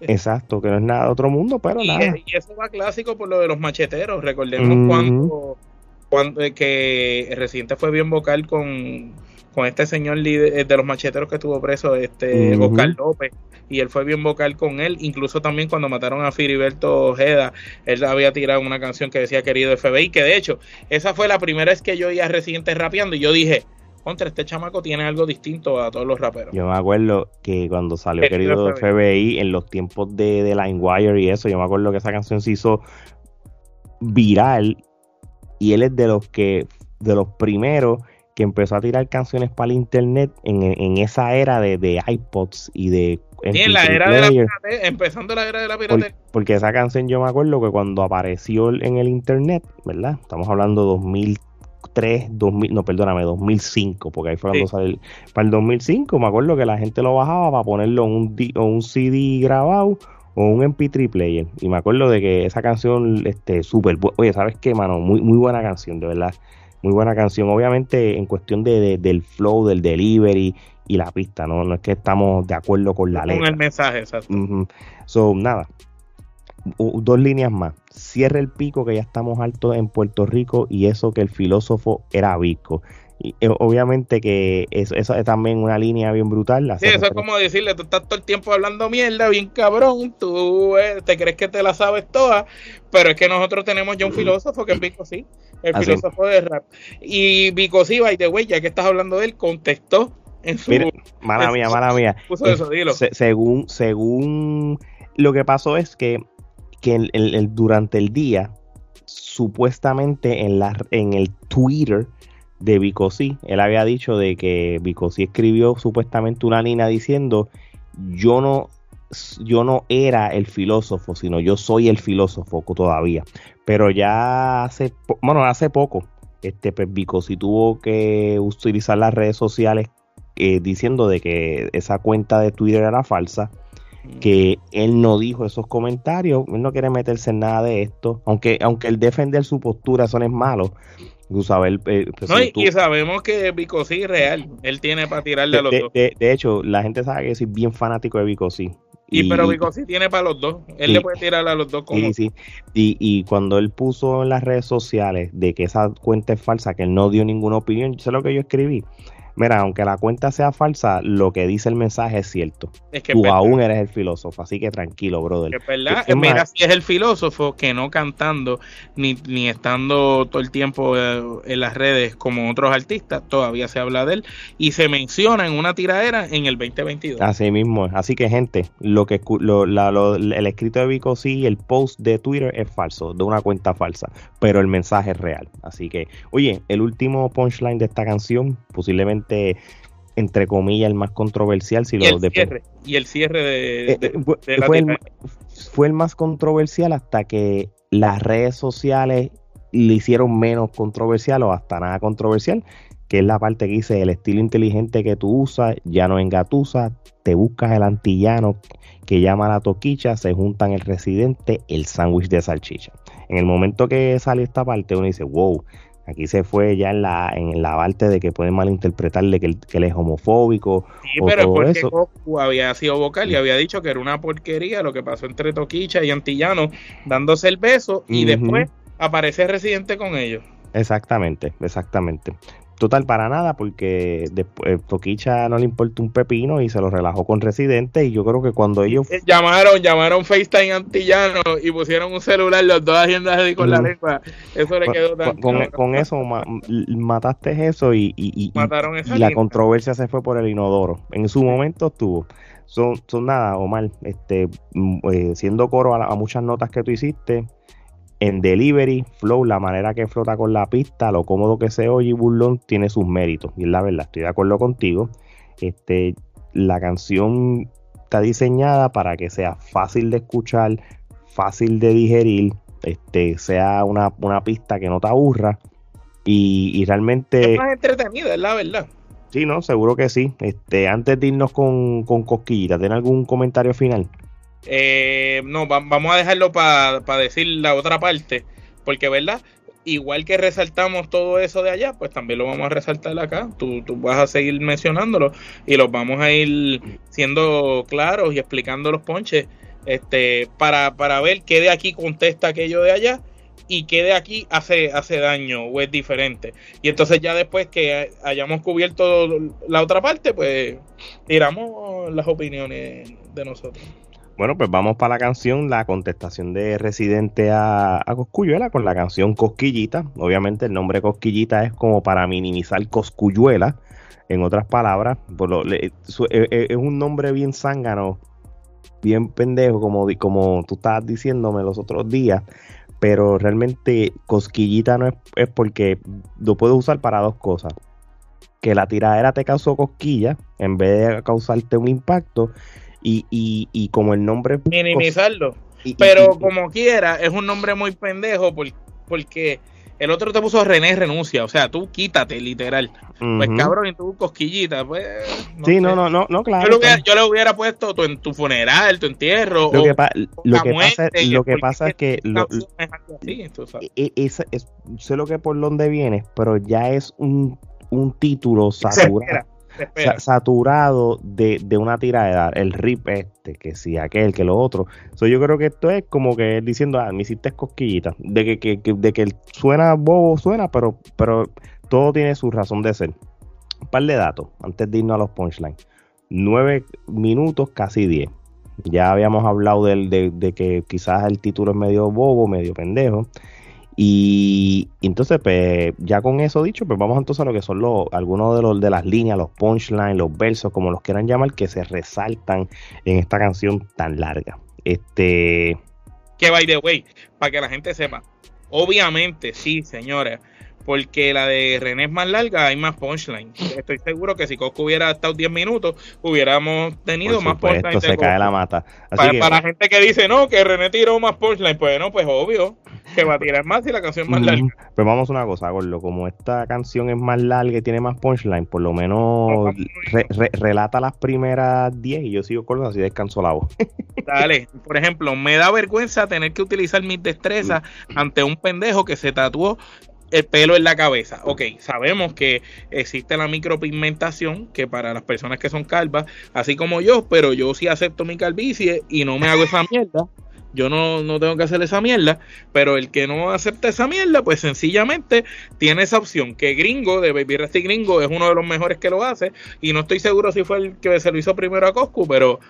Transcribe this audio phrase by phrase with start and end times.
[0.00, 2.16] Exacto, que no es nada de otro mundo, pero nada.
[2.24, 4.24] Y eso va clásico por lo de los macheteros.
[4.24, 5.56] Recordemos cuando,
[6.08, 9.12] cuando eh, que Residente fue bien vocal con
[9.56, 13.32] con este señor líder eh, de los macheteros que estuvo preso, este Oscar López,
[13.70, 17.54] y él fue bien vocal con él, incluso también cuando mataron a Filiberto Ojeda,
[17.86, 20.58] él había tirado una canción que decía querido FBI, que de hecho,
[20.90, 23.62] esa fue la primera vez que yo oía a Residente rapeando y yo dije,
[24.04, 26.52] contra este chamaco tiene algo distinto a todos los raperos.
[26.52, 29.38] Yo me acuerdo que cuando salió Querido, FBI.
[29.38, 32.50] en los tiempos de, de LimeWire y eso, yo me acuerdo que esa canción se
[32.50, 32.82] hizo
[34.00, 34.76] viral
[35.58, 36.66] y él es de los que,
[37.00, 38.02] de los primeros
[38.36, 43.18] que empezó a tirar canciones para el internet en, esa era de, iPods y de...
[43.42, 46.14] en la era de la piratería, empezando la era de la piratería.
[46.32, 50.18] porque esa canción yo me acuerdo que cuando apareció en el internet, ¿verdad?
[50.20, 54.98] Estamos hablando de 2003, 2000, no, perdóname, 2005, porque ahí fue cuando salió.
[55.32, 58.82] Para el 2005 me acuerdo que la gente lo bajaba para ponerlo en un, un
[58.82, 59.98] CD grabado
[60.34, 61.46] o un MP3 player.
[61.62, 65.00] Y me acuerdo de que esa canción, este, súper, oye, ¿sabes qué, mano?
[65.00, 66.34] Muy, muy buena canción, de verdad
[66.86, 67.50] muy buena canción.
[67.50, 70.54] Obviamente en cuestión de, del flow, del delivery
[70.86, 71.64] y la pista, ¿no?
[71.64, 73.36] No es que estamos de acuerdo con la ley.
[73.36, 74.32] Con el mensaje, exacto.
[75.04, 75.68] So, nada.
[76.78, 77.74] dos líneas más.
[77.90, 82.04] Cierra el pico que ya estamos altos en Puerto Rico y eso que el filósofo
[82.12, 82.82] era Vico.
[83.18, 86.76] Y, eh, obviamente que eso, es también una línea bien brutal.
[86.78, 90.76] Sí, eso es como decirle, tú estás todo el tiempo hablando mierda, bien cabrón, tú
[90.76, 92.44] eh, te crees que te la sabes toda,
[92.90, 95.24] pero es que nosotros tenemos ya un filósofo que es Vico sí,
[95.62, 96.64] el filósofo de rap.
[97.00, 100.70] Y Vico sí, by the way, ya que estás hablando de él, contestó en su.
[100.70, 100.86] Mira,
[101.22, 102.16] mala mía, mala mía.
[102.28, 102.92] Puso eso, dilo.
[102.92, 104.78] Se- según, según
[105.16, 106.18] lo que pasó es que,
[106.82, 108.52] que el- el- el- durante el día,
[109.06, 112.06] supuestamente en, la, en el Twitter
[112.58, 117.48] de Bicosí, él había dicho de que Bicosí escribió supuestamente una línea diciendo
[117.98, 118.68] yo no
[119.40, 123.22] yo no era el filósofo, sino yo soy el filósofo todavía.
[123.64, 124.92] Pero ya hace,
[125.22, 126.04] bueno, hace poco,
[126.42, 129.88] este, pues Bicosí tuvo que utilizar las redes sociales
[130.36, 133.50] eh, diciendo de que esa cuenta de Twitter era falsa,
[134.20, 138.58] que él no dijo esos comentarios, él no quiere meterse en nada de esto, aunque,
[138.62, 140.72] aunque el defender su postura, eso no es malo.
[141.28, 144.48] Eh, pues, No, y, si tú- y sabemos que Vico sí es real.
[144.62, 145.92] Él tiene para tirarle a los de, dos.
[145.92, 148.70] de- de hecho, la gente sabe que soy bien fanático de Bicosí.
[149.08, 150.56] Y, pero Vico sí tiene para los dos.
[150.78, 152.00] Él y- le puede tirar a los dos como.
[152.00, 152.32] Sí, sí.
[152.74, 156.74] Y, y cuando él puso en las redes sociales de que esa cuenta es falsa,
[156.74, 158.84] que él no dio ninguna opinión, yo sé lo que yo escribí.
[159.36, 162.70] Mira, aunque la cuenta sea falsa, lo que dice el mensaje es cierto.
[162.90, 165.54] Es que Tú aún eres el filósofo, así que tranquilo, brother.
[165.54, 166.04] Es verdad.
[166.06, 168.60] Es Mira, más- si es el filósofo que no cantando
[168.96, 173.78] ni, ni estando todo el tiempo eh, en las redes como otros artistas, todavía se
[173.78, 174.24] habla de él
[174.58, 177.20] y se menciona en una tiradera en el 2022.
[177.20, 177.88] Así mismo.
[177.92, 182.00] Así que, gente, lo que lo- la- lo- el escrito de Vico sí, el post
[182.00, 185.48] de Twitter es falso, de una cuenta falsa, pero el mensaje es real.
[185.62, 189.25] Así que, oye, el último punchline de esta canción, posiblemente
[190.16, 193.98] entre comillas el más controversial, si y, lo el cierre, y el cierre de, Eh,
[194.00, 194.98] de- eh, fue, de la fue el,
[195.72, 199.30] fue el más controversial hasta que las redes sociales
[199.72, 202.64] le hicieron menos controversial o hasta nada controversial,
[203.08, 206.96] que es la parte que dice el estilo inteligente que tú usas, ya no engatusa,
[207.22, 208.56] te buscas el antillano
[209.04, 212.92] que llama la toquicha, se juntan el residente, el sándwich de salchicha.
[213.28, 215.62] En el momento que sale esta parte, uno dice, wow,
[216.06, 219.58] aquí se fue ya en la, en la parte de que pueden malinterpretarle que él,
[219.58, 221.90] que él es homofóbico, Sí, o pero es todo porque eso.
[221.90, 225.52] Goku había sido vocal y había dicho que era una porquería lo que pasó entre
[225.52, 226.70] Toquicha y Antillano
[227.04, 230.42] dándose el beso y después aparece Residente con ellos.
[230.72, 232.34] Exactamente, exactamente.
[232.78, 237.24] Total, para nada, porque después Toquicha no le importa un pepino y se lo relajó
[237.24, 238.04] con Residente.
[238.04, 239.10] Y yo creo que cuando ellos.
[239.10, 243.80] Eh, Llamaron, llamaron FaceTime Antillano y pusieron un celular los dos haciendo así con la
[243.80, 243.84] Mm.
[243.84, 244.20] lengua.
[244.54, 246.44] Eso le quedó tan con, con- eso ma-
[246.88, 250.48] mataste eso y, y- y- y- Mataron esa y la controversia se fue por el
[250.48, 251.00] inodoro.
[251.12, 252.26] En su momento estuvo.
[252.66, 256.82] Son, son nada, Omar, este, mm, eh, siendo coro a, la- a muchas notas que
[256.82, 257.46] tú hiciste,
[258.20, 262.08] en delivery, flow, la manera que flota con la pista, lo cómodo que se oye
[262.10, 263.52] y burlón, tiene sus méritos.
[263.56, 265.10] Y es la verdad, estoy de acuerdo contigo.
[265.60, 266.14] Este,
[266.54, 267.70] la canción
[268.04, 270.80] está diseñada para que sea fácil de escuchar,
[271.26, 272.52] fácil de digerir,
[272.84, 275.58] este, sea una, una pista que no te aburra.
[276.24, 278.86] Y, y realmente, Es más entretenida, es la verdad.
[279.30, 279.62] sí, ¿no?
[279.62, 280.32] Seguro que sí.
[280.40, 284.08] Este, antes de irnos con, con Cosquillita, ¿tiene algún comentario final?
[284.64, 288.44] Eh, no, va- vamos a dejarlo para decir la otra parte,
[288.84, 289.40] porque, ¿verdad?
[289.84, 293.48] Igual que resaltamos todo eso de allá, pues también lo vamos a resaltar acá.
[293.56, 295.30] Tú, tú vas a seguir mencionándolo
[295.66, 299.46] y los vamos a ir siendo claros y explicando los ponches
[299.86, 303.20] este, para, para ver qué de aquí contesta aquello de allá
[303.68, 306.52] y qué de aquí hace, hace daño o es diferente.
[306.82, 309.28] Y entonces ya después que hayamos cubierto
[309.68, 310.78] la otra parte, pues
[311.26, 313.84] tiramos las opiniones de nosotros.
[314.38, 318.94] Bueno, pues vamos para la canción, la contestación de Residente a, a Coscuyuela con la
[318.94, 320.04] canción Cosquillita.
[320.16, 323.76] Obviamente el nombre Cosquillita es como para minimizar Coscuyuela,
[324.28, 325.16] en otras palabras.
[325.80, 325.90] E-
[326.50, 328.18] e- es un nombre bien zángano,
[329.02, 332.42] bien pendejo, como, como tú estabas diciéndome los otros días.
[333.00, 335.98] Pero realmente Cosquillita no es, es porque
[336.38, 337.72] lo puedes usar para dos cosas.
[338.60, 342.50] Que la tiradera te causó cosquilla en vez de causarte un impacto.
[343.02, 345.54] Y, y, y como el nombre Minimizarlo.
[345.84, 348.72] y- Pero como quiera, es un nombre muy pendejo por-
[349.06, 349.60] porque
[349.98, 351.44] el otro te puso René renuncia.
[351.44, 352.90] O sea, tú quítate, literal.
[353.18, 355.06] Pues cabrón, y tú cosquillita, pues.
[355.64, 355.80] sí, sé.
[355.80, 356.64] no, no, no, no, claro.
[356.64, 359.70] Yo le, hubiera, yo le hubiera puesto tu, en tu funeral, tu entierro.
[359.72, 360.10] Lo o que, pa-
[360.44, 362.88] lo que pasa, lo que pasa es que lo- es
[363.20, 363.90] así, tú sabes.
[363.96, 364.66] e- es, es-
[364.98, 367.58] sé lo que por dónde viene, pero ya es un,
[367.90, 369.46] un título saturado.
[370.04, 374.86] Sa- saturado de, de una tiradera, el rip este, que si aquel, que lo otro.
[375.14, 378.44] So, yo creo que esto es como que él diciendo, ah, me hiciste cosquillita, de
[378.44, 381.44] que, que- que- de que suena bobo, suena, pero, pero
[381.88, 383.10] todo tiene su razón de ser.
[383.80, 385.76] Un par de datos antes de irnos a los punchlines.
[386.30, 388.28] 9 minutos, casi 10.
[388.84, 393.26] Ya habíamos hablado del- de, de que quizás el título es medio bobo, medio pendejo.
[393.96, 398.06] Y, entonces, pues, ya con eso dicho, pues vamos entonces a lo que son los,
[398.12, 401.66] algunos de los de las líneas, los punchlines, los versos, como los quieran llamar, que
[401.66, 402.68] se resaltan
[403.06, 404.58] en esta canción tan larga.
[404.84, 405.78] Este.
[406.38, 407.04] Que by the way,
[407.38, 408.22] para que la gente sepa,
[408.68, 410.40] obviamente, sí, señores,
[410.86, 413.52] porque la de René es más larga, hay más punchline.
[413.76, 418.00] Estoy seguro que si Cosco hubiera estado 10 minutos, hubiéramos tenido más punchline.
[418.00, 418.84] se cae la mata.
[419.10, 422.76] para, la gente que dice, no, que René tiró más punchline, pues no, pues obvio
[423.14, 424.68] que va a tirar más si la canción es más larga.
[424.94, 428.18] Pero vamos a una cosa, Gordo, como esta canción es más larga y tiene más
[428.18, 429.74] punchline, por lo menos
[430.52, 433.74] relata las primeras 10 y yo sigo con así descanso la voz.
[434.24, 437.82] Dale, por ejemplo, me da vergüenza tener que utilizar mis destrezas
[438.14, 439.78] ante un pendejo que se tatuó
[440.30, 441.40] el pelo en la cabeza.
[441.44, 447.00] Ok, sabemos que existe la micropigmentación, que para las personas que son calvas, así como
[447.00, 450.26] yo, pero yo sí acepto mi calvicie y no me hago esa mierda.
[450.74, 452.38] Yo no, no tengo que hacer esa mierda,
[452.72, 455.44] pero el que no acepta esa mierda, pues sencillamente
[455.78, 456.54] tiene esa opción.
[456.54, 459.52] Que Gringo, de Baby Rasty Gringo, es uno de los mejores que lo hace.
[459.80, 462.60] Y no estoy seguro si fue el que se lo hizo primero a Coscu, pero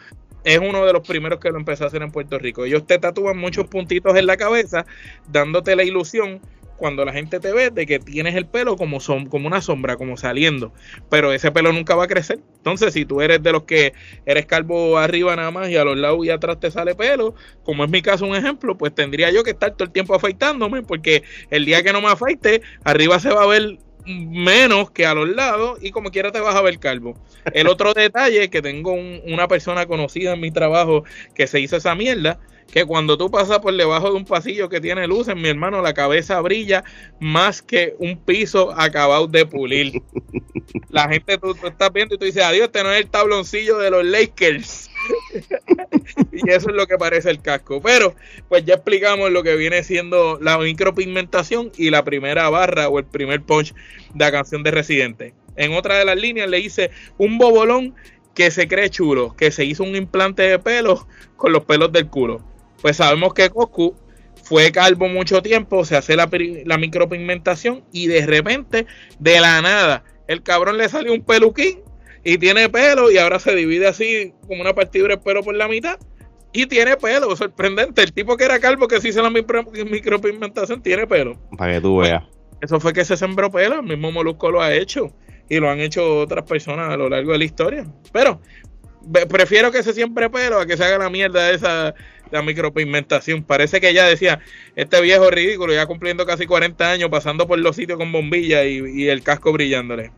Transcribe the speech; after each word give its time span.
es 0.44 0.60
uno 0.60 0.86
de 0.86 0.92
los 0.92 1.06
primeros 1.06 1.40
que 1.40 1.50
lo 1.50 1.58
empezó 1.58 1.82
a 1.82 1.86
hacer 1.88 2.00
en 2.02 2.12
Puerto 2.12 2.38
Rico. 2.38 2.64
Ellos 2.64 2.86
te 2.86 3.00
tatúan 3.00 3.38
muchos 3.38 3.66
puntitos 3.66 4.16
en 4.16 4.26
la 4.26 4.36
cabeza, 4.36 4.86
dándote 5.26 5.74
la 5.74 5.82
ilusión 5.82 6.40
cuando 6.76 7.04
la 7.04 7.12
gente 7.12 7.40
te 7.40 7.52
ve 7.52 7.70
de 7.70 7.86
que 7.86 7.98
tienes 7.98 8.34
el 8.34 8.46
pelo 8.46 8.76
como, 8.76 9.00
son, 9.00 9.26
como 9.26 9.46
una 9.46 9.60
sombra, 9.60 9.96
como 9.96 10.16
saliendo, 10.16 10.72
pero 11.10 11.32
ese 11.32 11.50
pelo 11.52 11.72
nunca 11.72 11.94
va 11.94 12.04
a 12.04 12.08
crecer. 12.08 12.38
Entonces, 12.56 12.92
si 12.92 13.04
tú 13.04 13.20
eres 13.20 13.42
de 13.42 13.52
los 13.52 13.64
que 13.64 13.92
eres 14.24 14.46
calvo 14.46 14.98
arriba 14.98 15.34
nada 15.36 15.50
más 15.50 15.68
y 15.68 15.76
a 15.76 15.84
los 15.84 15.96
lados 15.96 16.24
y 16.24 16.30
atrás 16.30 16.60
te 16.60 16.70
sale 16.70 16.94
pelo, 16.94 17.34
como 17.64 17.84
es 17.84 17.90
mi 17.90 18.02
caso 18.02 18.26
un 18.26 18.36
ejemplo, 18.36 18.76
pues 18.76 18.94
tendría 18.94 19.30
yo 19.30 19.42
que 19.42 19.50
estar 19.50 19.72
todo 19.72 19.84
el 19.84 19.92
tiempo 19.92 20.14
afeitándome, 20.14 20.82
porque 20.82 21.22
el 21.50 21.64
día 21.64 21.82
que 21.82 21.92
no 21.92 22.00
me 22.00 22.08
afeite, 22.08 22.62
arriba 22.84 23.18
se 23.18 23.30
va 23.30 23.42
a 23.44 23.46
ver 23.46 23.78
menos 24.06 24.90
que 24.92 25.04
a 25.04 25.14
los 25.14 25.28
lados 25.28 25.78
y 25.82 25.90
como 25.90 26.10
quiera 26.10 26.30
te 26.30 26.40
vas 26.40 26.54
a 26.54 26.62
ver 26.62 26.78
calvo. 26.78 27.18
El 27.52 27.66
otro 27.68 27.92
detalle 27.92 28.48
que 28.50 28.62
tengo 28.62 28.92
una 28.92 29.48
persona 29.48 29.86
conocida 29.86 30.34
en 30.34 30.40
mi 30.40 30.50
trabajo 30.50 31.04
que 31.34 31.46
se 31.46 31.60
hizo 31.60 31.76
esa 31.76 31.94
mierda, 31.94 32.38
que 32.70 32.84
cuando 32.84 33.16
tú 33.16 33.30
pasas 33.30 33.60
por 33.60 33.74
debajo 33.74 34.10
de 34.10 34.16
un 34.16 34.24
pasillo 34.24 34.68
que 34.68 34.80
tiene 34.80 35.06
luces, 35.06 35.36
mi 35.36 35.48
hermano, 35.48 35.82
la 35.82 35.94
cabeza 35.94 36.40
brilla 36.40 36.84
más 37.20 37.62
que 37.62 37.94
un 37.98 38.18
piso 38.18 38.72
acabado 38.76 39.26
de 39.26 39.46
pulir. 39.46 40.02
La 40.90 41.08
gente, 41.08 41.38
tú, 41.38 41.54
estás 41.64 41.92
viendo 41.92 42.14
y 42.14 42.18
tú 42.18 42.24
dices, 42.24 42.42
adiós, 42.42 42.66
este 42.66 42.82
no 42.82 42.92
es 42.92 43.00
el 43.00 43.08
tabloncillo 43.08 43.78
de 43.78 43.90
los 43.90 44.04
Lakers. 44.04 44.90
y 46.32 46.50
eso 46.50 46.70
es 46.70 46.74
lo 46.74 46.86
que 46.86 46.98
parece 46.98 47.30
el 47.30 47.40
casco. 47.40 47.80
Pero, 47.80 48.14
pues 48.48 48.64
ya 48.64 48.74
explicamos 48.74 49.30
lo 49.30 49.42
que 49.42 49.56
viene 49.56 49.82
siendo 49.84 50.38
la 50.40 50.58
micropigmentación 50.58 51.70
y 51.76 51.90
la 51.90 52.04
primera 52.04 52.50
barra 52.50 52.88
o 52.88 52.98
el 52.98 53.04
primer 53.04 53.42
punch 53.42 53.74
de 54.14 54.24
la 54.24 54.32
canción 54.32 54.62
de 54.62 54.70
Residente. 54.70 55.34
En 55.56 55.72
otra 55.72 55.98
de 55.98 56.04
las 56.04 56.16
líneas 56.16 56.48
le 56.48 56.58
dice 56.58 56.90
un 57.16 57.38
bobolón 57.38 57.94
que 58.34 58.50
se 58.50 58.66
cree 58.68 58.90
chulo, 58.90 59.34
que 59.36 59.50
se 59.50 59.64
hizo 59.64 59.82
un 59.82 59.96
implante 59.96 60.42
de 60.42 60.58
pelo 60.58 61.06
con 61.36 61.52
los 61.52 61.64
pelos 61.64 61.92
del 61.92 62.08
culo 62.08 62.42
pues 62.80 62.96
sabemos 62.96 63.34
que 63.34 63.48
Goku 63.48 63.94
fue 64.42 64.70
calvo 64.70 65.08
mucho 65.08 65.42
tiempo, 65.42 65.84
se 65.84 65.96
hace 65.96 66.14
la, 66.16 66.28
micropigmentación 66.78 67.84
y 67.92 68.06
de 68.06 68.26
repente, 68.26 68.86
de 69.18 69.40
la 69.40 69.60
nada, 69.60 70.04
el 70.28 70.42
cabrón 70.42 70.78
le 70.78 70.88
salió 70.88 71.12
un 71.12 71.22
peluquín 71.22 71.80
y 72.22 72.38
tiene 72.38 72.68
pelo 72.68 73.10
y 73.10 73.18
ahora 73.18 73.38
se 73.38 73.54
divide 73.54 73.88
así 73.88 74.34
como 74.46 74.60
una 74.60 74.74
partida 74.74 75.08
de 75.08 75.18
pelo 75.18 75.42
por 75.42 75.54
la 75.54 75.68
mitad 75.68 75.98
y 76.52 76.66
tiene 76.66 76.96
pelo, 76.96 77.34
sorprendente. 77.36 78.02
El 78.02 78.12
tipo 78.12 78.36
que 78.36 78.44
era 78.44 78.58
calvo 78.58 78.88
que 78.88 79.00
se 79.00 79.08
hizo 79.08 79.20
la 79.20 79.30
micropigmentación 79.30 80.80
tiene 80.80 81.06
pelo. 81.06 81.38
Para 81.56 81.74
que 81.74 81.80
tú 81.80 81.98
veas. 81.98 82.24
Eso 82.60 82.80
fue 82.80 82.92
que 82.92 83.04
se 83.04 83.16
sembró 83.16 83.50
pelo, 83.50 83.80
el 83.80 83.82
mismo 83.82 84.10
Molusco 84.12 84.50
lo 84.50 84.62
ha 84.62 84.72
hecho 84.72 85.12
y 85.48 85.58
lo 85.58 85.68
han 85.70 85.80
hecho 85.80 86.20
otras 86.20 86.44
personas 86.44 86.90
a 86.90 86.96
lo 86.96 87.08
largo 87.08 87.32
de 87.32 87.38
la 87.38 87.44
historia. 87.44 87.86
Pero 88.12 88.40
prefiero 89.28 89.70
que 89.70 89.82
se 89.82 89.92
siempre 89.92 90.30
pelo 90.30 90.58
a 90.58 90.66
que 90.66 90.76
se 90.76 90.84
haga 90.84 90.98
la 90.98 91.10
mierda 91.10 91.50
esa 91.50 91.94
la 92.30 92.42
micropigmentación. 92.42 93.42
Parece 93.42 93.80
que 93.80 93.90
ella 93.90 94.04
decía, 94.04 94.40
este 94.74 95.00
viejo 95.00 95.30
ridículo, 95.30 95.72
ya 95.72 95.86
cumpliendo 95.86 96.26
casi 96.26 96.46
40 96.46 96.90
años, 96.90 97.10
pasando 97.10 97.46
por 97.46 97.58
los 97.58 97.76
sitios 97.76 97.98
con 97.98 98.12
bombilla 98.12 98.64
y, 98.64 99.08
el 99.08 99.22
casco 99.22 99.52
brillándole. 99.52 100.12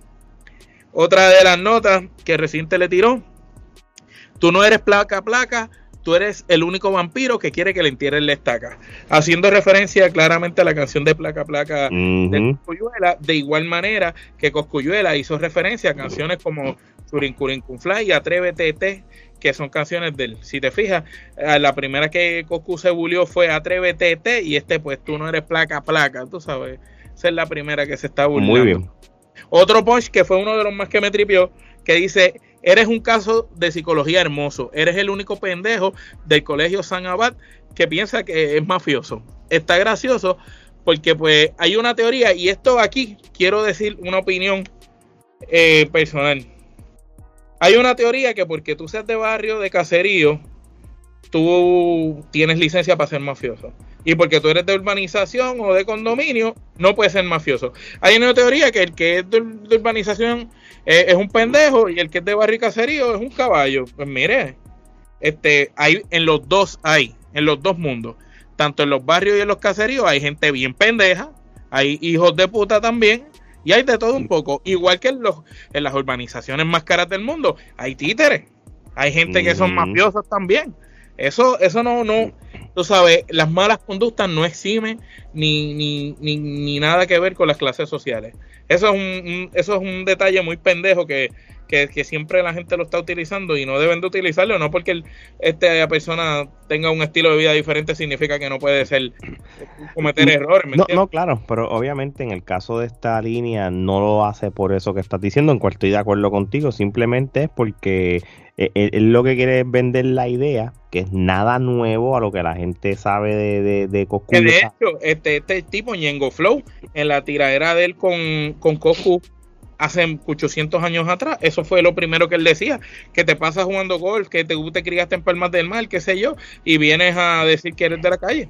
Otra 0.92 1.28
de 1.28 1.44
las 1.44 1.58
notas 1.58 2.04
que 2.24 2.36
reciente 2.36 2.78
le 2.78 2.88
tiró, 2.88 3.22
tú 4.38 4.52
no 4.52 4.64
eres 4.64 4.80
placa 4.80 5.22
placa, 5.22 5.70
tú 6.02 6.14
eres 6.14 6.44
el 6.48 6.62
único 6.62 6.90
vampiro 6.90 7.38
que 7.38 7.52
quiere 7.52 7.74
que 7.74 7.82
le 7.82 7.90
entierren 7.90 8.26
la 8.26 8.32
estaca. 8.32 8.78
Haciendo 9.10 9.50
referencia 9.50 10.08
claramente 10.10 10.62
a 10.62 10.64
la 10.64 10.74
canción 10.74 11.04
de 11.04 11.14
Placa 11.14 11.44
Placa 11.44 11.90
de 11.90 12.56
Coscuyuela, 12.56 13.18
de 13.20 13.34
igual 13.34 13.66
manera 13.66 14.14
que 14.38 14.50
Coscuyuela 14.50 15.16
hizo 15.16 15.38
referencia 15.38 15.90
a 15.90 15.94
canciones 15.94 16.38
como 16.42 16.76
Churin 17.10 17.34
Fly 17.78 18.06
y 18.06 18.12
Atrévete 18.12 18.72
T 18.72 19.04
que 19.40 19.52
son 19.52 19.68
canciones 19.68 20.16
de 20.16 20.24
él. 20.24 20.36
Si 20.40 20.60
te 20.60 20.70
fijas, 20.70 21.04
eh, 21.36 21.58
la 21.58 21.74
primera 21.74 22.10
que 22.10 22.44
Cocu 22.48 22.78
se 22.78 22.90
bulió 22.90 23.26
fue 23.26 23.50
Atrévete 23.50 24.42
y 24.42 24.56
este 24.56 24.80
pues 24.80 25.02
tú 25.02 25.18
no 25.18 25.28
eres 25.28 25.42
placa 25.42 25.82
placa, 25.82 26.26
tú 26.26 26.40
sabes. 26.40 26.78
Esa 27.14 27.28
es 27.28 27.34
la 27.34 27.46
primera 27.46 27.86
que 27.86 27.96
se 27.96 28.06
está 28.06 28.26
burlando. 28.26 28.52
Muy 28.52 28.66
bien. 28.66 28.90
Otro 29.50 29.84
punch 29.84 30.08
que 30.08 30.24
fue 30.24 30.36
uno 30.36 30.56
de 30.56 30.64
los 30.64 30.72
más 30.72 30.88
que 30.88 31.00
me 31.00 31.10
tripió, 31.10 31.52
que 31.84 31.94
dice, 31.94 32.40
eres 32.62 32.86
un 32.86 33.00
caso 33.00 33.48
de 33.54 33.72
psicología 33.72 34.20
hermoso, 34.20 34.70
eres 34.74 34.96
el 34.96 35.10
único 35.10 35.36
pendejo 35.36 35.94
del 36.26 36.42
colegio 36.42 36.82
San 36.82 37.06
Abad 37.06 37.34
que 37.74 37.86
piensa 37.88 38.24
que 38.24 38.56
es 38.56 38.66
mafioso. 38.66 39.22
Está 39.50 39.78
gracioso 39.78 40.38
porque 40.84 41.14
pues 41.14 41.52
hay 41.58 41.76
una 41.76 41.94
teoría 41.94 42.34
y 42.34 42.48
esto 42.48 42.78
aquí 42.78 43.16
quiero 43.36 43.62
decir 43.62 43.96
una 44.00 44.18
opinión 44.18 44.64
eh, 45.48 45.88
personal 45.92 46.46
hay 47.60 47.74
una 47.74 47.94
teoría 47.94 48.34
que 48.34 48.46
porque 48.46 48.76
tú 48.76 48.88
seas 48.88 49.06
de 49.06 49.16
barrio, 49.16 49.58
de 49.58 49.70
caserío, 49.70 50.40
tú 51.30 52.24
tienes 52.30 52.58
licencia 52.58 52.96
para 52.96 53.10
ser 53.10 53.20
mafioso. 53.20 53.72
Y 54.04 54.14
porque 54.14 54.40
tú 54.40 54.48
eres 54.48 54.64
de 54.64 54.74
urbanización 54.74 55.60
o 55.60 55.74
de 55.74 55.84
condominio, 55.84 56.54
no 56.78 56.94
puedes 56.94 57.12
ser 57.12 57.24
mafioso. 57.24 57.72
Hay 58.00 58.16
una 58.16 58.32
teoría 58.32 58.70
que 58.70 58.82
el 58.82 58.94
que 58.94 59.18
es 59.18 59.30
de, 59.30 59.40
urbanización 59.40 60.50
eh, 60.86 61.06
es 61.08 61.14
un 61.14 61.28
pendejo 61.28 61.88
y 61.88 61.98
el 61.98 62.08
que 62.08 62.18
es 62.18 62.24
de 62.24 62.34
barrio 62.34 62.56
y 62.56 62.60
caserío 62.60 63.14
es 63.14 63.20
un 63.20 63.30
caballo. 63.30 63.84
Pues 63.96 64.08
mire, 64.08 64.56
este, 65.20 65.72
hay, 65.76 66.02
en 66.10 66.24
los 66.24 66.48
dos 66.48 66.78
hay, 66.82 67.14
en 67.34 67.44
los 67.44 67.62
dos 67.62 67.76
mundos. 67.76 68.16
Tanto 68.56 68.82
en 68.82 68.90
los 68.90 69.04
barrios 69.04 69.36
y 69.36 69.40
en 69.40 69.48
los 69.48 69.58
caseríos 69.58 70.06
hay 70.06 70.20
gente 70.20 70.50
bien 70.50 70.74
pendeja, 70.74 71.30
hay 71.70 71.98
hijos 72.00 72.34
de 72.34 72.48
puta 72.48 72.80
también, 72.80 73.28
y 73.68 73.72
hay 73.74 73.82
de 73.82 73.98
todo 73.98 74.14
un 74.14 74.28
poco. 74.28 74.62
Igual 74.64 74.98
que 74.98 75.08
en, 75.08 75.20
los, 75.20 75.42
en 75.74 75.84
las 75.84 75.92
urbanizaciones 75.92 76.64
más 76.64 76.84
caras 76.84 77.10
del 77.10 77.20
mundo, 77.20 77.56
hay 77.76 77.94
títeres. 77.94 78.44
Hay 78.94 79.12
gente 79.12 79.44
que 79.44 79.54
son 79.54 79.74
mafiosos 79.74 80.26
también. 80.26 80.74
Eso, 81.18 81.60
eso 81.60 81.82
no, 81.82 82.02
no, 82.02 82.32
tú 82.74 82.82
sabes, 82.82 83.26
las 83.28 83.50
malas 83.50 83.76
conductas 83.76 84.26
no 84.26 84.46
eximen 84.46 85.00
ni, 85.34 85.74
ni, 85.74 86.12
ni, 86.18 86.38
ni 86.38 86.80
nada 86.80 87.06
que 87.06 87.18
ver 87.18 87.34
con 87.34 87.46
las 87.46 87.58
clases 87.58 87.90
sociales. 87.90 88.34
Eso 88.68 88.88
es 88.88 88.94
un, 88.94 89.50
eso 89.52 89.74
es 89.74 89.80
un 89.82 90.06
detalle 90.06 90.40
muy 90.40 90.56
pendejo 90.56 91.06
que, 91.06 91.28
que, 91.68 92.04
siempre 92.04 92.42
la 92.42 92.54
gente 92.54 92.76
lo 92.76 92.84
está 92.84 92.98
utilizando 92.98 93.56
y 93.56 93.66
no 93.66 93.78
deben 93.78 94.00
de 94.00 94.06
utilizarlo, 94.06 94.58
no 94.58 94.70
porque 94.70 95.02
esta 95.38 95.86
persona 95.88 96.48
tenga 96.68 96.90
un 96.90 97.02
estilo 97.02 97.30
de 97.30 97.36
vida 97.36 97.52
diferente 97.52 97.94
significa 97.94 98.38
que 98.38 98.48
no 98.48 98.58
puede 98.58 98.84
ser 98.86 99.12
cometer 99.94 100.28
errores. 100.30 100.76
no, 100.76 100.86
no, 100.92 101.06
claro, 101.08 101.42
pero 101.46 101.68
obviamente 101.70 102.22
en 102.22 102.30
el 102.30 102.42
caso 102.42 102.78
de 102.78 102.86
esta 102.86 103.20
línea 103.22 103.70
no 103.70 104.00
lo 104.00 104.24
hace 104.24 104.50
por 104.50 104.72
eso 104.72 104.94
que 104.94 105.00
estás 105.00 105.20
diciendo, 105.20 105.52
en 105.52 105.58
cual 105.58 105.74
estoy 105.74 105.90
de 105.90 105.98
acuerdo 105.98 106.30
contigo, 106.30 106.72
simplemente 106.72 107.44
es 107.44 107.50
porque 107.54 108.22
él, 108.58 108.70
eh, 108.74 108.90
eh, 108.92 109.00
lo 109.00 109.22
que 109.22 109.36
quiere 109.36 109.60
es 109.60 109.70
vender 109.70 110.04
la 110.04 110.28
idea, 110.28 110.72
que 110.90 111.00
es 111.00 111.12
nada 111.12 111.58
nuevo 111.58 112.16
a 112.16 112.20
lo 112.20 112.32
que 112.32 112.42
la 112.42 112.56
gente 112.56 112.96
sabe 112.96 113.36
de, 113.36 113.62
de, 113.62 113.86
de 113.86 114.06
De 114.30 114.56
hecho, 114.56 114.98
este, 115.00 115.36
este 115.36 115.62
tipo, 115.62 115.94
Ñengo 115.94 116.30
Flow, 116.30 116.62
en 116.94 117.08
la 117.08 117.22
tiradera 117.22 117.74
de 117.74 117.84
él 117.84 117.96
con, 117.96 118.54
con 118.58 118.76
Coscu 118.76 119.22
hace 119.78 120.18
800 120.26 120.82
años 120.82 121.08
atrás. 121.08 121.38
Eso 121.40 121.64
fue 121.64 121.82
lo 121.82 121.94
primero 121.94 122.28
que 122.28 122.34
él 122.34 122.44
decía, 122.44 122.80
que 123.12 123.24
te 123.24 123.36
pasas 123.36 123.64
jugando 123.64 123.98
golf, 123.98 124.28
que 124.28 124.44
te, 124.44 124.54
te 124.72 124.82
criaste 124.82 125.14
en 125.14 125.22
Palmas 125.22 125.50
del 125.50 125.68
Mar, 125.68 125.88
qué 125.88 126.00
sé 126.00 126.18
yo, 126.18 126.36
y 126.64 126.78
vienes 126.78 127.16
a 127.16 127.44
decir 127.44 127.74
que 127.74 127.86
eres 127.86 128.02
de 128.02 128.10
la 128.10 128.18
calle. 128.18 128.48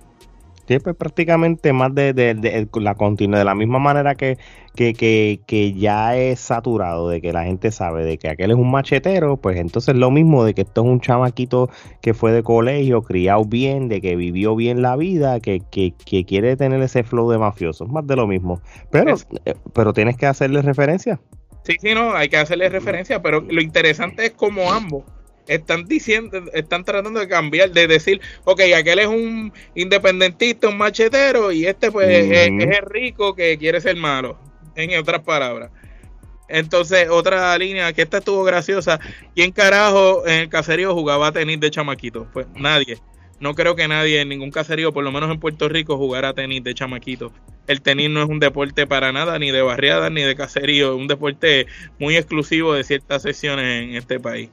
Pues 0.69 0.95
prácticamente 0.97 1.73
más 1.73 1.95
de, 1.95 2.13
de, 2.13 2.69
la 2.75 2.95
continua, 2.95 3.39
de 3.39 3.45
la 3.47 3.55
misma 3.55 3.79
manera 3.79 4.15
que, 4.15 4.37
que, 4.75 4.93
que, 4.93 5.41
que, 5.47 5.73
ya 5.73 6.15
es 6.15 6.41
saturado, 6.41 7.09
de 7.09 7.23
que 7.23 7.33
la 7.33 7.45
gente 7.45 7.71
sabe 7.71 8.05
de 8.05 8.19
que 8.19 8.29
aquel 8.29 8.51
es 8.51 8.57
un 8.59 8.71
machetero, 8.71 9.39
pues 9.39 9.57
entonces 9.57 9.97
lo 9.97 10.11
mismo 10.11 10.45
de 10.45 10.53
que 10.53 10.63
esto 10.63 10.83
es 10.83 10.89
un 10.89 11.01
chamaquito 11.01 11.71
que 12.03 12.13
fue 12.13 12.33
de 12.33 12.43
colegio, 12.43 13.01
criado 13.01 13.47
bien, 13.47 13.89
de 13.89 14.03
que 14.03 14.15
vivió 14.15 14.55
bien 14.55 14.83
la 14.83 14.95
vida, 14.97 15.41
que, 15.41 15.63
que, 15.71 15.95
que 16.05 16.27
quiere 16.27 16.55
tener 16.57 16.83
ese 16.83 17.03
flow 17.03 17.31
de 17.31 17.39
mafioso, 17.39 17.87
más 17.87 18.07
de 18.07 18.17
lo 18.17 18.27
mismo. 18.27 18.61
Pero, 18.91 19.15
eh, 19.47 19.55
pero 19.73 19.95
tienes 19.95 20.19
que 20.19 20.27
hacerle 20.27 20.61
referencia. 20.61 21.19
Sí, 21.63 21.77
sí, 21.81 21.95
no, 21.95 22.13
hay 22.13 22.29
que 22.29 22.37
hacerle 22.37 22.69
referencia, 22.69 23.23
pero 23.23 23.41
lo 23.41 23.63
interesante 23.63 24.27
es 24.27 24.33
como 24.33 24.71
ambos 24.71 25.05
están 25.49 25.87
diciendo, 25.87 26.45
están 26.53 26.85
tratando 26.85 27.19
de 27.19 27.27
cambiar, 27.27 27.73
de 27.73 27.87
decir, 27.87 28.21
ok, 28.45 28.61
aquel 28.77 29.01
es 29.01 29.07
un 29.07 29.53
independentista, 29.75 30.69
un 30.69 30.77
machetero, 30.77 31.51
y 31.51 31.67
este 31.67 31.91
pues 31.91 32.09
es, 32.09 32.49
el 32.49 32.83
rico 32.87 33.35
que 33.35 33.59
quiere 33.59 33.81
ser 33.81 33.97
malo, 33.97 34.39
en 34.77 34.97
otras 34.99 35.23
palabras. 35.23 35.71
Entonces, 36.49 37.09
otra 37.11 37.57
línea 37.59 37.93
que 37.93 38.03
esta 38.03 38.19
estuvo 38.19 38.45
graciosa, 38.45 39.01
¿quién 39.35 39.51
carajo 39.51 40.27
en 40.27 40.41
el 40.41 40.49
caserío 40.49 40.95
jugaba 40.95 41.33
tenis 41.33 41.61
de 41.61 41.71
chamaquito? 41.71 42.27
Pues 42.33 42.47
nadie. 42.55 42.99
No 43.41 43.55
creo 43.55 43.77
que 43.77 43.87
nadie 43.87 44.21
en 44.21 44.31
ningún 44.31 44.51
caserío, 44.51 44.93
por 44.93 45.05
lo 45.05 45.13
menos 45.13 45.31
en 45.31 45.39
Puerto 45.39 45.69
Rico, 45.69 45.97
jugara 45.97 46.35
tenis 46.35 46.65
de 46.65 46.75
chamaquito. 46.75 47.33
El 47.69 47.83
tenis 47.83 48.11
no 48.11 48.23
es 48.23 48.29
un 48.29 48.41
deporte 48.41 48.87
para 48.87 49.13
nada, 49.13 49.39
ni 49.39 49.51
de 49.51 49.63
barriada, 49.63 50.11
ni 50.11 50.23
de 50.23 50.35
caserío. 50.35 50.95
Es 50.95 50.99
un 50.99 51.07
deporte 51.07 51.67
muy 51.99 52.17
exclusivo 52.17 52.75
de 52.75 52.83
ciertas 52.83 53.23
secciones 53.23 53.85
en 53.85 53.95
este 53.95 54.19
país. 54.19 54.51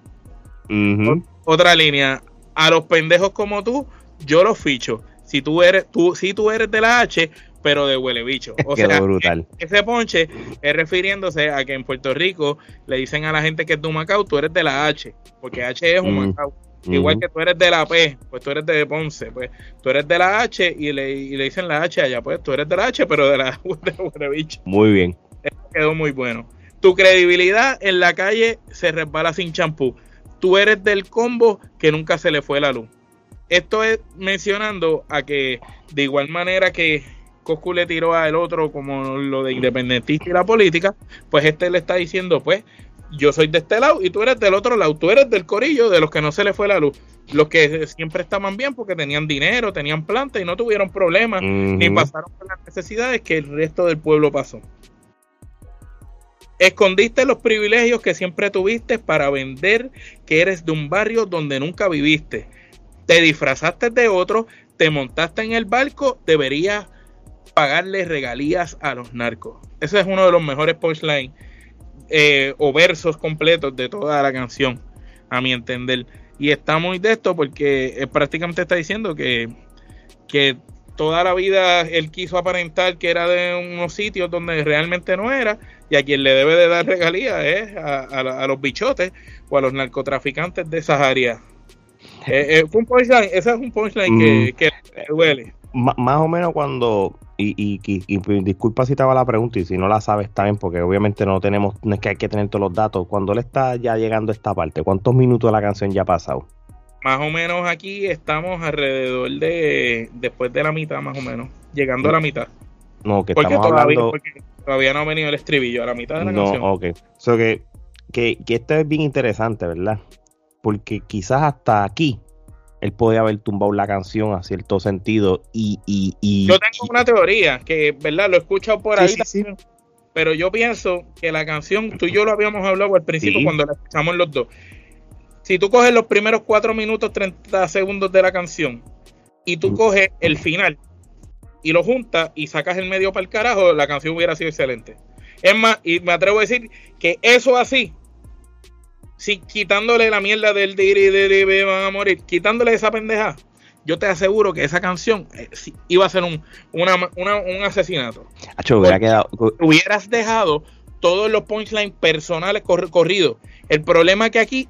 Otra 1.45 1.75
línea, 1.75 2.21
a 2.55 2.69
los 2.69 2.85
pendejos 2.85 3.31
como 3.31 3.63
tú, 3.63 3.87
yo 4.25 4.43
los 4.43 4.57
ficho. 4.57 5.03
Si 5.25 5.41
tú 5.41 5.61
eres, 5.61 5.89
tú, 5.91 6.15
si 6.15 6.33
tú 6.33 6.51
eres 6.51 6.69
de 6.69 6.81
la 6.81 7.01
H, 7.01 7.29
pero 7.61 7.87
de 7.87 7.97
huele 7.97 8.23
bicho. 8.23 8.55
O 8.65 8.75
sea, 8.75 9.01
brutal. 9.01 9.47
ese 9.57 9.83
ponche 9.83 10.29
es 10.61 10.73
refiriéndose 10.73 11.49
a 11.49 11.65
que 11.65 11.73
en 11.73 11.83
Puerto 11.83 12.13
Rico 12.13 12.57
le 12.85 12.97
dicen 12.97 13.25
a 13.25 13.31
la 13.31 13.41
gente 13.41 13.65
que 13.65 13.73
es 13.73 13.81
de 13.81 13.89
Macao, 13.89 14.23
tú 14.23 14.37
eres 14.37 14.53
de 14.53 14.63
la 14.63 14.85
H, 14.87 15.13
porque 15.41 15.63
H 15.63 15.95
es 15.95 16.01
un 16.01 16.27
Macao. 16.27 16.53
Igual 16.87 17.19
que 17.19 17.27
tú 17.29 17.39
eres 17.39 17.57
de 17.57 17.71
la 17.71 17.85
P, 17.87 18.17
pues 18.29 18.43
tú 18.43 18.51
eres 18.51 18.63
de 18.67 18.85
Ponce, 18.85 19.31
pues 19.31 19.49
tú 19.81 19.89
eres 19.89 20.07
de 20.07 20.19
la 20.19 20.41
H 20.41 20.75
y 20.77 20.93
le, 20.93 21.15
dicen 21.43 21.67
la 21.67 21.81
H 21.81 21.99
allá, 21.99 22.21
pues 22.21 22.43
tú 22.43 22.53
eres 22.53 22.69
de 22.69 22.75
la 22.75 22.85
H, 22.85 23.07
pero 23.07 23.27
de 23.27 23.37
la 23.39 23.59
de 24.19 24.29
bicho. 24.29 24.61
Muy 24.65 24.91
bien. 24.91 25.17
quedó 25.73 25.95
muy 25.95 26.11
bueno. 26.11 26.47
Tu 26.81 26.93
credibilidad 26.93 27.79
en 27.81 27.99
la 27.99 28.13
calle 28.13 28.59
se 28.69 28.91
resbala 28.91 29.33
sin 29.33 29.51
champú 29.51 29.95
tú 30.45 30.57
eres 30.57 30.83
del 30.83 31.09
combo 31.09 31.59
que 31.79 31.91
nunca 31.91 32.19
se 32.19 32.29
le 32.29 32.43
fue 32.43 32.61
la 32.61 32.71
luz. 32.71 32.87
Esto 33.49 33.83
es 33.83 33.99
mencionando 34.15 35.03
a 35.09 35.23
que 35.23 35.59
de 35.91 36.03
igual 36.03 36.29
manera 36.29 36.71
que 36.71 37.03
Coscu 37.41 37.73
le 37.73 37.87
tiró 37.87 38.13
al 38.13 38.35
otro 38.35 38.71
como 38.71 39.17
lo 39.17 39.41
de 39.41 39.53
independentista 39.53 40.29
y 40.29 40.33
la 40.33 40.45
política, 40.45 40.93
pues 41.31 41.45
este 41.45 41.71
le 41.71 41.79
está 41.79 41.95
diciendo, 41.95 42.43
pues 42.43 42.63
yo 43.17 43.33
soy 43.33 43.47
de 43.47 43.57
este 43.57 43.79
lado 43.79 44.03
y 44.03 44.11
tú 44.11 44.21
eres 44.21 44.39
del 44.39 44.53
otro 44.53 44.75
lado, 44.75 44.95
tú 44.95 45.09
eres 45.09 45.31
del 45.31 45.47
corillo 45.47 45.89
de 45.89 45.99
los 45.99 46.11
que 46.11 46.21
no 46.21 46.31
se 46.31 46.43
le 46.43 46.53
fue 46.53 46.67
la 46.67 46.77
luz, 46.77 46.95
los 47.33 47.47
que 47.47 47.87
siempre 47.87 48.21
estaban 48.21 48.55
bien 48.55 48.75
porque 48.75 48.95
tenían 48.95 49.27
dinero, 49.27 49.73
tenían 49.73 50.05
planta 50.05 50.39
y 50.39 50.45
no 50.45 50.55
tuvieron 50.55 50.91
problemas 50.91 51.41
ni 51.41 51.89
pasaron 51.89 52.31
por 52.37 52.47
las 52.47 52.63
necesidades 52.63 53.21
que 53.21 53.37
el 53.37 53.47
resto 53.47 53.87
del 53.87 53.97
pueblo 53.97 54.31
pasó. 54.31 54.61
Escondiste 56.57 57.25
los 57.25 57.37
privilegios 57.39 58.01
que 58.01 58.13
siempre 58.13 58.49
tuviste 58.49 58.97
para 58.97 59.29
vender 59.29 59.91
que 60.25 60.41
eres 60.41 60.65
de 60.65 60.71
un 60.71 60.89
barrio 60.89 61.25
donde 61.25 61.59
nunca 61.59 61.89
viviste. 61.89 62.47
Te 63.05 63.21
disfrazaste 63.21 63.89
de 63.89 64.07
otro, 64.07 64.47
te 64.77 64.89
montaste 64.89 65.41
en 65.43 65.51
el 65.53 65.65
barco, 65.65 66.19
deberías 66.25 66.87
pagarle 67.53 68.05
regalías 68.05 68.77
a 68.81 68.95
los 68.95 69.13
narcos. 69.13 69.57
Ese 69.79 69.99
es 69.99 70.05
uno 70.05 70.25
de 70.25 70.31
los 70.31 70.43
mejores 70.43 70.75
punchlines 70.75 71.31
eh, 72.09 72.53
o 72.57 72.71
versos 72.71 73.17
completos 73.17 73.75
de 73.75 73.89
toda 73.89 74.21
la 74.21 74.31
canción, 74.31 74.79
a 75.29 75.41
mi 75.41 75.51
entender. 75.51 76.05
Y 76.39 76.51
está 76.51 76.79
muy 76.79 76.99
de 76.99 77.13
esto 77.13 77.35
porque 77.35 77.95
eh, 77.97 78.07
prácticamente 78.07 78.61
está 78.61 78.75
diciendo 78.75 79.15
que, 79.15 79.49
que 80.27 80.57
toda 80.95 81.23
la 81.23 81.33
vida 81.33 81.81
él 81.81 82.09
quiso 82.11 82.37
aparentar 82.37 82.97
que 82.97 83.09
era 83.09 83.27
de 83.27 83.73
unos 83.73 83.93
sitios 83.93 84.29
donde 84.29 84.63
realmente 84.63 85.17
no 85.17 85.31
era 85.31 85.57
y 85.89 85.95
a 85.95 86.03
quien 86.03 86.23
le 86.23 86.31
debe 86.31 86.55
de 86.55 86.67
dar 86.67 86.85
regalías 86.85 87.43
es 87.43 87.75
a, 87.77 88.47
los 88.47 88.59
bichotes 88.59 89.11
o 89.49 89.57
a 89.57 89.61
los 89.61 89.73
narcotraficantes 89.73 90.69
de 90.69 90.77
esas 90.77 91.01
áreas. 91.01 91.39
Eh, 92.27 92.59
eh, 92.59 92.63
un 92.71 92.85
punchline, 92.85 93.29
ese 93.31 93.51
es 93.51 93.55
un 93.55 93.71
punchline 93.71 94.53
que, 94.55 94.71
duele. 95.09 95.53
más 95.73 96.17
o 96.17 96.27
menos 96.27 96.53
cuando, 96.53 97.19
y, 97.37 97.79
y, 97.83 98.41
disculpa 98.41 98.85
si 98.85 98.93
estaba 98.93 99.13
la 99.13 99.25
pregunta 99.25 99.59
y 99.59 99.65
si 99.65 99.77
no 99.77 99.87
la 99.87 100.01
sabes 100.01 100.29
también, 100.31 100.57
porque 100.57 100.81
obviamente 100.81 101.25
no 101.25 101.39
tenemos, 101.39 101.75
no 101.83 101.95
es 101.95 101.99
que 101.99 102.09
hay 102.09 102.15
que 102.15 102.29
tener 102.29 102.47
todos 102.49 102.61
los 102.61 102.73
datos, 102.73 103.07
cuando 103.07 103.33
él 103.33 103.39
está 103.39 103.75
ya 103.75 103.95
llegando 103.97 104.31
a 104.31 104.33
esta 104.33 104.53
parte, 104.53 104.81
¿cuántos 104.81 105.13
minutos 105.13 105.49
de 105.49 105.51
la 105.51 105.61
canción 105.61 105.91
ya 105.91 106.03
ha 106.03 106.05
pasado? 106.05 106.47
Más 107.05 107.21
o 107.21 107.29
menos 107.29 107.67
aquí 107.67 108.07
estamos 108.07 108.63
alrededor 108.63 109.29
de, 109.29 110.09
después 110.15 110.51
de 110.51 110.63
la 110.63 110.71
mitad 110.71 111.03
más 111.03 111.15
o 111.15 111.21
menos, 111.21 111.49
llegando 111.71 112.09
a 112.09 112.13
la 112.13 112.19
mitad. 112.19 112.47
No, 113.03 113.23
que 113.23 113.33
estamos 113.33 113.63
hablando... 113.63 114.11
Todavía 114.65 114.91
no 114.91 115.01
ha 115.01 115.03
venido 115.03 115.29
el 115.29 115.35
estribillo 115.35 115.83
a 115.83 115.85
la 115.85 115.93
mitad 115.93 116.17
de 116.17 116.25
la 116.25 116.33
canción. 116.33 116.61
No, 116.61 116.73
ok. 116.73 116.85
So 117.19 117.37
que, 117.37 117.61
que, 118.11 118.39
esto 118.47 118.73
es 118.73 118.87
bien 118.87 119.03
interesante, 119.03 119.67
¿verdad? 119.67 119.99
Porque 120.63 120.99
quizás 121.05 121.43
hasta 121.43 121.83
aquí 121.83 122.19
él 122.81 122.91
podía 122.91 123.19
haber 123.19 123.37
tumbado 123.37 123.71
la 123.71 123.85
canción 123.85 124.33
a 124.33 124.41
cierto 124.41 124.79
sentido 124.79 125.43
y... 125.53 125.79
y, 125.85 126.47
yo 126.47 126.57
tengo 126.57 126.87
una 126.89 127.05
teoría 127.05 127.59
que, 127.59 127.91
¿verdad? 128.01 128.31
Lo 128.31 128.37
he 128.37 128.39
escuchado 128.39 128.79
por 128.79 128.99
ahí. 128.99 129.13
Pero 130.15 130.33
yo 130.33 130.51
pienso 130.51 131.03
que 131.21 131.31
la 131.31 131.45
canción, 131.45 131.99
tú 131.99 132.07
y 132.07 132.13
yo 132.13 132.25
lo 132.25 132.31
habíamos 132.31 132.65
hablado 132.65 132.95
al 132.95 133.03
principio 133.03 133.41
cuando 133.43 133.63
la 133.63 133.73
escuchamos 133.73 134.15
los 134.15 134.31
dos. 134.31 134.47
Si 135.45 135.59
tú 135.59 135.69
coges 135.69 135.93
los 135.93 136.07
primeros 136.07 136.41
4 136.41 136.73
minutos 136.73 137.13
30 137.13 137.67
segundos 137.67 138.11
de 138.11 138.19
la 138.19 138.31
canción 138.31 138.81
y 139.45 139.57
tú 139.57 139.75
coges 139.75 140.09
el 140.19 140.39
final 140.39 140.79
y 141.61 141.71
lo 141.71 141.83
juntas 141.83 142.31
y 142.33 142.47
sacas 142.47 142.79
el 142.79 142.89
medio 142.89 143.13
para 143.13 143.25
el 143.25 143.29
carajo, 143.29 143.71
la 143.71 143.85
canción 143.85 144.15
hubiera 144.15 144.35
sido 144.35 144.49
excelente. 144.49 144.97
Es 145.43 145.55
más, 145.55 145.79
y 145.83 145.99
me 145.99 146.13
atrevo 146.13 146.39
a 146.39 146.41
decir 146.41 146.71
que 146.97 147.19
eso 147.21 147.57
así, 147.57 147.93
si 149.17 149.37
quitándole 149.37 150.09
la 150.09 150.19
mierda 150.19 150.51
del 150.51 150.75
diri, 150.75 151.11
diri, 151.11 151.63
van 151.63 151.83
a 151.83 151.91
morir, 151.91 152.23
quitándole 152.25 152.73
esa 152.73 152.89
pendeja, 152.89 153.35
yo 153.85 153.99
te 153.99 154.07
aseguro 154.07 154.51
que 154.51 154.63
esa 154.63 154.81
canción 154.81 155.27
eh, 155.35 155.47
iba 155.89 156.07
a 156.07 156.09
ser 156.09 156.23
un, 156.23 156.41
un 156.71 157.63
asesinato. 157.63 158.25
hubiera 158.71 158.99
quedado... 158.99 159.29
Hubieras 159.59 160.09
dejado 160.09 160.63
todos 161.01 161.29
los 161.29 161.43
punchlines 161.43 161.93
personales 161.99 162.63
corridos. 162.63 163.37
El 163.69 163.83
problema 163.83 164.25
es 164.25 164.31
que 164.31 164.39
aquí, 164.39 164.67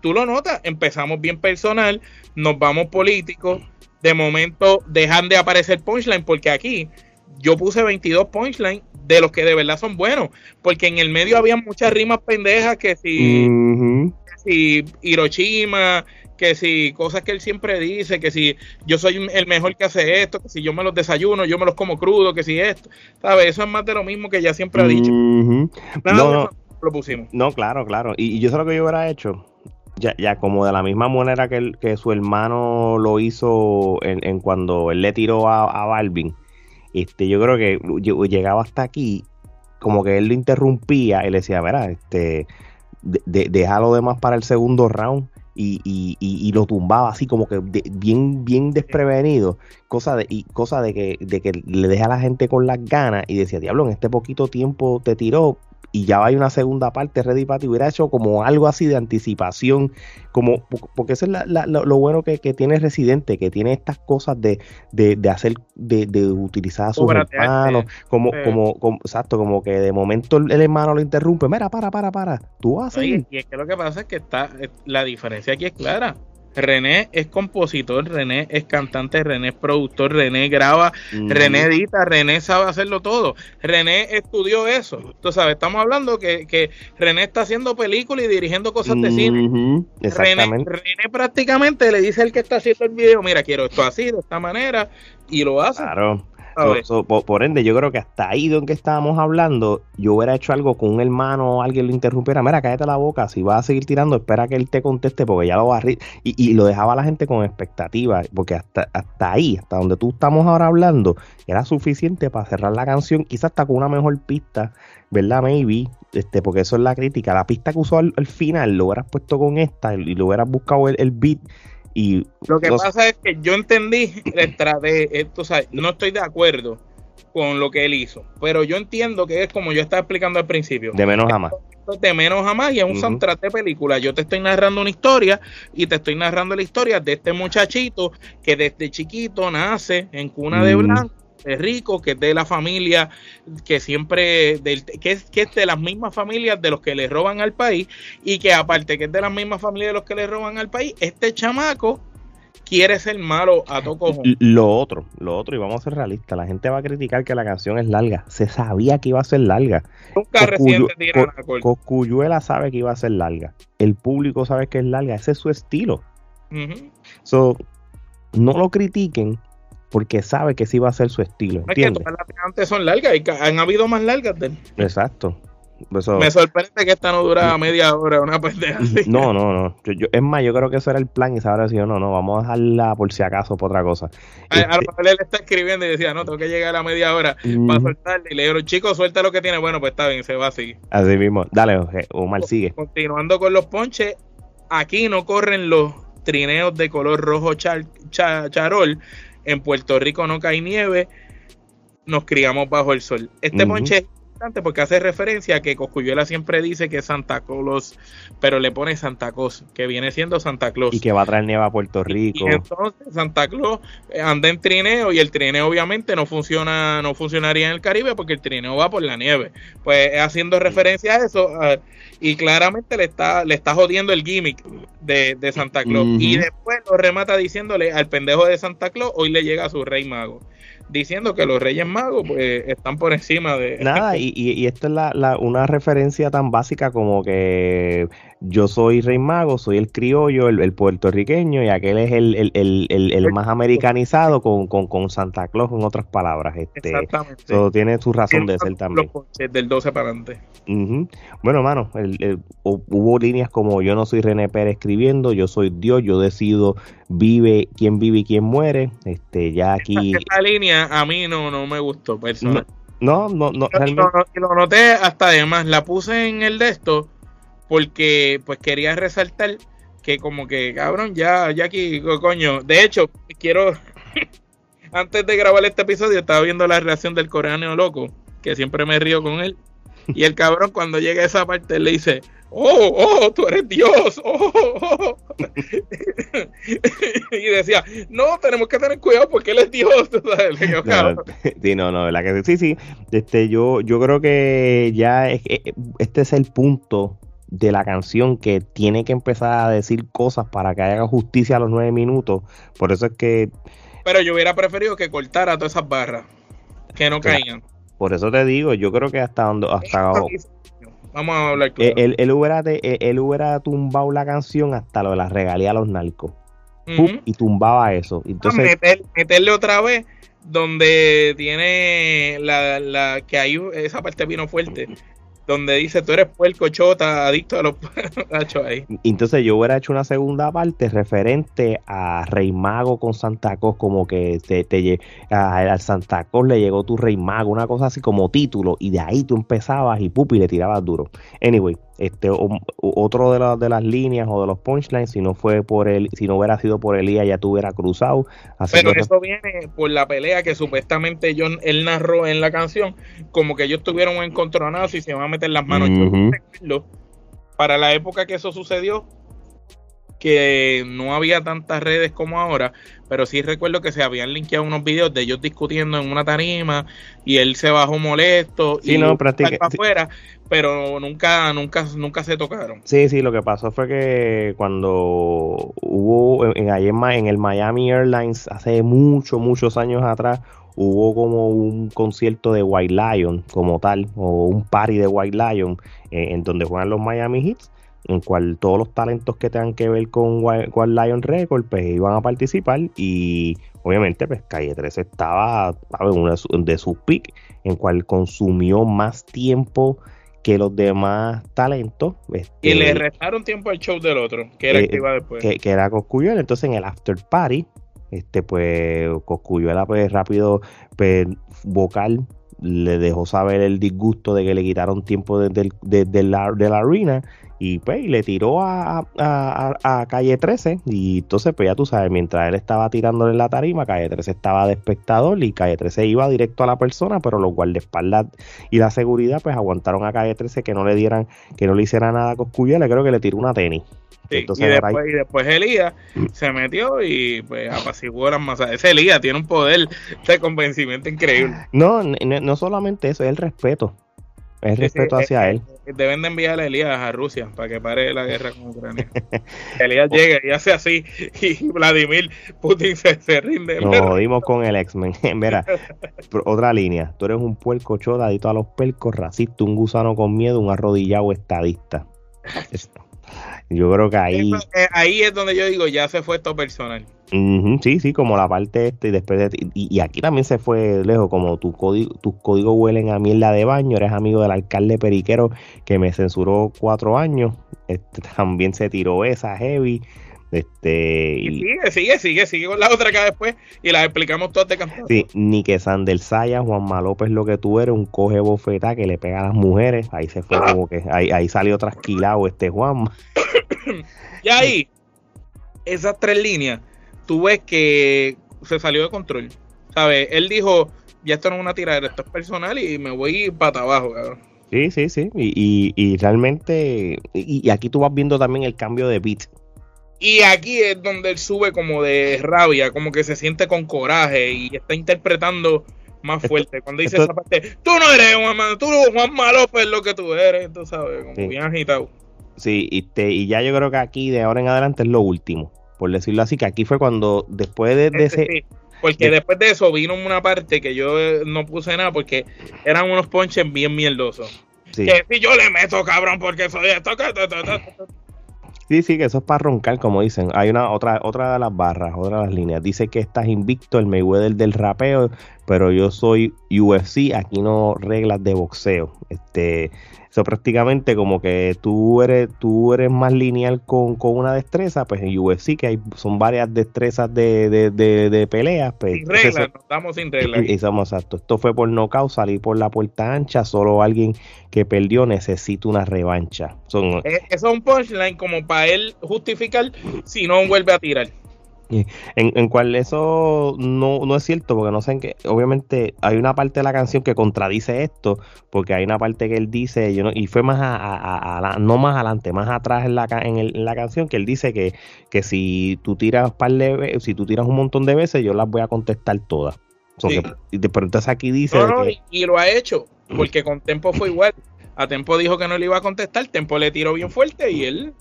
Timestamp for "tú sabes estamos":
85.20-85.80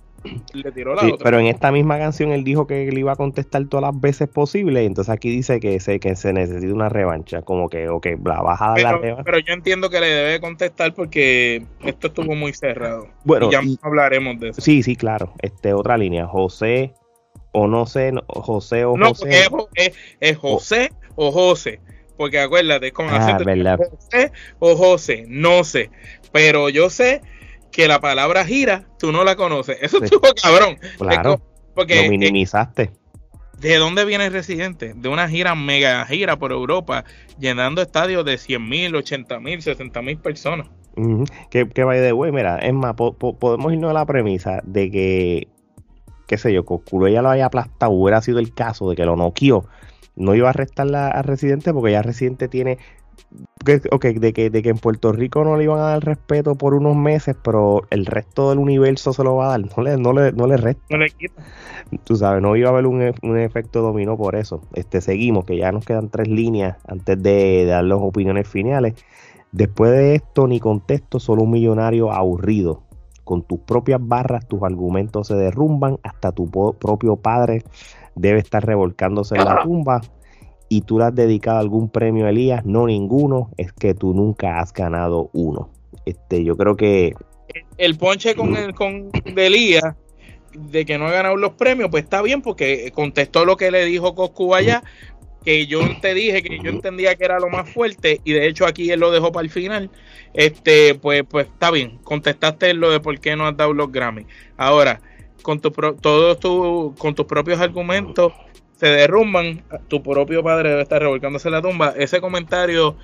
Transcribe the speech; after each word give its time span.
le 0.54 0.72
tiró 0.72 0.96
la 0.96 1.06
otra. 1.06 1.24
Pero 1.24 1.40
en 1.40 1.48
esta 1.48 1.72
misma 1.72 1.98
canción 1.98 2.32
él 2.32 2.44
dijo 2.44 2.68
que 2.68 2.92
le 2.92 3.00
iba 3.00 3.14
a 3.14 3.16
contestar 3.16 3.66
todas 3.68 3.92
las 3.92 4.00
veces 4.00 4.28
posible. 4.28 4.86
Entonces 4.86 5.14
aquí 5.14 5.30
dice 5.30 5.60
que 5.60 5.80
se, 5.80 6.00
que 6.00 6.16
se 6.16 6.34
necesita 6.34 6.74
una 6.74 6.90
revancha. 6.90 7.42
Como 7.42 7.70
que, 7.70 7.90
ok, 7.90 8.08
la 8.26 8.42
baja 8.42 8.74
pero, 8.76 8.92
la 8.92 8.98
revancha. 8.98 9.24
Pero 9.24 9.40
yo 9.40 9.54
entiendo 9.54 9.90
que 9.90 10.00
le 10.00 10.08
debe 10.08 10.40
contestar 10.40 10.94
porque 10.94 11.64
esto 11.84 12.08
estuvo 12.08 12.36
muy 12.36 12.54
cerrado. 12.54 13.08
Bueno, 13.24 13.48
y 13.48 13.52
ya 13.52 13.62
hablaremos 13.82 14.40
de 14.40 14.50
eso. 14.50 14.62
Sí, 14.62 14.84
sí, 14.84 14.96
claro. 14.96 15.34
Este, 15.42 15.74
otra 15.74 15.98
línea. 15.98 16.28
José, 16.28 16.94
o 17.52 17.68
no 17.68 17.86
sé, 17.86 18.12
José 18.28 18.86
o 18.86 18.98
no, 18.98 19.10
José. 19.10 19.48
Es, 19.76 19.94
es, 20.20 20.38
José 20.38 20.92
o 21.16 21.32
José. 21.32 21.80
Porque 22.18 22.40
acuérdate, 22.40 22.92
con 22.92 23.08
ah, 23.10 23.40
José 23.78 24.32
o 24.60 24.76
José, 24.76 25.26
no 25.28 25.64
sé. 25.64 25.90
Pero 26.34 26.70
yo 26.70 26.90
sé 26.90 27.22
que 27.72 27.88
la 27.88 28.00
palabra 28.00 28.46
gira, 28.46 28.88
tú 28.98 29.12
no 29.12 29.24
la 29.24 29.36
conoces. 29.36 29.78
Eso 29.82 30.04
estuvo 30.04 30.34
cabrón. 30.42 30.78
Claro. 30.98 31.42
Porque, 31.76 32.04
lo 32.04 32.10
minimizaste. 32.10 32.92
¿De 33.60 33.76
dónde 33.78 34.06
viene 34.06 34.28
el 34.28 34.34
residente? 34.34 34.94
De 34.96 35.10
una 35.10 35.28
gira, 35.28 35.54
mega 35.54 36.06
gira 36.06 36.38
por 36.38 36.52
Europa, 36.52 37.04
llenando 37.38 37.82
estadios 37.82 38.24
de 38.26 38.38
100 38.38 38.70
mil, 38.70 38.96
80 38.96 39.40
mil, 39.40 39.62
60 39.62 40.02
mil 40.02 40.18
personas. 40.18 40.68
Que, 41.50 41.68
que 41.68 41.84
vaya 41.84 42.02
de 42.02 42.12
güey, 42.12 42.32
mira, 42.32 42.58
es 42.60 42.74
más, 42.74 42.96
podemos 42.96 43.72
irnos 43.72 43.92
a 43.92 43.94
la 43.94 44.06
premisa 44.06 44.62
de 44.66 44.92
que, 44.92 45.48
qué 46.28 46.38
sé 46.38 46.52
yo, 46.54 46.66
que 46.66 47.12
ya 47.12 47.22
lo 47.22 47.30
haya 47.30 47.46
aplastado, 47.46 47.92
hubiera 47.92 48.22
sido 48.22 48.40
el 48.40 48.54
caso 48.54 48.90
de 48.90 48.96
que 48.98 49.06
lo 49.06 49.16
noqueó, 49.16 49.66
no 50.16 50.36
iba 50.36 50.48
a 50.48 50.50
arrestar 50.50 50.94
al 50.94 51.24
residente 51.24 51.74
porque 51.74 51.94
ya 51.94 52.02
residente 52.02 52.50
tiene 52.50 52.78
ok, 53.92 54.06
de 54.06 54.34
que, 54.34 54.50
de 54.50 54.62
que 54.62 54.70
en 54.70 54.78
Puerto 54.78 55.12
Rico 55.12 55.44
no 55.44 55.58
le 55.58 55.66
iban 55.66 55.80
a 55.80 55.84
dar 55.84 56.04
respeto 56.04 56.56
por 56.56 56.74
unos 56.74 56.96
meses, 56.96 57.36
pero 57.44 57.84
el 57.90 58.06
resto 58.06 58.50
del 58.50 58.60
universo 58.60 59.14
se 59.14 59.24
lo 59.24 59.36
va 59.36 59.48
a 59.48 59.50
dar. 59.58 59.62
No 59.78 59.84
le, 59.84 59.98
no 59.98 60.14
le, 60.14 60.32
no 60.32 60.48
le 60.48 60.58
resta. 60.58 60.84
No 60.90 60.98
le 60.98 61.10
quita. 61.10 61.44
Tú 62.04 62.16
sabes, 62.16 62.42
no 62.42 62.56
iba 62.56 62.70
a 62.70 62.72
haber 62.72 62.86
un, 62.86 63.14
un 63.22 63.40
efecto 63.40 63.82
dominó 63.82 64.18
por 64.18 64.36
eso. 64.36 64.62
Este, 64.74 65.02
seguimos, 65.02 65.46
que 65.46 65.58
ya 65.58 65.72
nos 65.72 65.86
quedan 65.86 66.10
tres 66.10 66.28
líneas 66.28 66.78
antes 66.88 67.22
de, 67.22 67.66
dar 67.66 67.84
las 67.84 68.00
opiniones 68.00 68.48
finales. 68.48 68.96
Después 69.52 69.92
de 69.92 70.16
esto, 70.16 70.48
ni 70.48 70.60
contesto, 70.60 71.20
solo 71.20 71.44
un 71.44 71.52
millonario 71.52 72.12
aburrido. 72.12 72.84
Con 73.24 73.44
tus 73.44 73.60
propias 73.60 74.00
barras, 74.02 74.48
tus 74.48 74.64
argumentos 74.64 75.28
se 75.28 75.36
derrumban, 75.36 75.98
hasta 76.04 76.32
tu 76.32 76.50
propio 76.50 77.16
padre 77.16 77.64
debe 78.16 78.40
estar 78.40 78.66
revolcándose 78.66 79.36
en 79.36 79.46
la 79.46 79.60
tumba. 79.64 80.02
Y 80.70 80.82
tú 80.82 81.00
le 81.00 81.06
has 81.06 81.16
dedicado 81.16 81.60
algún 81.60 81.90
premio 81.90 82.28
a 82.28 82.30
Elías, 82.30 82.64
no 82.66 82.86
ninguno, 82.86 83.50
es 83.58 83.74
que 83.74 83.94
tú 83.96 84.14
nunca 84.14 84.60
has 84.60 84.72
ganado 84.72 85.30
uno. 85.34 85.70
Este, 86.06 86.44
yo 86.44 86.56
creo 86.56 86.78
que 86.78 87.16
El 87.78 87.98
ponche 87.98 88.36
con 88.36 88.56
el 88.56 88.74
con 88.76 89.10
de 89.12 89.48
Elías 89.48 89.96
de 90.54 90.86
que 90.86 90.98
no 90.98 91.08
ha 91.08 91.12
ganado 91.12 91.36
los 91.38 91.54
premios, 91.54 91.90
pues 91.90 92.04
está 92.04 92.22
bien 92.22 92.42
porque 92.42 92.92
contestó 92.94 93.46
lo 93.46 93.58
que 93.58 93.72
le 93.72 93.86
dijo 93.86 94.16
Coscu 94.16 94.54
allá, 94.56 94.84
que 95.44 95.68
yo 95.68 95.80
te 96.02 96.14
dije 96.14 96.44
que 96.44 96.60
yo 96.64 96.70
entendía 96.70 97.16
que 97.16 97.26
era 97.26 97.40
lo 97.40 97.50
más 97.50 97.70
fuerte 97.70 98.20
y 98.24 98.34
de 98.34 98.48
hecho 98.48 98.66
aquí 98.66 98.92
él 98.92 99.00
lo 99.00 99.12
dejó 99.12 99.32
para 99.32 99.46
el 99.46 99.50
final. 99.50 99.90
Este, 100.34 100.96
pues 100.96 101.24
pues 101.28 101.48
está 101.48 101.72
bien, 101.72 101.98
contestaste 102.04 102.74
lo 102.74 102.92
de 102.92 103.00
por 103.00 103.20
qué 103.20 103.36
no 103.36 103.48
has 103.48 103.58
dado 103.58 103.74
los 103.74 103.92
Grammy. 103.92 104.26
Ahora, 104.58 105.02
con 105.42 105.60
tu 105.60 105.72
pro- 105.72 105.96
todos 105.96 106.40
tu, 106.40 106.94
con 106.98 107.16
tus 107.16 107.26
propios 107.26 107.60
argumentos 107.60 108.34
se 108.80 108.88
derrumban, 108.88 109.62
tu 109.90 110.02
propio 110.02 110.42
padre 110.42 110.70
debe 110.70 110.82
estar 110.82 111.02
revolcándose 111.02 111.50
en 111.50 111.54
la 111.54 111.62
tumba. 111.62 111.94
Ese 111.98 112.22
comentario 112.22 112.96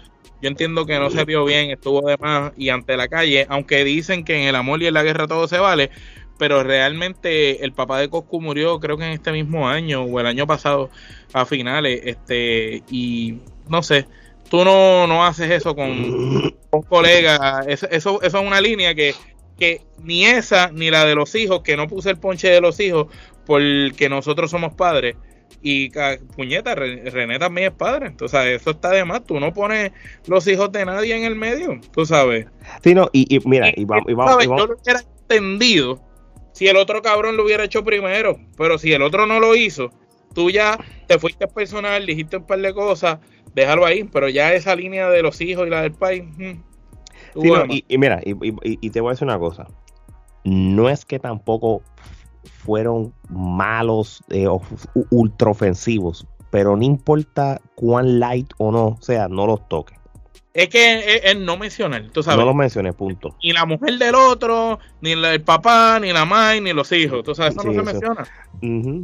yo 0.42 0.50
entiendo 0.50 0.86
que 0.86 0.98
no 1.00 1.10
se 1.10 1.26
vio 1.26 1.44
bien, 1.44 1.70
estuvo 1.72 2.08
de 2.08 2.18
más 2.18 2.54
y 2.56 2.70
ante 2.70 2.96
la 2.96 3.08
calle, 3.08 3.46
aunque 3.50 3.84
dicen 3.84 4.24
que 4.24 4.42
en 4.42 4.48
el 4.48 4.56
amor 4.56 4.82
y 4.82 4.88
en 4.88 4.94
la 4.94 5.04
guerra 5.04 5.28
todo 5.28 5.48
se 5.48 5.58
vale, 5.60 5.90
pero 6.38 6.64
realmente 6.64 7.64
el 7.64 7.74
papá 7.74 8.00
de 8.00 8.10
Coscu 8.10 8.40
murió 8.42 8.80
creo 8.80 8.98
que 8.98 9.06
en 9.06 9.12
este 9.12 9.32
mismo 9.32 9.68
año 9.68 10.04
o 10.04 10.20
el 10.20 10.28
año 10.28 10.48
pasado 10.48 10.90
a 11.34 11.46
finales, 11.46 12.02
este 12.06 12.84
y 12.90 13.40
no 13.68 13.84
sé, 13.84 14.08
tú 14.50 14.64
no, 14.64 15.08
no 15.08 15.26
haces 15.26 15.52
eso 15.52 15.76
con, 15.76 16.56
con 16.70 16.84
colegas, 16.84 17.68
eso, 17.68 17.88
eso, 17.90 18.22
eso 18.22 18.40
es 18.40 18.48
una 18.48 18.62
línea 18.62 18.96
que, 18.96 19.14
que 19.58 19.82
ni 20.04 20.26
esa 20.26 20.72
ni 20.72 20.90
la 20.90 21.06
de 21.06 21.16
los 21.16 21.36
hijos, 21.36 21.62
que 21.64 21.76
no 21.76 21.88
puse 21.88 22.12
el 22.12 22.18
ponche 22.18 22.50
de 22.50 22.62
los 22.62 22.80
hijos 22.80 23.08
porque 23.46 24.10
nosotros 24.10 24.52
somos 24.52 24.74
padres. 24.74 25.16
Y 25.62 25.90
ca- 25.90 26.18
puñeta, 26.36 26.76
Re- 26.76 27.10
René 27.10 27.40
también 27.40 27.72
es 27.72 27.78
padre. 27.78 28.08
Entonces, 28.08 28.40
eso 28.62 28.72
está 28.72 28.92
de 28.92 29.04
más. 29.04 29.24
Tú 29.26 29.40
no 29.40 29.52
pones 29.54 29.92
los 30.28 30.48
hijos 30.48 30.72
de 30.72 30.86
nadie 30.86 31.16
en 31.16 31.24
el 31.24 31.36
medio, 31.36 31.80
tú 31.92 32.06
sabes. 32.06 32.46
Sí, 32.84 32.94
no, 32.94 33.10
y, 33.14 33.36
y 33.36 33.40
mira, 33.48 33.70
y, 33.70 33.82
y 33.82 33.86
va- 33.86 34.04
¿Sabes? 34.28 34.46
y 34.46 34.50
va- 34.50 34.58
Yo 34.58 34.68
lo 34.68 34.76
hubiera 34.76 35.02
entendido 35.22 36.02
si 36.54 36.68
el 36.68 36.78
otro 36.78 37.02
cabrón 37.02 37.36
lo 37.36 37.44
hubiera 37.46 37.64
hecho 37.64 37.84
primero. 37.84 38.38
Pero 38.58 38.78
si 38.78 38.94
el 38.94 39.02
otro 39.02 39.26
no 39.26 39.40
lo 39.40 39.56
hizo, 39.56 39.90
tú 40.36 40.52
ya 40.52 40.78
te 41.08 41.18
fuiste 41.18 41.48
personal, 41.48 42.06
dijiste 42.06 42.38
un 42.38 42.46
par 42.46 42.60
de 42.60 42.74
cosas, 42.74 43.18
déjalo 43.56 43.86
ahí. 43.88 44.04
Pero 44.04 44.30
ya 44.30 44.54
esa 44.54 44.76
línea 44.76 45.10
de 45.10 45.24
los 45.24 45.42
hijos 45.42 45.66
y 45.66 45.70
la 45.72 45.82
del 45.82 45.94
país. 45.94 46.24
tú 47.34 47.42
sí, 47.42 47.50
no, 47.50 47.66
y, 47.70 47.84
y 47.88 47.98
mira, 47.98 48.22
y, 48.24 48.32
y- 48.32 48.78
y 48.82 48.90
te 48.92 49.02
voy 49.02 49.10
a 49.10 49.14
decir 49.14 49.28
una 49.28 49.40
cosa. 49.40 49.66
No 50.44 50.90
es 50.90 51.06
que 51.06 51.18
tampoco 51.18 51.82
fueron 52.46 53.14
malos 53.30 54.24
eh, 54.30 54.48
o 54.48 54.62
u- 54.94 55.06
ultra 55.12 55.52
ofensivos, 55.52 56.26
pero 56.52 56.76
no 56.76 56.84
importa 56.84 57.60
cuán 57.76 58.20
light 58.20 58.52
o 58.58 58.72
no, 58.72 58.86
o 58.88 58.98
sea, 59.02 59.28
no 59.28 59.46
los 59.48 59.68
toques. 59.68 59.98
Es 60.56 60.70
que 60.70 61.20
es, 61.22 61.38
no 61.38 61.58
mencionar, 61.58 62.06
tú 62.14 62.24
sabes. 62.24 62.40
No 62.40 62.46
los 62.46 62.56
mencioné, 62.56 62.94
punto. 62.94 63.36
Ni 63.44 63.52
la 63.52 63.66
mujer 63.66 63.98
del 63.98 64.16
otro, 64.16 64.80
ni 65.02 65.12
el 65.12 65.42
papá, 65.42 66.00
ni 66.00 66.14
la 66.14 66.24
madre, 66.24 66.62
ni 66.62 66.72
los 66.72 66.90
hijos. 66.94 67.26
Tú 67.26 67.36
sabes, 67.36 67.52
eso 67.52 67.62
Sí, 67.62 67.68
no 67.68 67.74
se 67.74 67.80
eso. 67.82 67.86
menciona. 67.92 68.26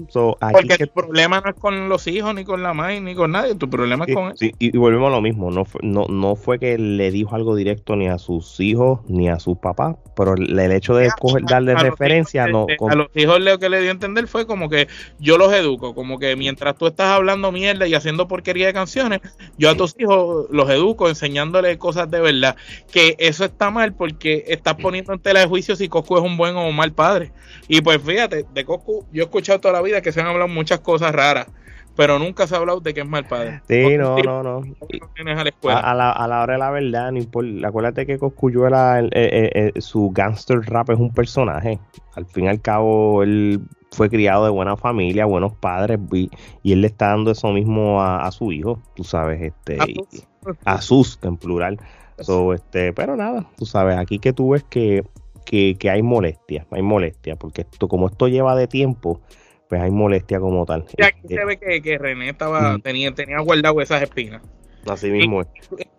So, 0.09 0.37
Porque 0.53 0.77
que- 0.77 0.87
tu 0.87 0.93
problema 0.93 1.41
no 1.41 1.49
es 1.49 1.55
con 1.57 1.89
los 1.89 2.07
hijos, 2.07 2.33
ni 2.33 2.45
con 2.45 2.63
la 2.63 2.73
madre, 2.73 3.01
ni 3.01 3.15
con 3.15 3.31
nadie. 3.31 3.55
Tu 3.55 3.69
problema 3.69 4.05
es 4.07 4.15
con 4.15 4.27
él. 4.27 4.33
sí, 4.37 4.53
y, 4.59 4.77
volvemos 4.77 5.09
a 5.09 5.11
lo 5.11 5.21
mismo, 5.21 5.51
no 5.51 5.65
fue, 5.65 5.81
no, 5.83 6.05
no 6.07 6.37
fue 6.37 6.57
que 6.57 6.77
le 6.77 7.11
dijo 7.11 7.35
algo 7.35 7.53
directo 7.55 7.97
ni 7.97 8.07
a 8.07 8.17
sus 8.17 8.57
hijos 8.61 9.01
ni 9.09 9.27
a 9.27 9.37
sus 9.39 9.57
papás, 9.57 9.97
pero 10.15 10.35
el, 10.35 10.57
hecho 10.71 10.95
de 10.95 11.09
coger, 11.19 11.43
darle 11.43 11.73
A 11.73 11.79
referencia, 11.79 12.47
hijos, 12.47 12.67
no, 12.69 12.75
con- 12.77 12.91
A 12.93 12.95
los 12.95 13.07
hijos 13.13 13.41
lo 13.41 13.59
que 13.59 13.69
le 13.69 13.81
dio 13.81 13.89
a 13.89 13.93
entender 13.93 14.27
fue 14.27 14.47
como 14.47 14.69
que 14.69 14.87
yo 15.19 15.37
los 15.37 15.51
educo, 15.53 15.93
como 15.93 16.17
que 16.17 16.37
mientras 16.37 16.77
tú 16.77 16.87
estás 16.87 17.07
hablando 17.07 17.51
mierda 17.51 17.87
y 17.87 17.93
haciendo 17.93 18.29
porquería 18.29 18.67
de 18.67 18.73
canciones, 18.73 19.19
yo 19.57 19.69
a 19.69 19.75
tus 19.75 19.95
hijos 19.99 20.47
los 20.49 20.69
educo 20.69 21.09
enseñándoles 21.41 21.77
cosas 21.77 22.09
de 22.09 22.19
verdad. 22.21 22.55
Que 22.91 23.15
eso 23.19 23.45
está 23.45 23.69
mal 23.71 23.93
porque 23.93 24.43
estás 24.47 24.75
poniendo 24.75 25.13
en 25.13 25.19
tela 25.19 25.39
de 25.41 25.47
juicio 25.47 25.75
si 25.75 25.87
Coscu 25.89 26.17
es 26.17 26.23
un 26.23 26.37
buen 26.37 26.55
o 26.55 26.67
un 26.67 26.75
mal 26.75 26.91
padre. 26.93 27.31
Y 27.67 27.81
pues 27.81 28.01
fíjate, 28.01 28.45
de 28.53 28.65
Coscu 28.65 29.05
yo 29.11 29.23
he 29.23 29.25
escuchado 29.25 29.59
toda 29.59 29.73
la 29.73 29.81
vida 29.81 30.01
que 30.01 30.11
se 30.11 30.21
han 30.21 30.27
hablado 30.27 30.47
muchas 30.47 30.79
cosas 30.79 31.13
raras, 31.13 31.47
pero 31.95 32.19
nunca 32.19 32.47
se 32.47 32.55
ha 32.55 32.57
hablado 32.59 32.79
de 32.79 32.93
que 32.93 33.01
es 33.01 33.07
mal 33.07 33.25
padre. 33.25 33.61
sí, 33.67 33.97
no, 33.97 34.17
no, 34.17 34.43
no. 34.43 34.57
A 34.59 35.33
la 35.33 35.41
A, 35.41 35.43
escuela. 35.49 35.79
a 35.79 35.93
la, 35.93 36.11
a 36.11 36.27
la 36.27 36.41
hora 36.41 36.53
de 36.53 36.59
la 36.59 36.71
verdad, 36.71 37.11
no 37.11 37.17
importa. 37.17 37.67
Acuérdate 37.67 38.05
que 38.05 38.17
Coscuyuela, 38.17 38.99
el- 38.99 39.11
eh, 39.13 39.71
eh, 39.75 39.81
su 39.81 40.11
gangster 40.11 40.59
rap 40.61 40.89
es 40.91 40.99
un 40.99 41.13
personaje. 41.13 41.79
Al 42.15 42.25
fin 42.25 42.45
y 42.45 42.47
al 42.49 42.61
cabo, 42.61 43.23
él 43.23 43.61
fue 43.91 44.09
criado 44.09 44.45
de 44.45 44.51
buena 44.51 44.77
familia, 44.77 45.25
buenos 45.25 45.53
padres, 45.53 45.99
y, 46.13 46.29
y 46.63 46.71
él 46.73 46.81
le 46.81 46.87
está 46.87 47.07
dando 47.09 47.31
eso 47.31 47.51
mismo 47.51 48.01
a, 48.01 48.25
a 48.25 48.31
su 48.31 48.51
hijo, 48.53 48.79
tú 48.95 49.03
sabes, 49.03 49.41
este, 49.41 49.77
A 49.81 49.85
y- 49.87 49.95
sus- 50.43 50.57
a 50.65 50.81
sus 50.81 51.19
en 51.23 51.37
plural. 51.37 51.79
So, 52.19 52.53
este, 52.53 52.93
pero 52.93 53.15
nada, 53.15 53.49
tú 53.57 53.65
sabes, 53.65 53.97
aquí 53.97 54.19
que 54.19 54.31
tú 54.31 54.49
ves 54.51 54.63
que, 54.63 55.03
que, 55.45 55.75
que 55.79 55.89
hay 55.89 56.03
molestia, 56.03 56.67
hay 56.69 56.81
molestia, 56.83 57.35
porque 57.35 57.61
esto, 57.61 57.87
como 57.87 58.07
esto 58.07 58.27
lleva 58.27 58.55
de 58.55 58.67
tiempo, 58.67 59.21
pues 59.67 59.81
hay 59.81 59.89
molestia 59.89 60.39
como 60.39 60.65
tal. 60.65 60.85
Y 60.97 61.03
aquí 61.03 61.19
Este, 61.23 61.35
se 61.35 61.45
ve 61.45 61.57
que, 61.57 61.81
que 61.81 61.97
René 61.97 62.29
estaba, 62.29 62.77
Mm. 62.77 62.81
tenía, 62.81 63.11
tenía 63.15 63.39
guardado 63.39 63.81
esas 63.81 64.03
espinas. 64.03 64.41
así 64.87 65.09
mismo 65.09 65.41
es. 65.41 65.47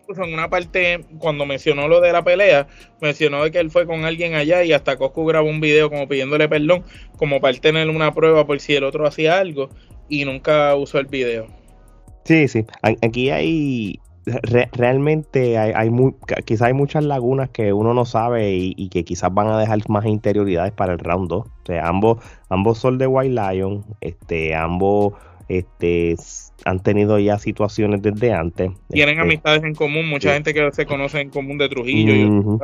Incluso 0.01 0.23
en 0.23 0.33
una 0.33 0.49
parte, 0.49 1.05
cuando 1.17 1.45
mencionó 1.45 1.87
lo 1.89 1.99
de 1.99 2.11
la 2.13 2.23
pelea, 2.23 2.67
mencionó 3.01 3.43
de 3.43 3.51
que 3.51 3.59
él 3.59 3.71
fue 3.71 3.85
con 3.85 4.05
alguien 4.05 4.35
allá 4.35 4.63
y 4.63 4.71
hasta 4.73 4.97
Coscu 4.97 5.25
grabó 5.25 5.49
un 5.49 5.59
video 5.61 5.89
como 5.89 6.07
pidiéndole 6.07 6.47
perdón, 6.47 6.83
como 7.17 7.41
para 7.41 7.53
él 7.53 7.59
tener 7.61 7.89
una 7.89 8.13
prueba 8.13 8.45
por 8.45 8.59
si 8.61 8.75
el 8.75 8.83
otro 8.83 9.05
hacía 9.07 9.39
algo, 9.39 9.69
y 10.07 10.23
nunca 10.25 10.75
usó 10.75 10.99
el 10.99 11.07
video. 11.07 11.47
Sí, 12.25 12.47
sí. 12.47 12.65
Aquí 13.01 13.29
hay 13.29 13.99
re- 14.25 14.69
realmente 14.73 15.57
hay, 15.57 15.71
hay 15.75 15.89
muy, 15.89 16.13
quizás 16.45 16.67
hay 16.67 16.73
muchas 16.73 17.03
lagunas 17.03 17.49
que 17.49 17.73
uno 17.73 17.93
no 17.93 18.05
sabe 18.05 18.53
y, 18.53 18.73
y 18.77 18.89
que 18.89 19.03
quizás 19.03 19.33
van 19.33 19.47
a 19.47 19.59
dejar 19.59 19.79
más 19.89 20.05
interioridades 20.05 20.71
para 20.71 20.93
el 20.93 20.99
round 20.99 21.29
2. 21.29 21.45
O 21.45 21.49
sea, 21.65 21.87
ambos, 21.87 22.17
ambos 22.49 22.77
son 22.77 22.97
de 22.97 23.07
White 23.07 23.33
Lion, 23.33 23.83
este, 24.01 24.55
ambos 24.55 25.13
este, 25.49 26.15
han 26.65 26.79
tenido 26.81 27.19
ya 27.19 27.37
situaciones 27.37 28.01
desde 28.01 28.33
antes. 28.33 28.71
Tienen 28.89 29.15
Este, 29.15 29.21
amistades 29.21 29.63
en 29.63 29.75
común, 29.75 30.09
mucha 30.09 30.29
sí. 30.29 30.33
gente 30.35 30.53
que 30.53 30.71
se 30.71 30.85
conoce 30.85 31.19
en 31.21 31.29
común 31.29 31.57
de 31.57 31.69
Trujillo. 31.69 32.13
y. 32.13 32.57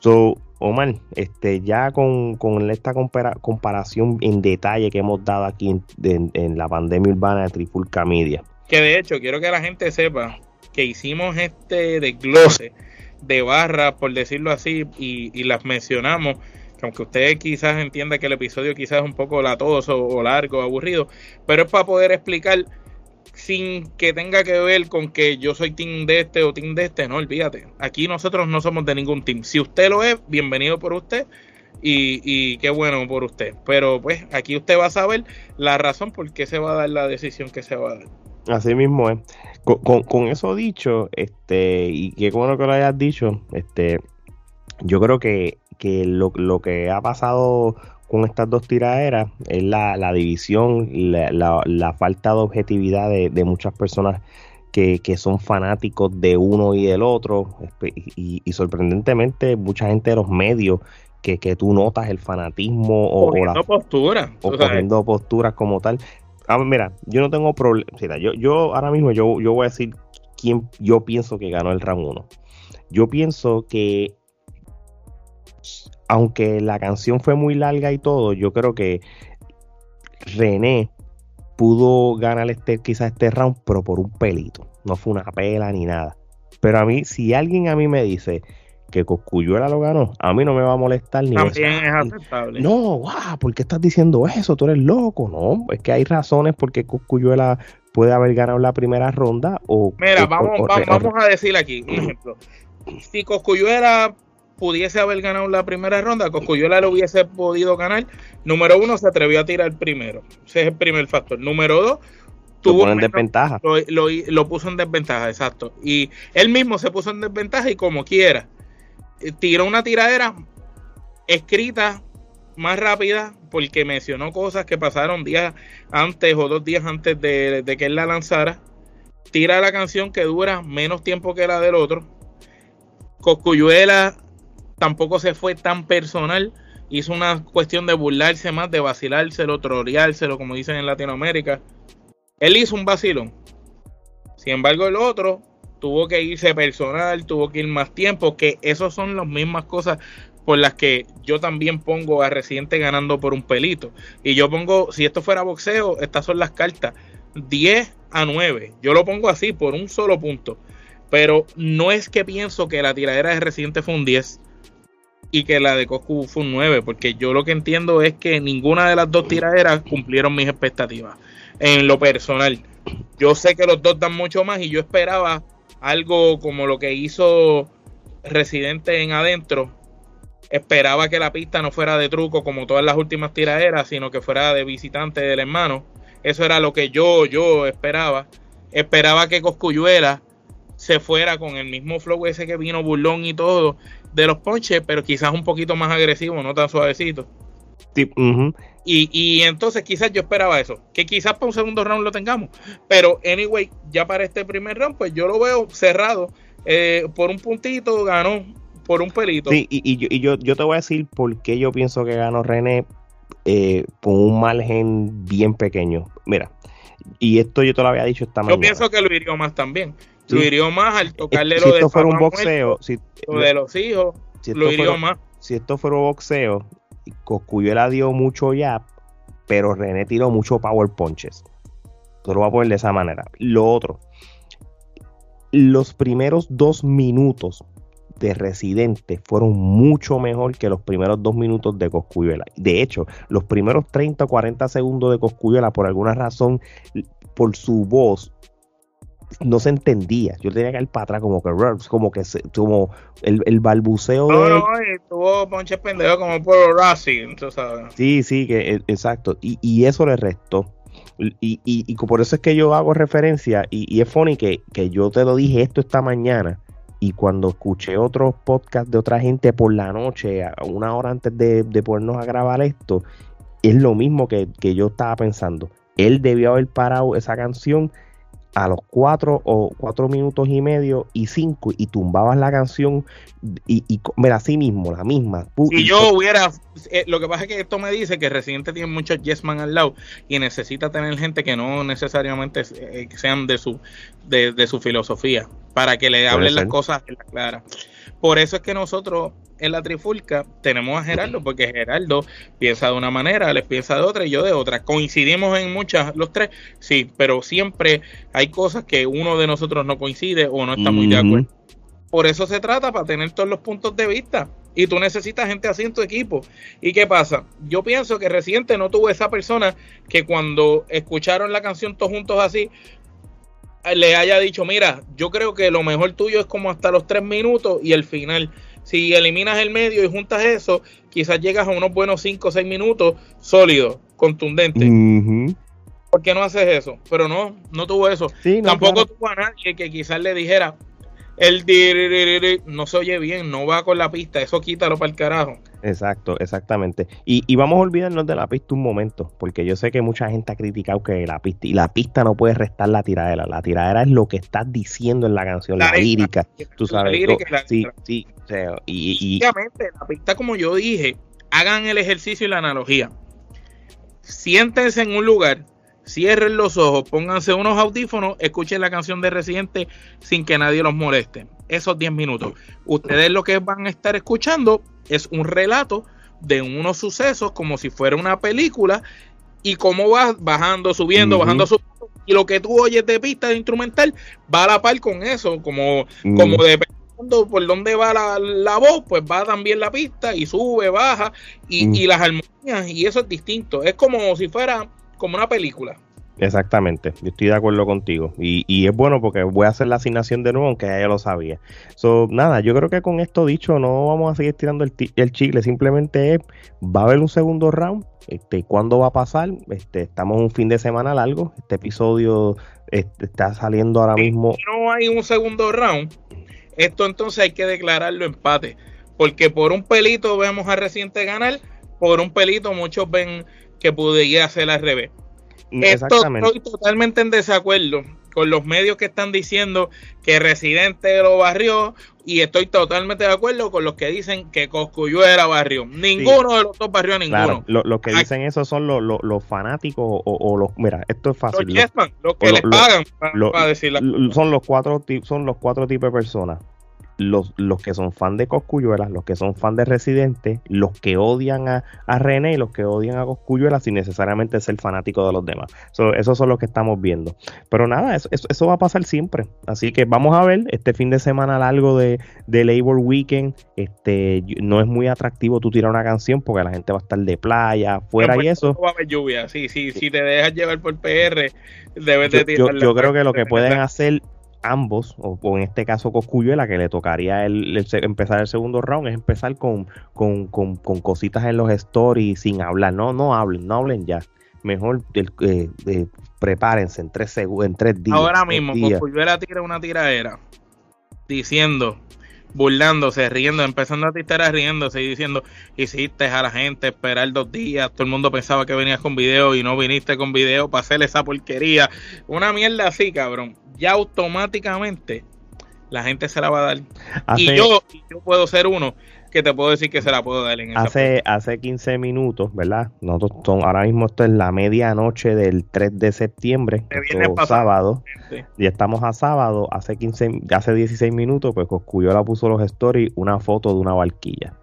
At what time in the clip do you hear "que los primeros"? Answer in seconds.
240.56-241.22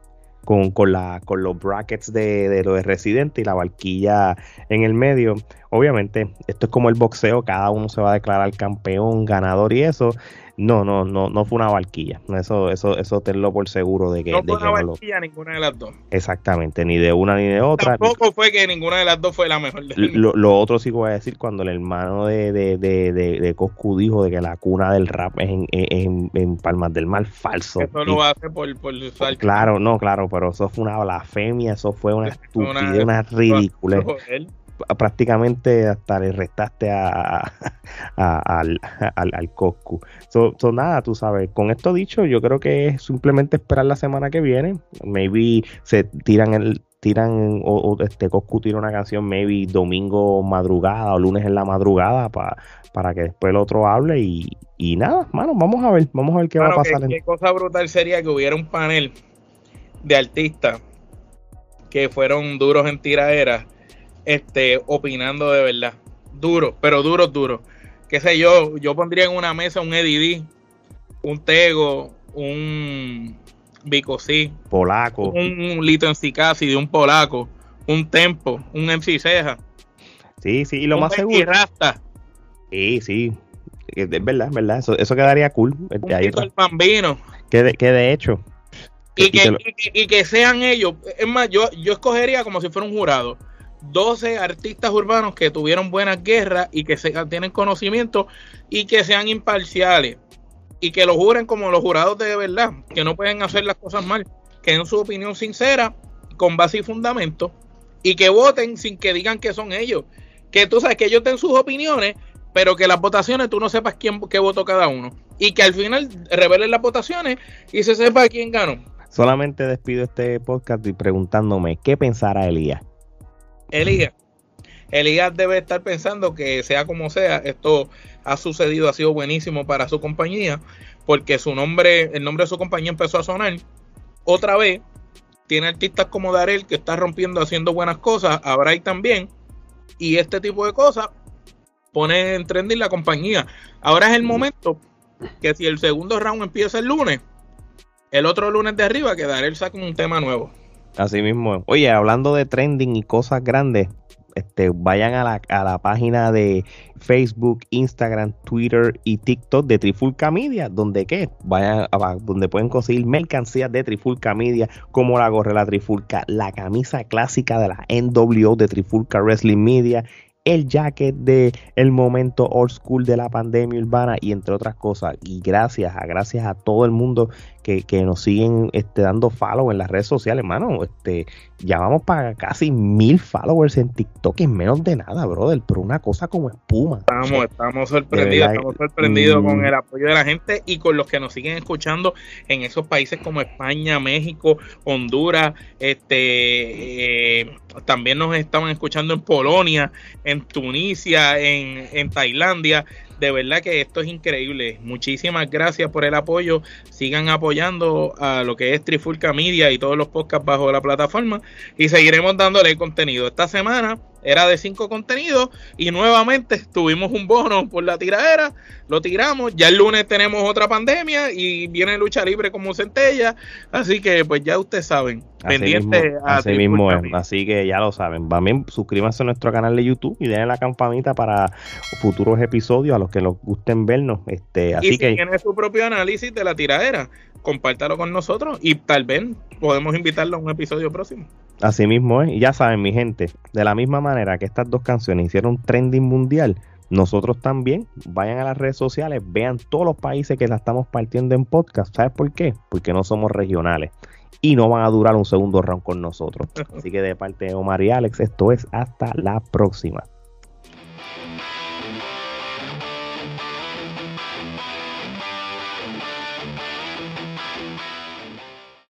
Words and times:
Con, 0.45 0.72
con, 0.72 0.93
la, 0.93 1.20
con 1.26 1.43
los 1.43 1.59
brackets 1.59 2.13
de, 2.13 2.47
de 2.47 2.63
lo 2.63 2.76
de 2.76 2.82
Residente 2.82 3.41
y 3.41 3.43
la 3.43 3.53
barquilla 3.53 4.38
en 4.70 4.84
el 4.84 4.93
medio. 4.93 5.36
Obviamente, 5.72 6.34
esto 6.47 6.68
es 6.68 6.72
como 6.72 6.88
el 6.88 6.95
boxeo, 6.95 7.43
cada 7.43 7.70
uno 7.70 7.89
se 7.89 7.99
va 7.99 8.11
a 8.11 8.13
declarar 8.13 8.55
campeón, 8.55 9.26
ganador 9.26 9.74
y 9.74 9.84
eso. 9.84 10.11
No, 10.60 10.84
no, 10.84 11.05
no, 11.05 11.30
no 11.30 11.45
fue 11.45 11.58
una 11.58 11.68
barquilla. 11.68 12.20
Eso, 12.30 12.72
eso, 12.72 12.97
eso 12.97 13.22
tenlo 13.22 13.53
por 13.53 13.70
seguro 13.70 14.12
de 14.12 14.24
que. 14.24 14.32
No 14.32 14.41
fue 14.41 14.55
una 14.55 14.72
barquilla 14.72 15.20
ninguna 15.20 15.53
de 15.53 15.60
las 15.60 15.78
dos. 15.78 15.93
Exactamente, 16.10 16.84
ni 16.84 16.97
de 16.97 17.14
una 17.14 17.36
ni 17.36 17.45
de 17.45 17.62
otra. 17.62 17.95
Tampoco 17.95 18.32
fue 18.32 18.51
que 18.51 18.66
ninguna 18.66 18.97
de 18.97 19.05
las 19.05 19.22
dos 19.22 19.36
fue 19.36 19.47
la 19.47 19.60
mejor. 19.60 19.84
lo, 19.95 20.34
lo, 20.34 20.60
otro 20.60 20.80
sí 20.80 20.89
que 20.89 20.95
voy 20.95 21.12
a 21.12 21.14
decir 21.14 21.38
cuando 21.38 21.62
el 21.62 21.70
hermano 21.70 22.26
de, 22.26 22.51
de, 22.51 22.78
de, 22.80 23.14
de, 23.14 23.53
Coscu 23.53 23.99
dijo 23.99 24.24
de 24.24 24.32
que 24.32 24.41
la 24.41 24.58
cuna 24.58 24.93
del 24.93 25.05
rap 25.08 25.39
es 25.39 25.49
en, 25.49 25.68
en, 25.72 26.32
en 26.34 26.58
Palmas 26.58 26.91
del 26.91 27.05
Mar, 27.05 27.28
falso. 27.28 27.82
Eso 27.82 28.03
lo 28.03 28.24
hace 28.24 28.49
por, 28.49 28.76
por 28.80 28.95
Claro, 29.38 29.78
no, 29.78 29.99
claro, 29.99 30.28
pero 30.28 30.49
eso 30.49 30.70
fue 30.70 30.86
una 30.86 30.97
blasfemia, 30.97 31.74
eso 31.74 31.91
fue 31.91 32.16
una 32.16 32.30
estupidez, 32.30 33.03
una, 33.03 33.22
ridícula 33.22 34.03
prácticamente 34.97 35.88
hasta 35.88 36.19
le 36.19 36.32
restaste 36.32 36.91
a, 36.91 37.51
al, 38.15 38.80
al, 39.15 39.53
Coscu. 39.53 39.99
So, 40.30 40.55
nada, 40.71 41.01
tú 41.01 41.15
sabes, 41.15 41.49
con 41.53 41.71
esto 41.71 41.93
dicho, 41.93 42.25
yo 42.25 42.41
creo 42.41 42.59
que 42.59 42.88
es 42.88 43.03
simplemente 43.03 43.57
esperar 43.57 43.86
la 43.86 43.95
semana 43.95 44.30
que 44.30 44.41
viene. 44.41 44.80
Maybe 45.03 45.63
se 45.84 46.03
tiran 46.03 46.53
el 46.53 46.84
tiran 46.99 47.61
o, 47.63 47.95
este 47.99 48.28
Coscu 48.28 48.59
tira 48.59 48.80
una 48.80 48.91
canción 48.91 49.23
maybe 49.23 49.71
domingo 49.71 50.41
madrugada 50.41 51.13
o 51.13 51.19
lunes 51.19 51.45
en 51.45 51.53
la 51.53 51.63
madrugada 51.63 52.30
para 52.30 52.57
para 52.97 53.13
que 53.13 53.21
después 53.21 53.51
el 53.51 53.57
otro 53.57 53.86
hable 53.86 54.19
y, 54.19 54.95
nada, 54.95 55.28
mano, 55.32 55.53
vamos 55.53 55.84
a 55.86 55.91
ver, 55.91 56.07
vamos 56.13 56.36
a 56.36 56.39
ver 56.39 56.49
qué 56.49 56.57
va 56.57 56.69
a 56.69 56.75
pasar. 56.75 57.07
Qué, 57.07 57.21
cosa 57.21 57.51
brutal 57.51 57.88
sería 57.89 58.23
que 58.23 58.30
hubiera 58.30 58.55
un 58.55 58.65
panel 58.65 59.13
de 60.03 60.15
artistas 60.15 60.82
que 61.91 62.09
fueron 62.09 62.57
duros 62.57 62.88
en 62.88 62.99
tiraderas 62.99 63.67
este, 64.28 64.82
opinando 64.86 65.51
de 65.51 65.63
verdad. 65.63 65.93
Duro, 66.34 66.75
pero 66.82 67.01
duro, 67.01 67.28
duro. 67.28 67.63
Qué 68.09 68.19
sé 68.19 68.38
yo, 68.38 68.78
yo 68.78 68.95
pondría 68.95 69.25
en 69.25 69.36
una 69.36 69.53
mesa 69.53 69.82
un 69.82 69.93
Eddie 69.93 70.43
un 71.23 71.39
Tego, 71.39 72.13
un 72.34 73.38
Bicosí, 73.84 74.51
polaco, 74.69 75.30
un, 75.30 75.80
Lito 75.82 76.07
en 76.07 76.13
de 76.13 76.75
un 76.75 76.88
polaco, 76.88 77.49
un 77.88 78.09
Tempo, 78.09 78.61
un 78.73 78.86
MC 78.86 79.17
Ceja. 79.17 79.57
Sí, 80.43 80.65
sí, 80.65 80.78
y 80.78 80.88
lo 80.88 80.99
más 80.99 81.13
seguro. 81.13 81.45
Rasta. 81.45 81.99
Sí, 82.69 83.01
sí. 83.01 83.34
Es 83.88 84.09
verdad, 84.09 84.49
es 84.49 84.53
verdad. 84.53 84.78
Eso, 84.80 84.97
eso 84.97 85.15
quedaría 85.15 85.49
cool. 85.49 85.73
Un 85.89 86.13
Ahí 86.13 86.25
el 86.25 86.53
bambino. 86.55 87.17
Que 87.49 87.63
de, 87.63 87.73
que 87.73 87.91
de 87.91 88.11
hecho. 88.11 88.43
Y 89.15 89.32
que, 89.32 89.57
y, 89.93 90.05
que, 90.05 90.25
sean 90.25 90.61
ellos. 90.61 90.93
Es 91.17 91.28
más, 91.28 91.49
yo, 91.49 91.71
yo 91.71 91.93
escogería 91.93 92.43
como 92.43 92.61
si 92.61 92.69
fuera 92.69 92.88
un 92.88 92.93
jurado. 92.93 93.38
12 93.91 94.38
artistas 94.38 94.91
urbanos 94.91 95.35
que 95.35 95.51
tuvieron 95.51 95.91
buenas 95.91 96.23
guerras 96.23 96.69
y 96.71 96.83
que 96.83 96.97
se, 96.97 97.11
tienen 97.25 97.51
conocimiento 97.51 98.27
y 98.69 98.85
que 98.85 99.03
sean 99.03 99.27
imparciales 99.27 100.17
y 100.79 100.91
que 100.91 101.05
lo 101.05 101.15
juren 101.15 101.45
como 101.45 101.71
los 101.71 101.81
jurados 101.81 102.17
de 102.17 102.36
verdad, 102.36 102.71
que 102.93 103.03
no 103.03 103.16
pueden 103.16 103.41
hacer 103.41 103.66
las 103.66 103.75
cosas 103.75 104.05
mal, 104.05 104.28
que 104.62 104.71
den 104.71 104.86
su 104.86 104.97
opinión 104.97 105.36
sincera, 105.36 105.95
con 106.37 106.57
base 106.57 106.79
y 106.79 106.83
fundamento, 106.83 107.51
y 108.03 108.16
que 108.16 108.29
voten 108.29 108.78
sin 108.78 108.97
que 108.97 109.13
digan 109.13 109.39
que 109.39 109.53
son 109.53 109.74
ellos. 109.74 110.03
Que 110.51 110.67
tú 110.67 110.79
sabes 110.79 110.97
que 110.97 111.05
ellos 111.05 111.24
den 111.24 111.37
sus 111.37 111.51
opiniones, 111.51 112.16
pero 112.53 112.75
que 112.75 112.87
las 112.87 113.01
votaciones 113.01 113.49
tú 113.49 113.59
no 113.59 113.70
sepas 113.70 113.95
quién 113.95 114.21
qué 114.29 114.39
votó 114.39 114.66
cada 114.66 114.87
uno. 114.87 115.09
Y 115.39 115.53
que 115.53 115.63
al 115.63 115.74
final 115.74 116.09
revelen 116.32 116.71
las 116.71 116.82
votaciones 116.82 117.37
y 117.71 117.83
se 117.83 117.95
sepa 117.95 118.28
quién 118.28 118.51
ganó. 118.51 118.83
Solamente 119.09 119.66
despido 119.66 120.03
este 120.03 120.39
podcast 120.39 120.86
y 120.86 120.93
preguntándome 120.93 121.79
qué 121.83 121.97
pensará 121.97 122.47
Elías. 122.47 122.82
Elías. 123.71 124.13
Elías 124.91 125.35
debe 125.35 125.57
estar 125.57 125.81
pensando 125.83 126.33
que 126.33 126.63
sea 126.63 126.85
como 126.85 127.09
sea, 127.09 127.37
esto 127.37 127.89
ha 128.23 128.37
sucedido, 128.37 128.89
ha 128.89 128.93
sido 128.93 129.13
buenísimo 129.13 129.65
para 129.67 129.89
su 129.89 129.99
compañía, 129.99 130.61
porque 131.05 131.39
su 131.39 131.55
nombre, 131.55 132.11
el 132.13 132.23
nombre 132.23 132.43
de 132.43 132.49
su 132.49 132.57
compañía 132.57 132.91
empezó 132.91 133.19
a 133.19 133.23
sonar 133.23 133.57
otra 134.23 134.57
vez. 134.57 134.81
Tiene 135.47 135.67
artistas 135.67 136.07
como 136.07 136.33
Darel 136.33 136.65
que 136.65 136.75
está 136.75 136.97
rompiendo, 136.97 137.41
haciendo 137.41 137.73
buenas 137.73 137.97
cosas, 137.97 138.41
a 138.43 138.79
también, 138.83 139.29
y 139.97 140.17
este 140.17 140.41
tipo 140.41 140.65
de 140.65 140.73
cosas 140.73 141.07
pone 141.93 142.35
en 142.35 142.45
trending 142.45 142.79
la 142.79 142.89
compañía. 142.89 143.47
Ahora 143.81 144.09
es 144.09 144.15
el 144.15 144.23
momento 144.23 144.77
que 145.41 145.55
si 145.55 145.65
el 145.65 145.79
segundo 145.79 146.19
round 146.19 146.43
empieza 146.43 146.79
el 146.79 146.85
lunes, 146.85 147.21
el 148.11 148.25
otro 148.25 148.51
lunes 148.51 148.75
de 148.75 148.83
arriba 148.83 149.15
quedará 149.15 149.47
el 149.47 149.55
saco 149.55 149.77
un 149.77 149.95
tema 149.95 150.19
nuevo. 150.19 150.51
Así 150.97 151.21
mismo. 151.21 151.63
Oye, 151.67 151.89
hablando 151.91 152.33
de 152.33 152.45
trending 152.45 152.95
y 152.95 153.03
cosas 153.03 153.43
grandes, 153.43 153.87
este, 154.37 154.69
vayan 154.69 155.13
a 155.13 155.24
la, 155.24 155.41
a 155.49 155.63
la 155.63 155.79
página 155.79 156.32
de 156.32 156.63
Facebook, 156.99 157.59
Instagram, 157.71 158.33
Twitter 158.45 158.99
y 159.03 159.17
TikTok 159.17 159.65
de 159.65 159.79
Trifulca 159.79 160.29
Media, 160.29 160.69
donde 160.69 161.05
qué, 161.05 161.29
vayan 161.43 161.87
a, 161.91 162.15
donde 162.21 162.47
pueden 162.49 162.69
conseguir 162.69 163.05
mercancías 163.05 163.71
de 163.71 163.83
Trifulca 163.83 164.36
Media, 164.36 164.69
como 164.91 165.17
la 165.17 165.29
gorra 165.29 165.53
la 165.53 165.65
Trifulca, 165.65 166.24
la 166.28 166.51
camisa 166.51 167.03
clásica 167.03 167.59
de 167.59 167.69
la 167.69 167.86
NWO 167.89 168.55
de 168.55 168.67
Trifulca 168.67 169.21
Wrestling 169.21 169.57
Media 169.57 170.03
el 170.47 170.65
jacket 170.65 171.13
de 171.13 171.51
el 171.75 171.91
momento 171.91 172.47
old 172.47 172.71
school 172.71 173.03
de 173.03 173.17
la 173.17 173.28
pandemia 173.28 173.82
urbana 173.82 174.15
y 174.21 174.32
entre 174.32 174.55
otras 174.55 174.75
cosas. 174.75 175.17
Y 175.21 175.41
gracias 175.41 175.93
a 175.93 176.05
gracias 176.05 176.45
a 176.45 176.53
todo 176.53 176.86
el 176.86 176.91
mundo 176.91 177.29
que, 177.85 178.01
nos 178.03 178.21
siguen 178.21 178.69
este, 178.71 179.01
dando 179.01 179.29
follow 179.29 179.71
en 179.71 179.77
las 179.77 179.89
redes 179.89 180.07
sociales, 180.07 180.39
hermano. 180.39 180.83
Este, 180.83 181.25
ya 181.59 181.79
vamos 181.79 182.01
para 182.03 182.33
casi 182.35 182.71
mil 182.71 183.19
followers 183.19 183.75
en 183.77 183.89
TikTok 183.89 184.39
en 184.39 184.53
menos 184.53 184.83
de 184.85 184.95
nada, 184.95 185.25
brother. 185.25 185.61
Pero 185.67 185.81
una 185.81 185.99
cosa 185.99 186.29
como 186.29 186.49
espuma. 186.49 186.99
Estamos, 186.99 187.43
estamos 187.43 187.89
sorprendidos, 187.89 188.51
estamos 188.51 188.75
sorprendidos 188.77 189.43
con 189.43 189.59
mm. 189.59 189.65
el 189.65 189.73
apoyo 189.73 190.07
de 190.07 190.13
la 190.13 190.23
gente 190.23 190.63
y 190.65 190.77
con 190.77 190.95
los 190.95 191.07
que 191.07 191.19
nos 191.19 191.33
siguen 191.33 191.57
escuchando 191.57 192.13
en 192.47 192.61
esos 192.61 192.87
países 192.87 193.19
como 193.21 193.41
España, 193.41 193.99
México, 193.99 194.57
Honduras, 194.85 195.53
este 195.79 197.41
eh, 197.41 197.57
también 197.85 198.17
nos 198.17 198.35
estaban 198.35 198.69
escuchando 198.69 199.13
en 199.13 199.21
Polonia, 199.21 199.91
en 200.23 200.41
Tunisia, 200.41 201.37
en, 201.37 201.87
en 201.91 202.09
Tailandia 202.09 202.85
de 203.19 203.31
verdad 203.31 203.61
que 203.61 203.81
esto 203.81 204.01
es 204.01 204.07
increíble. 204.07 204.79
Muchísimas 204.81 205.49
gracias 205.49 205.89
por 205.91 206.05
el 206.05 206.13
apoyo. 206.13 206.61
Sigan 206.89 207.29
apoyando 207.29 208.13
a 208.19 208.43
lo 208.43 208.55
que 208.55 208.73
es 208.73 208.83
Trifulca 208.83 209.33
Media 209.33 209.71
y 209.71 209.77
todos 209.77 209.97
los 209.97 210.07
podcasts 210.07 210.45
bajo 210.45 210.71
la 210.71 210.81
plataforma. 210.81 211.41
Y 211.77 211.89
seguiremos 211.89 212.37
dándole 212.37 212.75
contenido. 212.77 213.27
Esta 213.27 213.47
semana 213.47 213.97
era 214.23 214.47
de 214.47 214.57
cinco 214.57 214.89
contenidos 214.89 215.49
y 215.77 215.91
nuevamente 215.91 216.61
tuvimos 216.73 217.11
un 217.11 217.27
bono 217.27 217.69
por 217.69 217.83
la 217.83 217.97
tiradera, 217.97 218.53
lo 218.87 219.01
tiramos, 219.01 219.55
ya 219.55 219.69
el 219.69 219.77
lunes 219.77 220.07
tenemos 220.07 220.43
otra 220.43 220.67
pandemia 220.67 221.31
y 221.31 221.67
viene 221.67 221.97
lucha 221.97 222.25
libre 222.25 222.51
como 222.51 222.73
centella, 222.73 223.35
así 223.71 224.01
que 224.01 224.25
pues 224.25 224.43
ya 224.43 224.59
ustedes 224.59 224.87
saben, 224.87 225.23
pendiente 225.45 226.15
así 226.25 226.51
mismo 226.51 226.91
es, 226.91 227.01
así 227.13 227.45
que 227.45 227.67
ya 227.67 227.79
lo 227.79 227.91
saben, 227.91 228.29
también 228.29 228.65
suscríbanse 228.67 229.23
a 229.23 229.25
nuestro 229.25 229.51
canal 229.51 229.75
de 229.75 229.83
YouTube 229.83 230.17
y 230.19 230.27
denle 230.27 230.47
la 230.47 230.57
campanita 230.57 231.13
para 231.13 231.51
futuros 232.01 232.41
episodios 232.41 232.95
a 232.95 232.99
los 232.99 233.09
que 233.09 233.21
les 233.21 233.33
gusten 233.43 233.85
vernos, 233.85 234.19
este, 234.27 234.75
así 234.75 234.87
y 234.87 234.91
si 234.91 234.97
tiene 234.97 235.39
su 235.39 235.53
propio 235.55 235.85
análisis 235.85 236.33
de 236.33 236.43
la 236.43 236.55
tiradera, 236.55 237.09
compártalo 237.41 237.97
con 237.97 238.11
nosotros 238.11 238.59
y 238.61 238.75
tal 238.75 239.05
vez 239.05 239.23
podemos 239.59 239.95
invitarlo 239.95 240.37
a 240.37 240.39
un 240.39 240.49
episodio 240.49 240.91
próximo. 240.91 241.27
Así 241.62 241.88
mismo 241.88 242.21
es, 242.21 242.29
y 242.29 242.39
ya 242.39 242.54
saben 242.54 242.82
mi 242.82 242.93
gente, 242.93 243.32
de 243.54 243.63
la 243.63 243.74
misma 243.74 244.00
manera 244.00 244.38
que 244.38 244.46
estas 244.46 244.70
dos 244.70 244.84
canciones 244.84 245.25
hicieron 245.25 245.58
trending 245.58 246.04
mundial, 246.04 246.55
nosotros 246.89 247.39
también 247.42 247.88
vayan 248.05 248.38
a 248.38 248.43
las 248.43 248.58
redes 248.58 248.78
sociales, 248.78 249.21
vean 249.25 249.58
todos 249.70 249.86
los 249.86 249.96
países 249.96 250.38
que 250.38 250.47
la 250.47 250.58
estamos 250.58 250.88
partiendo 250.88 251.36
en 251.36 251.46
podcast. 251.46 251.93
¿Sabes 251.96 252.13
por 252.13 252.32
qué? 252.32 252.54
Porque 252.70 252.93
no 252.93 253.04
somos 253.04 253.32
regionales 253.32 253.92
y 254.42 254.55
no 254.55 254.70
van 254.70 254.86
a 254.86 254.89
durar 254.89 255.16
un 255.16 255.25
segundo 255.25 255.62
round 255.62 255.84
con 255.84 256.01
nosotros. 256.01 256.47
Así 256.78 256.92
que 256.92 257.01
de 257.01 257.16
parte 257.16 257.46
de 257.46 257.55
Omar 257.55 257.82
y 257.82 257.92
Alex, 257.92 258.20
esto 258.20 258.51
es 258.51 258.67
hasta 258.71 259.12
la 259.16 259.39
próxima. 259.39 260.04